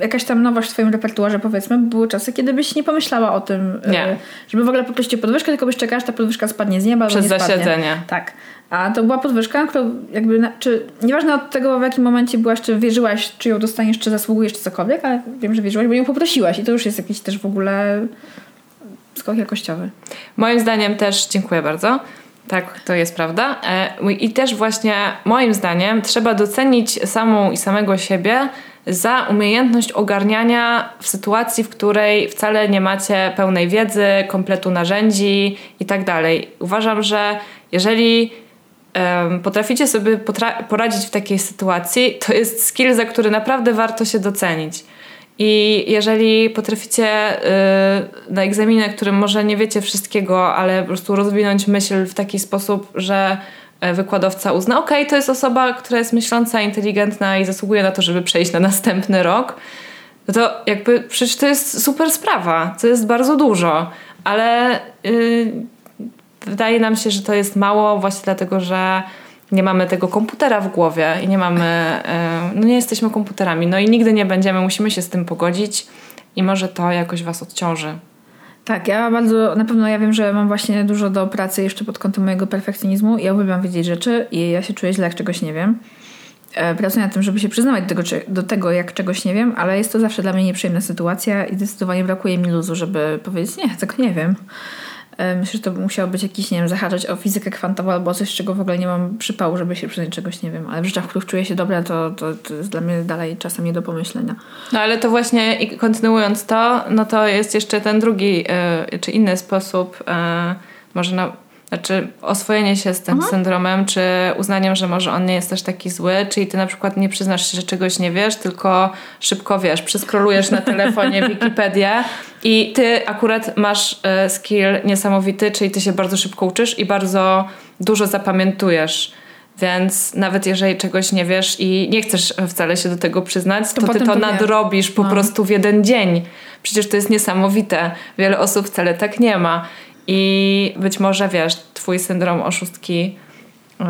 jakaś 0.00 0.24
tam 0.24 0.42
nowość 0.42 0.68
w 0.70 0.72
twoim 0.72 0.88
repertuarze, 0.88 1.38
powiedzmy. 1.38 1.78
Były 1.78 2.08
czasy, 2.08 2.32
kiedy 2.32 2.52
byś 2.52 2.74
nie 2.74 2.82
pomyślała 2.84 3.32
o 3.32 3.40
tym, 3.40 3.80
y, 3.86 3.90
Nie. 3.90 4.16
żeby 4.48 4.64
w 4.64 4.68
ogóle 4.68 4.84
poprosić 4.84 5.14
o 5.14 5.18
podwyżkę, 5.18 5.46
tylko 5.52 5.66
byś 5.66 5.76
czekała, 5.76 5.96
aż 5.96 6.04
ta 6.04 6.12
podwyżka 6.12 6.48
spadnie 6.48 6.80
z 6.80 6.84
nieba. 6.84 7.06
Przez 7.06 7.22
nie 7.22 7.28
spadnie. 7.28 7.46
zasiedzenie. 7.56 7.96
Tak. 8.06 8.32
A 8.70 8.90
to 8.90 9.02
była 9.02 9.18
podwyżka, 9.18 9.66
którą 9.66 9.94
jakby, 10.12 10.50
czy 10.58 10.86
nieważne 11.02 11.34
od 11.34 11.50
tego, 11.50 11.78
w 11.78 11.82
jakim 11.82 12.04
momencie 12.04 12.38
byłaś, 12.38 12.60
czy 12.60 12.78
wierzyłaś, 12.78 13.32
czy 13.38 13.48
ją 13.48 13.58
dostaniesz, 13.58 13.98
czy 13.98 14.10
zasługujesz, 14.10 14.52
czy 14.52 14.58
cokolwiek, 14.60 15.04
ale 15.04 15.22
wiem, 15.40 15.54
że 15.54 15.62
wierzyłaś, 15.62 15.86
bo 15.86 15.92
ją 15.92 16.04
poprosiłaś 16.04 16.58
i 16.58 16.64
to 16.64 16.72
już 16.72 16.86
jest 16.86 16.98
jakiś 16.98 17.20
też 17.20 17.38
w 17.38 17.46
ogóle 17.46 18.06
skok 19.14 19.36
jakościowy. 19.36 19.90
Moim 20.36 20.60
zdaniem 20.60 20.96
też 20.96 21.26
dziękuję 21.26 21.62
bardzo. 21.62 22.00
Tak, 22.48 22.80
to 22.80 22.94
jest 22.94 23.16
prawda. 23.16 23.60
E, 23.66 24.12
I 24.12 24.30
też 24.30 24.54
właśnie 24.54 24.94
moim 25.24 25.54
zdaniem 25.54 26.02
trzeba 26.02 26.34
docenić 26.34 27.08
samą 27.08 27.50
i 27.50 27.56
samego 27.56 27.98
siebie 27.98 28.48
za 28.86 29.26
umiejętność 29.30 29.92
ogarniania 29.92 30.92
w 31.00 31.08
sytuacji, 31.08 31.64
w 31.64 31.68
której 31.68 32.28
wcale 32.28 32.68
nie 32.68 32.80
macie 32.80 33.32
pełnej 33.36 33.68
wiedzy, 33.68 34.06
kompletu 34.28 34.70
narzędzi 34.70 35.56
i 35.80 35.84
tak. 35.84 36.00
Uważam, 36.58 37.02
że 37.02 37.38
jeżeli 37.72 38.32
potraficie 39.42 39.86
sobie 39.86 40.18
poradzić 40.68 41.06
w 41.06 41.10
takiej 41.10 41.38
sytuacji, 41.38 42.18
to 42.26 42.32
jest 42.32 42.66
skill, 42.66 42.94
za 42.94 43.04
który 43.04 43.30
naprawdę 43.30 43.72
warto 43.72 44.04
się 44.04 44.18
docenić. 44.18 44.84
I 45.38 45.84
jeżeli 45.88 46.50
potraficie 46.50 47.38
y, 47.38 47.48
na 48.30 48.42
egzaminie, 48.42 48.88
którym 48.88 49.14
może 49.14 49.44
nie 49.44 49.56
wiecie 49.56 49.80
wszystkiego, 49.80 50.54
ale 50.54 50.80
po 50.80 50.86
prostu 50.88 51.16
rozwinąć 51.16 51.66
myśl 51.66 52.06
w 52.06 52.14
taki 52.14 52.38
sposób, 52.38 52.92
że 52.94 53.38
e, 53.80 53.94
wykładowca 53.94 54.52
uzna, 54.52 54.78
ok, 54.78 54.90
to 55.08 55.16
jest 55.16 55.30
osoba, 55.30 55.72
która 55.72 55.98
jest 55.98 56.12
myśląca, 56.12 56.60
inteligentna 56.60 57.38
i 57.38 57.44
zasługuje 57.44 57.82
na 57.82 57.90
to, 57.90 58.02
żeby 58.02 58.22
przejść 58.22 58.52
na 58.52 58.60
następny 58.60 59.22
rok, 59.22 59.56
no 60.28 60.34
to 60.34 60.50
jakby 60.66 61.00
przecież 61.00 61.36
to 61.36 61.46
jest 61.46 61.84
super 61.84 62.10
sprawa, 62.10 62.76
to 62.80 62.86
jest 62.86 63.06
bardzo 63.06 63.36
dużo, 63.36 63.90
ale 64.24 64.80
yy, 65.04 65.52
wydaje 66.46 66.80
nam 66.80 66.96
się, 66.96 67.10
że 67.10 67.22
to 67.22 67.34
jest 67.34 67.56
mało 67.56 67.98
właśnie 67.98 68.24
dlatego, 68.24 68.60
że 68.60 69.02
nie 69.52 69.62
mamy 69.62 69.86
tego 69.86 70.08
komputera 70.08 70.60
w 70.60 70.68
głowie 70.68 71.14
i 71.22 71.28
nie 71.28 71.38
mamy, 71.38 71.64
e, 71.64 72.50
no 72.54 72.66
nie 72.66 72.74
jesteśmy 72.74 73.10
komputerami, 73.10 73.66
no 73.66 73.78
i 73.78 73.90
nigdy 73.90 74.12
nie 74.12 74.26
będziemy, 74.26 74.60
musimy 74.60 74.90
się 74.90 75.02
z 75.02 75.08
tym 75.08 75.24
pogodzić 75.24 75.86
i 76.36 76.42
może 76.42 76.68
to 76.68 76.92
jakoś 76.92 77.22
was 77.22 77.42
odciąży. 77.42 77.94
Tak, 78.64 78.88
ja 78.88 79.10
bardzo, 79.10 79.54
na 79.54 79.64
pewno 79.64 79.88
ja 79.88 79.98
wiem, 79.98 80.12
że 80.12 80.32
mam 80.32 80.48
właśnie 80.48 80.84
dużo 80.84 81.10
do 81.10 81.26
pracy 81.26 81.62
jeszcze 81.62 81.84
pod 81.84 81.98
kątem 81.98 82.24
mojego 82.24 82.46
perfekcjonizmu. 82.46 83.18
Ja 83.18 83.34
uwielbiam 83.34 83.62
wiedzieć 83.62 83.86
rzeczy 83.86 84.26
i 84.30 84.50
ja 84.50 84.62
się 84.62 84.74
czuję 84.74 84.92
źle, 84.92 85.04
jak 85.04 85.14
czegoś 85.14 85.42
nie 85.42 85.52
wiem. 85.52 85.78
E, 86.54 86.74
pracuję 86.74 87.04
nad 87.04 87.14
tym, 87.14 87.22
żeby 87.22 87.40
się 87.40 87.48
przyznawać 87.48 87.82
do 87.84 87.88
tego, 87.88 88.02
do 88.28 88.42
tego, 88.42 88.70
jak 88.70 88.94
czegoś 88.94 89.24
nie 89.24 89.34
wiem, 89.34 89.54
ale 89.56 89.78
jest 89.78 89.92
to 89.92 90.00
zawsze 90.00 90.22
dla 90.22 90.32
mnie 90.32 90.44
nieprzyjemna 90.44 90.80
sytuacja 90.80 91.46
i 91.46 91.56
zdecydowanie 91.56 92.04
brakuje 92.04 92.38
mi 92.38 92.50
luzu, 92.50 92.74
żeby 92.74 93.18
powiedzieć, 93.24 93.56
nie, 93.56 93.68
tego 93.76 93.94
nie 93.98 94.12
wiem. 94.12 94.34
E, 95.18 95.36
myślę, 95.36 95.52
że 95.52 95.58
to 95.58 95.72
musiało 95.72 96.10
być 96.10 96.22
jakiś, 96.22 96.50
nie 96.50 96.58
wiem, 96.58 96.68
zahaczać 96.68 97.06
o 97.06 97.16
fizykę 97.16 97.50
kwantową 97.50 97.92
albo 97.92 98.14
coś, 98.14 98.34
czego 98.34 98.54
w 98.54 98.60
ogóle 98.60 98.78
nie 98.78 98.86
mam 98.86 99.18
przypału, 99.18 99.56
żeby 99.56 99.76
się 99.76 99.88
przyznać 99.88 100.08
czegoś 100.08 100.42
nie 100.42 100.50
wiem. 100.50 100.66
Ale 100.70 100.82
w 100.82 100.84
rzeczach, 100.84 101.04
w 101.04 101.08
których 101.08 101.26
czuję 101.26 101.44
się 101.44 101.54
dobra, 101.54 101.82
to, 101.82 102.10
to, 102.10 102.34
to 102.34 102.54
jest 102.54 102.68
dla 102.68 102.80
mnie 102.80 103.02
dalej 103.02 103.36
czasem 103.36 103.64
nie 103.64 103.72
do 103.72 103.82
pomyślenia. 103.82 104.34
No 104.72 104.80
ale 104.80 104.98
to 104.98 105.10
właśnie, 105.10 105.76
kontynuując 105.76 106.46
to, 106.46 106.84
no 106.90 107.04
to 107.04 107.26
jest 107.26 107.54
jeszcze 107.54 107.80
ten 107.80 108.00
drugi, 108.00 108.44
yy, 108.92 108.98
czy 108.98 109.10
inny 109.10 109.36
sposób, 109.36 110.04
yy, 110.06 110.14
może 110.94 111.16
na 111.16 111.32
znaczy 111.68 112.08
oswojenie 112.22 112.76
się 112.76 112.94
z 112.94 113.02
tym 113.02 113.18
Aha. 113.20 113.28
syndromem, 113.30 113.84
czy 113.84 114.00
uznaniem, 114.36 114.76
że 114.76 114.88
może 114.88 115.12
on 115.12 115.26
nie 115.26 115.34
jest 115.34 115.50
też 115.50 115.62
taki 115.62 115.90
zły, 115.90 116.12
czyli 116.30 116.46
ty 116.46 116.56
na 116.56 116.66
przykład 116.66 116.96
nie 116.96 117.08
przyznasz 117.08 117.50
się, 117.50 117.56
że 117.56 117.62
czegoś 117.62 117.98
nie 117.98 118.12
wiesz, 118.12 118.36
tylko 118.36 118.92
szybko 119.20 119.58
wiesz, 119.58 119.82
przeskrolujesz 119.82 120.50
na 120.50 120.60
telefonie 120.60 121.22
Wikipedię 121.28 122.04
i 122.44 122.72
ty 122.74 123.06
akurat 123.06 123.56
masz 123.56 124.00
e, 124.02 124.28
skill 124.28 124.66
niesamowity, 124.84 125.50
czyli 125.50 125.70
ty 125.70 125.80
się 125.80 125.92
bardzo 125.92 126.16
szybko 126.16 126.46
uczysz 126.46 126.78
i 126.78 126.84
bardzo 126.84 127.44
dużo 127.80 128.06
zapamiętujesz. 128.06 129.12
Więc 129.60 130.14
nawet 130.14 130.46
jeżeli 130.46 130.76
czegoś 130.76 131.12
nie 131.12 131.24
wiesz 131.24 131.60
i 131.60 131.88
nie 131.90 132.02
chcesz 132.02 132.34
wcale 132.48 132.76
się 132.76 132.88
do 132.88 132.96
tego 132.96 133.22
przyznać, 133.22 133.72
to, 133.72 133.80
to 133.80 133.92
ty 133.92 133.98
to, 133.98 134.06
to 134.06 134.14
nadrobisz 134.14 134.90
po 134.90 135.02
no. 135.02 135.10
prostu 135.10 135.44
w 135.44 135.50
jeden 135.50 135.84
dzień. 135.84 136.22
Przecież 136.62 136.88
to 136.88 136.96
jest 136.96 137.10
niesamowite. 137.10 137.90
Wiele 138.18 138.38
osób 138.38 138.66
wcale 138.66 138.94
tak 138.94 139.20
nie 139.20 139.38
ma. 139.38 139.64
I 140.06 140.74
być 140.76 141.00
może 141.00 141.28
wiesz, 141.28 141.56
twój 141.74 141.98
syndrom 141.98 142.42
oszustki 142.42 143.16
yy, 143.80 143.86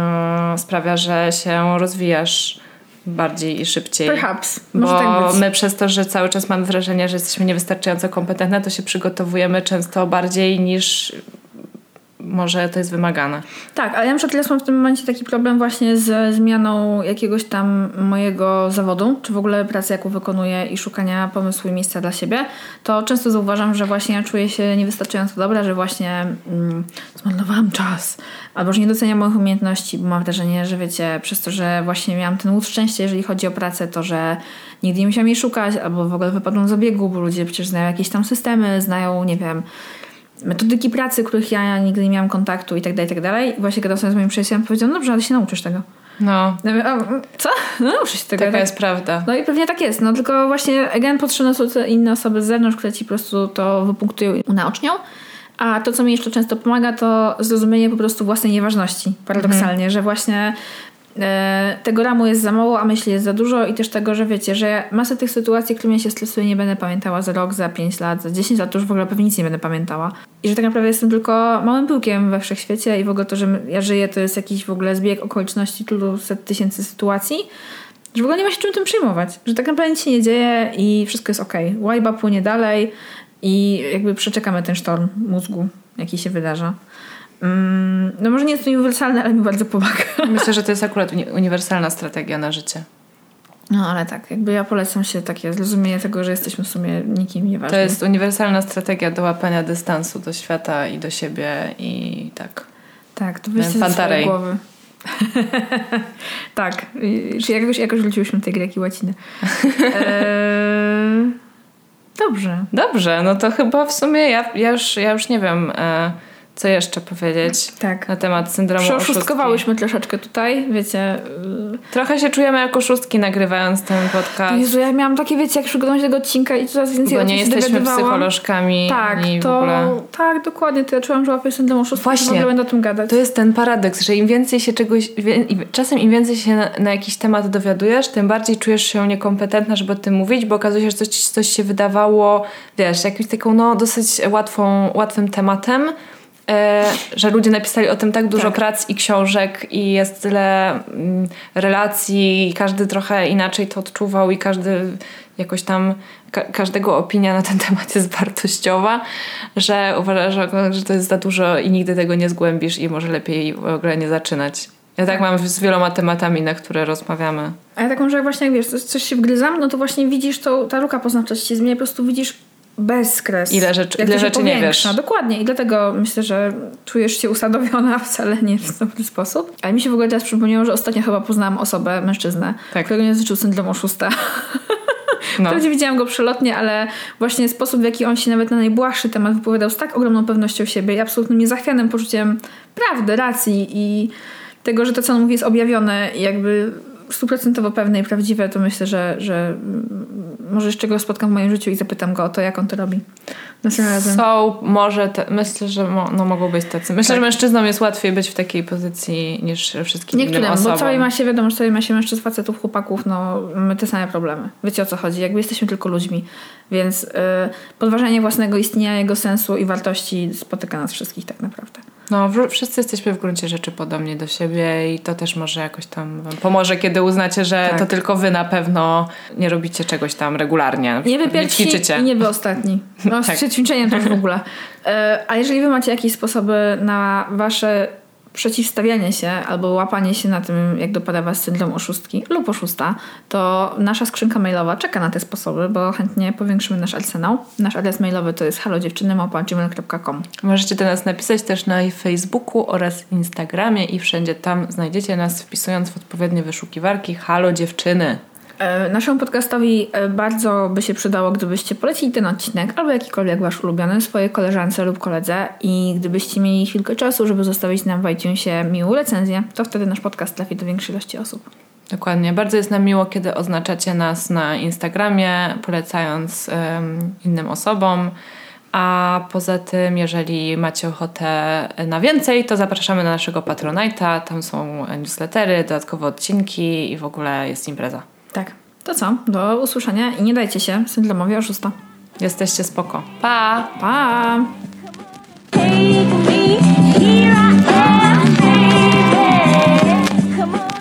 sprawia, 0.59 0.96
że 0.96 1.28
się 1.32 1.78
rozwijasz 1.78 2.61
bardziej 3.09 3.61
i 3.61 3.66
szybciej. 3.66 4.09
Perhaps. 4.09 4.61
Może 4.74 4.92
Bo 4.92 4.98
tak 4.98 5.34
my 5.34 5.50
przez 5.50 5.76
to, 5.76 5.88
że 5.88 6.04
cały 6.04 6.28
czas 6.28 6.48
mamy 6.48 6.66
wrażenie, 6.66 7.09
że 7.09 7.16
jesteśmy 7.16 7.44
niewystarczająco 7.44 8.09
kompetentne, 8.09 8.61
to 8.61 8.70
się 8.70 8.82
przygotowujemy 8.82 9.62
często 9.62 10.06
bardziej 10.06 10.61
niż 10.61 11.12
może 12.20 12.68
to 12.68 12.78
jest 12.78 12.90
wymagane. 12.90 13.42
Tak, 13.74 13.94
ale 13.94 14.06
ja 14.06 14.12
na 14.12 14.18
przykład 14.18 14.50
mam 14.50 14.60
w 14.60 14.62
tym 14.62 14.76
momencie 14.76 15.06
taki 15.06 15.24
problem 15.24 15.58
właśnie 15.58 15.96
z 15.96 16.34
zmianą 16.34 17.02
jakiegoś 17.02 17.44
tam 17.44 17.88
mojego 17.98 18.70
zawodu, 18.70 19.20
czy 19.22 19.32
w 19.32 19.36
ogóle 19.36 19.64
pracy, 19.64 19.92
jaką 19.92 20.08
wykonuję 20.08 20.66
i 20.66 20.76
szukania 20.76 21.30
pomysłu 21.34 21.70
i 21.70 21.72
miejsca 21.72 22.00
dla 22.00 22.12
siebie, 22.12 22.44
to 22.82 23.02
często 23.02 23.30
zauważam, 23.30 23.74
że 23.74 23.86
właśnie 23.86 24.14
ja 24.14 24.22
czuję 24.22 24.48
się 24.48 24.76
niewystarczająco 24.76 25.34
dobra, 25.36 25.64
że 25.64 25.74
właśnie 25.74 26.26
mm, 26.46 26.84
zmarnowałam 27.16 27.70
czas, 27.70 28.18
albo 28.54 28.72
że 28.72 28.80
nie 28.80 28.86
doceniam 28.86 29.18
moich 29.18 29.36
umiejętności, 29.36 29.98
bo 29.98 30.08
mam 30.08 30.24
wrażenie, 30.24 30.66
że 30.66 30.76
wiecie, 30.76 31.20
przez 31.22 31.40
to, 31.40 31.50
że 31.50 31.82
właśnie 31.84 32.16
miałam 32.16 32.38
ten 32.38 32.52
łód 32.52 32.66
szczęścia, 32.66 33.02
jeżeli 33.02 33.22
chodzi 33.22 33.46
o 33.46 33.50
pracę, 33.50 33.88
to 33.88 34.02
że 34.02 34.36
nigdy 34.82 35.00
nie 35.00 35.06
musiałam 35.06 35.26
jej 35.26 35.36
szukać, 35.36 35.76
albo 35.76 36.08
w 36.08 36.14
ogóle 36.14 36.30
wypadłam 36.30 36.68
z 36.68 36.72
obiegu, 36.72 37.08
bo 37.08 37.20
ludzie 37.20 37.44
przecież 37.44 37.66
znają 37.66 37.86
jakieś 37.86 38.08
tam 38.08 38.24
systemy, 38.24 38.82
znają, 38.82 39.24
nie 39.24 39.36
wiem, 39.36 39.62
metodyki 40.45 40.91
pracy, 40.91 41.24
których 41.24 41.53
ja 41.53 41.78
nigdy 41.78 42.03
nie 42.03 42.11
miałam 42.11 42.28
kontaktu 42.28 42.76
i 42.76 42.82
tak 42.82 42.95
dalej, 42.95 43.07
i 43.07 43.14
tak 43.14 43.22
dalej. 43.22 43.55
Właśnie 43.59 43.82
gadałam 43.82 44.12
z 44.12 44.14
moim 44.14 44.28
przyjacielem, 44.28 44.62
powiedział, 44.62 44.89
no 44.89 44.95
dobrze, 44.95 45.12
ale 45.12 45.22
się 45.22 45.34
nauczysz 45.34 45.62
tego. 45.62 45.82
No. 46.20 46.57
Co? 47.39 47.49
No 47.80 47.93
nauczysz 47.93 48.20
się 48.22 48.28
tego. 48.28 48.41
Taka 48.41 48.53
tak? 48.53 48.61
jest 48.61 48.76
prawda. 48.76 49.24
No 49.26 49.36
i 49.36 49.45
pewnie 49.45 49.66
tak 49.66 49.80
jest. 49.80 50.01
No 50.01 50.12
tylko 50.12 50.47
właśnie, 50.49 50.91
again, 50.91 51.18
potrzebne 51.18 51.55
są 51.55 51.64
inne 51.89 52.12
osoby 52.12 52.43
z 52.43 52.47
zewnątrz, 52.47 52.76
które 52.76 52.93
ci 52.93 53.05
po 53.05 53.09
prostu 53.09 53.49
to 53.49 53.84
wypunktują 53.84 54.34
i 54.34 54.43
unaocznią. 54.47 54.93
A 55.59 55.80
to, 55.80 55.93
co 55.93 56.05
mi 56.05 56.12
jeszcze 56.12 56.30
często 56.30 56.57
pomaga, 56.57 56.93
to 56.93 57.36
zrozumienie 57.41 57.91
po 57.91 57.97
prostu 57.97 58.24
własnej 58.24 58.53
nieważności. 58.53 59.12
Paradoksalnie, 59.26 59.72
mhm. 59.72 59.91
że 59.91 60.03
właśnie 60.03 60.55
tego 61.82 62.02
ramu 62.02 62.26
jest 62.26 62.40
za 62.40 62.52
mało, 62.52 62.80
a 62.80 62.84
myśli 62.84 63.12
jest 63.12 63.24
za 63.24 63.32
dużo 63.32 63.66
i 63.66 63.74
też 63.74 63.88
tego, 63.88 64.14
że 64.14 64.26
wiecie, 64.26 64.54
że 64.54 64.84
masę 64.92 65.16
tych 65.16 65.30
sytuacji, 65.30 65.76
którymi 65.76 66.00
się 66.00 66.10
stresuję, 66.10 66.46
nie 66.46 66.56
będę 66.56 66.76
pamiętała 66.76 67.22
za 67.22 67.32
rok, 67.32 67.54
za 67.54 67.68
5 67.68 68.00
lat, 68.00 68.22
za 68.22 68.30
10 68.30 68.60
lat, 68.60 68.70
to 68.70 68.78
już 68.78 68.88
w 68.88 68.90
ogóle 68.90 69.06
pewnie 69.06 69.24
nic 69.24 69.38
nie 69.38 69.44
będę 69.44 69.58
pamiętała. 69.58 70.12
I 70.42 70.48
że 70.48 70.54
tak 70.54 70.64
naprawdę 70.64 70.88
jestem 70.88 71.10
tylko 71.10 71.62
małym 71.64 71.86
pyłkiem 71.86 72.30
we 72.30 72.40
wszechświecie 72.40 73.00
i 73.00 73.04
w 73.04 73.08
ogóle 73.08 73.24
to, 73.24 73.36
że 73.36 73.60
ja 73.68 73.80
żyję, 73.80 74.08
to 74.08 74.20
jest 74.20 74.36
jakiś 74.36 74.64
w 74.64 74.70
ogóle 74.70 74.96
zbieg 74.96 75.24
okoliczności 75.24 75.84
tylu 75.84 76.18
set 76.18 76.44
tysięcy 76.44 76.84
sytuacji, 76.84 77.36
że 78.14 78.22
w 78.22 78.26
ogóle 78.26 78.38
nie 78.38 78.44
ma 78.44 78.50
się 78.50 78.60
czym 78.60 78.72
tym 78.72 78.84
przejmować. 78.84 79.40
Że 79.46 79.54
tak 79.54 79.66
naprawdę 79.66 79.90
nic 79.90 80.04
się 80.04 80.10
nie 80.10 80.22
dzieje 80.22 80.72
i 80.76 81.04
wszystko 81.06 81.30
jest 81.30 81.40
okej. 81.40 81.68
Okay. 81.68 81.80
Łajba 81.80 82.12
płynie 82.12 82.42
dalej 82.42 82.92
i 83.42 83.84
jakby 83.92 84.14
przeczekamy 84.14 84.62
ten 84.62 84.74
sztorm 84.74 85.08
mózgu, 85.28 85.68
jaki 85.98 86.18
się 86.18 86.30
wydarza. 86.30 86.74
Mm, 87.43 88.12
no 88.20 88.30
może 88.30 88.45
nie 88.45 88.53
jest 88.53 88.64
to 88.64 88.70
uniwersalne, 88.70 89.24
ale 89.24 89.34
mi 89.34 89.41
bardzo 89.41 89.64
pomaga. 89.64 90.05
Myślę, 90.28 90.53
że 90.53 90.62
to 90.62 90.72
jest 90.72 90.82
akurat 90.82 91.12
uniwersalna 91.34 91.91
strategia 91.91 92.39
na 92.39 92.53
życie. 92.53 92.82
No 93.70 93.91
ale 93.91 94.07
tak, 94.07 94.30
jakby 94.30 94.53
ja 94.53 94.64
polecam 94.64 95.05
się 95.05 95.22
takie 95.22 95.53
zrozumienie 95.53 95.99
tego, 95.99 96.24
że 96.24 96.30
jesteśmy 96.30 96.64
w 96.64 96.68
sumie 96.68 97.03
nikim 97.07 97.51
nieważni. 97.51 97.76
To 97.76 97.80
jest 97.80 98.03
uniwersalna 98.03 98.62
strategia 98.62 99.11
do 99.11 99.22
łapania 99.22 99.62
dystansu 99.62 100.18
do 100.18 100.32
świata 100.32 100.86
i 100.86 100.99
do 100.99 101.11
siebie 101.11 101.74
i 101.78 102.30
tak. 102.34 102.66
Tak, 103.14 103.41
to 103.41 103.51
wyjście 103.51 103.78
ze 103.78 103.91
swojej 103.91 104.24
głowy. 104.24 104.57
tak, 106.55 106.86
czy 107.45 107.53
jakoś, 107.53 107.78
jakoś 107.78 108.01
wróciłyśmy 108.01 108.41
tej 108.41 108.53
greki 108.53 108.80
łaciny. 108.80 109.14
Eee, 109.55 111.32
dobrze. 112.26 112.64
Dobrze, 112.72 113.22
no 113.22 113.34
to 113.34 113.51
chyba 113.51 113.86
w 113.86 113.93
sumie 113.93 114.30
ja, 114.30 114.53
ja, 114.55 114.70
już, 114.70 114.97
ja 114.97 115.12
już 115.12 115.28
nie 115.28 115.41
wiem... 115.41 115.72
E, 115.76 116.12
co 116.59 116.68
jeszcze 116.68 117.00
powiedzieć 117.00 117.72
tak. 117.78 118.09
na 118.09 118.16
temat 118.16 118.52
syndromu 118.52 118.84
Przeoszustkowałyśmy 118.84 119.74
troszeczkę 119.74 120.18
tutaj, 120.18 120.66
wiecie. 120.70 121.14
Y, 121.14 121.78
Trochę 121.90 122.18
się 122.18 122.30
czujemy 122.30 122.59
jako 122.59 122.80
szóstki 122.80 123.18
nagrywając 123.18 123.82
ten 123.82 124.09
podcast. 124.09 124.61
Jezu, 124.61 124.78
ja 124.78 124.92
miałam 124.92 125.16
takie, 125.16 125.36
wiecie, 125.36 125.61
jak 125.61 125.68
przygotować 125.68 126.00
tego 126.00 126.16
odcinka 126.16 126.56
i 126.56 126.68
coraz 126.68 126.92
więcej 126.92 127.18
Bo 127.18 127.24
nie 127.24 127.36
jesteśmy 127.36 127.80
psycholożkami. 127.80 128.86
Tak, 128.88 129.18
to, 129.42 129.66
tak, 130.16 130.44
dokładnie. 130.44 130.84
To 130.84 130.96
ja 130.96 131.02
czułam, 131.02 131.24
że 131.24 131.32
łapię 131.32 131.52
syndrom 131.52 131.80
oszustwa 131.80 132.11
Właśnie, 132.11 132.26
w 132.26 132.30
ogóle 132.30 132.46
będę 132.46 132.62
o 132.62 132.64
tym 132.64 132.80
gadać. 132.80 133.11
To 133.11 133.16
jest 133.16 133.36
ten 133.36 133.52
paradoks, 133.52 134.00
że 134.00 134.14
im 134.14 134.26
więcej 134.26 134.61
się 134.61 134.72
czegoś, 134.72 135.11
czasem 135.72 135.98
im 135.98 136.11
więcej 136.11 136.36
się 136.36 136.56
na, 136.56 136.70
na, 136.78 136.90
jakiś 136.90 137.16
temat 137.16 137.50
dowiadujesz, 137.50 138.09
tym 138.09 138.28
bardziej 138.28 138.56
czujesz 138.56 138.82
się 138.82 139.09
niekompetentna, 139.09 139.76
żeby 139.76 139.92
o 139.92 139.96
tym 139.96 140.14
mówić, 140.14 140.46
bo 140.46 140.54
okazuje 140.54 140.84
się, 140.84 140.90
że 140.90 140.96
coś, 140.96 141.09
coś 141.09 141.48
się 141.48 141.64
wydawało, 141.64 142.44
wiesz, 142.78 143.04
jakimś 143.04 143.28
taką, 143.28 143.54
no, 143.54 143.76
dosyć 143.76 144.20
łatwą, 144.30 144.90
łatwym 144.94 145.28
tematem, 145.28 145.92
że 147.16 147.30
ludzie 147.30 147.51
napisali 147.51 147.88
o 147.88 147.96
tym 147.96 148.12
tak 148.12 148.28
dużo 148.28 148.44
tak. 148.44 148.55
prac 148.55 148.90
i 148.90 148.94
książek 148.94 149.72
i 149.72 149.92
jest 149.92 150.22
tyle 150.22 150.70
mm, 150.70 151.28
relacji 151.55 152.51
i 152.51 152.55
każdy 152.55 152.86
trochę 152.86 153.28
inaczej 153.28 153.66
to 153.66 153.80
odczuwał 153.80 154.30
i 154.30 154.38
każdy 154.38 154.80
jakoś 155.38 155.62
tam 155.62 155.94
ka 156.30 156.40
każdego 156.40 156.96
opinia 156.96 157.34
na 157.34 157.42
ten 157.42 157.59
temat 157.68 157.94
jest 157.94 158.14
wartościowa, 158.14 159.01
że 159.57 159.94
uważam, 160.01 160.32
że, 160.32 160.72
że 160.72 160.82
to 160.82 160.92
jest 160.92 161.09
za 161.09 161.18
dużo 161.18 161.59
i 161.59 161.70
nigdy 161.70 161.94
tego 161.94 162.14
nie 162.14 162.28
zgłębisz 162.28 162.78
i 162.78 162.88
może 162.88 163.09
lepiej 163.09 163.55
w 163.55 163.66
ogóle 163.66 163.96
nie 163.96 164.09
zaczynać. 164.09 164.68
Ja 164.96 165.07
tak 165.07 165.20
mam 165.20 165.38
z 165.38 165.61
wieloma 165.61 165.90
tematami, 165.90 166.42
na 166.42 166.55
które 166.55 166.84
rozmawiamy. 166.84 167.53
A 167.76 167.82
ja 167.82 167.88
tak 167.88 168.01
mam, 168.01 168.11
że 168.11 168.16
jak 168.16 168.24
właśnie 168.24 168.46
jak 168.46 168.55
wiesz, 168.55 168.66
coś 168.66 169.03
się 169.03 169.16
wgryzam, 169.16 169.61
no 169.61 169.68
to 169.68 169.76
właśnie 169.76 170.07
widzisz 170.07 170.38
to, 170.38 170.64
ta 170.64 170.80
luka 170.80 171.01
poznawcza 171.01 171.34
się 171.34 171.57
zmienia, 171.57 171.74
po 171.74 171.78
prostu 171.78 172.05
widzisz 172.05 172.34
bez 172.79 173.22
kres. 173.22 173.53
Ile 173.53 173.74
rzeczy- 173.74 173.99
Jak 173.99 174.09
ile 174.09 174.18
rzeczy 174.18 174.43
nie 174.43 174.55
powiększa. 174.55 174.89
wiesz. 174.89 174.97
Dokładnie 174.97 175.41
i 175.41 175.45
dlatego 175.45 175.95
myślę, 175.97 176.22
że 176.22 176.53
czujesz 176.85 177.20
się 177.20 177.31
usadowiona 177.31 177.99
wcale 178.09 178.37
nie 178.43 178.59
w 178.59 178.79
dobry 178.79 179.05
sposób. 179.05 179.57
Ale 179.62 179.72
mi 179.72 179.81
się 179.81 179.91
w 179.91 179.93
ogóle 179.93 180.09
teraz 180.09 180.24
przypomniało, 180.24 180.64
że 180.64 180.72
ostatnio 180.72 181.03
chyba 181.03 181.20
poznałam 181.20 181.59
osobę, 181.59 182.01
mężczyznę, 182.01 182.55
Tak. 182.72 182.85
którego 182.85 183.05
nie 183.05 183.12
dotyczył 183.14 183.37
syndrom 183.37 183.68
oszusta. 183.68 184.09
No. 185.39 185.45
Wprawdzie 185.47 185.70
widziałam 185.70 185.97
go 185.97 186.07
przelotnie, 186.07 186.57
ale 186.57 186.87
właśnie 187.18 187.49
sposób, 187.49 187.81
w 187.81 187.85
jaki 187.85 188.05
on 188.05 188.16
się 188.16 188.31
nawet 188.31 188.51
na 188.51 188.57
najbłahszy 188.57 189.09
temat 189.09 189.35
wypowiadał 189.35 189.70
z 189.70 189.76
tak 189.76 189.97
ogromną 189.97 190.26
pewnością 190.26 190.64
siebie 190.64 190.95
i 190.95 191.01
absolutnym 191.01 191.39
niezachwianym 191.39 191.89
poczuciem 191.89 192.39
prawdy, 192.74 193.16
racji 193.16 193.68
i 193.72 194.11
tego, 194.62 194.85
że 194.85 194.93
to, 194.93 195.03
co 195.03 195.12
on 195.12 195.20
mówi 195.20 195.33
jest 195.33 195.45
objawione 195.45 196.09
i 196.16 196.22
jakby 196.22 196.72
stuprocentowo 197.11 197.70
pewne 197.70 198.00
i 198.00 198.02
prawdziwe, 198.02 198.48
to 198.48 198.61
myślę, 198.61 198.86
że, 198.86 199.14
że 199.18 199.48
mm, 199.48 200.36
może 200.50 200.66
jeszcze 200.66 200.88
go 200.88 200.98
spotkam 200.98 201.30
w 201.30 201.32
moim 201.32 201.50
życiu 201.50 201.70
i 201.70 201.76
zapytam 201.76 202.14
go 202.14 202.24
o 202.24 202.28
to, 202.28 202.40
jak 202.40 202.59
on 202.59 202.66
to 202.66 202.76
robi. 202.76 203.00
Następnym 203.64 203.94
razem. 203.94 204.16
Są, 204.16 204.56
może, 204.62 205.09
te, 205.09 205.26
myślę, 205.30 205.68
że 205.68 205.88
mo, 205.88 206.11
no, 206.16 206.24
mogą 206.24 206.50
być 206.50 206.64
tacy. 206.64 206.92
Myślę, 206.94 207.09
Tak. 207.09 207.16
że 207.16 207.20
mężczyznom 207.20 207.66
jest 207.66 207.80
łatwiej 207.80 208.12
być 208.12 208.28
w 208.28 208.34
takiej 208.34 208.64
pozycji 208.64 209.40
niż 209.42 209.76
wszystkim 209.84 210.20
innym 210.20 210.32
Niektórym, 210.32 210.52
osobom. 210.52 210.72
bo 210.72 210.78
całej 210.78 210.98
masie, 210.98 211.24
wiadomo, 211.24 211.50
że 211.50 211.56
całej 211.56 211.72
masie 211.72 211.94
mężczyzn, 211.94 212.22
facetów, 212.22 212.61
chłopaków, 212.61 213.06
no 213.06 213.42
mamy 213.54 213.76
te 213.76 213.86
same 213.86 214.09
problemy. 214.09 214.48
Wiecie 214.64 214.82
o 214.82 214.86
co 214.86 214.96
chodzi, 214.96 215.20
jakby 215.20 215.38
jesteśmy 215.38 215.68
tylko 215.68 215.88
ludźmi. 215.88 216.24
Więc 216.70 217.04
y, 217.04 217.09
podważanie 217.78 218.20
własnego 218.20 218.56
istnienia, 218.56 218.98
jego 218.98 219.16
sensu 219.16 219.56
i 219.56 219.64
wartości 219.64 220.30
spotyka 220.34 220.80
nas 220.80 220.92
wszystkich 220.92 221.24
tak 221.24 221.40
naprawdę. 221.40 221.80
No, 222.11 222.28
wszyscy 222.48 222.80
jesteśmy 222.80 223.12
w 223.12 223.18
gruncie 223.18 223.48
rzeczy 223.48 223.72
podobni 223.72 224.16
do 224.16 224.26
siebie 224.26 224.94
i 224.94 224.98
to 224.98 225.14
też 225.14 225.36
może 225.36 225.61
jakoś 225.61 225.86
tam 225.86 226.22
wam 226.22 226.32
pomoże, 226.32 226.76
kiedy 226.76 227.02
uznacie, 227.02 227.44
że 227.44 227.66
Tak. 227.70 227.78
to 227.78 227.86
tylko 227.86 228.16
wy 228.16 228.30
na 228.30 228.44
pewno 228.44 229.09
nie 229.36 229.48
robicie 229.48 229.84
czegoś 229.84 230.14
tam 230.14 230.36
regularnie. 230.36 231.02
Nie 231.06 231.18
wy 231.18 231.28
pierwsi 231.28 231.62
ćwiczycie. 231.62 231.98
i 231.98 232.02
nie 232.02 232.16
wy 232.16 232.28
ostatni. 232.28 232.78
No, 233.04 233.22
Tak. 233.22 233.36
z 233.36 233.52
ćwiczeniem 233.52 233.90
też 233.90 234.04
w 234.04 234.12
ogóle. 234.12 234.40
E, 234.86 235.24
A 235.28 235.36
jeżeli 235.36 235.61
wy 235.61 235.68
macie 235.68 235.90
jakieś 235.90 236.12
sposoby 236.12 236.78
na 236.80 237.26
wasze 237.30 237.88
przeciwstawianie 238.39 239.12
się 239.12 239.30
albo 239.30 239.68
łapanie 239.68 240.14
się 240.14 240.28
na 240.28 240.41
tym, 240.41 240.78
jak 240.78 240.93
dopada 240.93 241.22
was 241.22 241.43
syndrom 241.43 241.72
oszustki 241.72 242.24
lub 242.30 242.49
oszusta, 242.49 242.95
to 243.28 243.74
nasza 243.78 244.07
skrzynka 244.07 244.39
mailowa 244.39 244.76
czeka 244.76 245.01
na 245.01 245.11
te 245.11 245.20
sposoby, 245.20 245.68
bo 245.68 245.93
chętnie 245.93 246.32
powiększymy 246.32 246.80
nasz 246.80 246.95
arsenał. 246.95 247.39
Nasz 247.59 247.76
adres 247.76 248.01
mailowy 248.01 248.32
to 248.32 248.45
jest 248.45 248.59
halodziewczyny.gmail.com 248.59 250.22
Możecie 250.43 250.74
do 250.74 250.84
nas 250.84 251.05
napisać 251.05 251.43
też 251.43 251.66
na 251.66 251.76
Facebooku 251.91 252.70
oraz 252.70 253.05
Instagramie 253.12 253.84
i 253.84 253.99
wszędzie 253.99 254.34
tam 254.34 254.72
znajdziecie 254.72 255.16
nas 255.16 255.43
wpisując 255.43 255.91
w 255.91 255.97
odpowiednie 255.97 256.43
wyszukiwarki 256.43 257.14
Halo 257.14 257.53
dziewczyny. 257.53 258.18
E, 258.59 258.88
Naszemu 258.88 259.20
podcastowi 259.20 259.88
e, 259.92 260.09
bardzo 260.09 260.70
by 260.74 260.82
się 260.82 260.94
przydało, 260.94 261.30
gdybyście 261.32 261.74
polecili 261.74 262.12
ten 262.12 262.26
odcinek 262.26 262.72
albo 262.76 262.92
jakikolwiek 262.92 263.40
wasz 263.40 263.64
ulubiony 263.64 264.00
swojej 264.00 264.30
koleżance 264.30 264.84
lub 264.84 264.98
koledze 264.98 265.48
i 265.61 265.94
gdybyście 265.96 266.40
mieli 266.40 266.66
chwilkę 266.66 266.96
czasu, 266.96 267.26
żeby 267.26 267.44
zostawić 267.44 267.84
nam 267.84 268.02
w 268.02 268.11
iTunesie 268.11 268.64
miłą 268.64 268.94
recenzję, 268.94 269.42
to 269.54 269.64
wtedy 269.64 269.86
nasz 269.86 270.00
podcast 270.00 270.34
trafi 270.36 270.56
do 270.56 270.66
większej 270.66 270.94
ilości 270.94 271.18
osób. 271.18 271.50
Dokładnie. 271.90 272.32
Bardzo 272.32 272.56
jest 272.56 272.70
nam 272.70 272.84
miło, 272.84 273.06
kiedy 273.06 273.34
oznaczacie 273.34 273.94
nas 273.94 274.30
na 274.30 274.56
Instagramie, 274.56 275.54
polecając 275.62 276.48
em, 276.48 277.14
innym 277.24 277.48
osobom. 277.48 278.11
A 278.72 279.20
poza 279.32 279.59
tym, 279.59 279.98
jeżeli 279.98 280.56
macie 280.56 280.88
ochotę 280.88 281.68
na 281.86 282.00
więcej, 282.00 282.44
to 282.44 282.56
zapraszamy 282.56 283.04
na 283.04 283.11
naszego 283.11 283.40
Patronite'a. 283.40 284.20
Tam 284.20 284.42
są 284.42 284.86
newslettery, 284.98 285.62
dodatkowe 285.62 286.06
odcinki 286.06 286.92
i 286.92 286.96
w 286.96 287.04
ogóle 287.04 287.48
jest 287.48 287.68
impreza. 287.68 288.02
Tak. 288.33 288.53
To 288.85 288.95
co? 288.95 289.14
Do 289.29 289.57
usłyszenia 289.62 290.16
i 290.16 290.22
nie 290.22 290.35
dajcie 290.35 290.61
się 290.61 290.85
syndromowi 290.89 291.37
oszusta. 291.37 291.70
Jesteście 292.20 292.64
spoko. 292.64 293.03
Pa! 293.22 293.68
Pa! 293.81 294.39
Take 295.51 296.14
me, 296.26 296.57
here 296.99 297.33
I 297.33 297.64
am, 297.72 298.35
baby. 298.35 299.26
Come 300.37 300.55
on. 300.55 300.78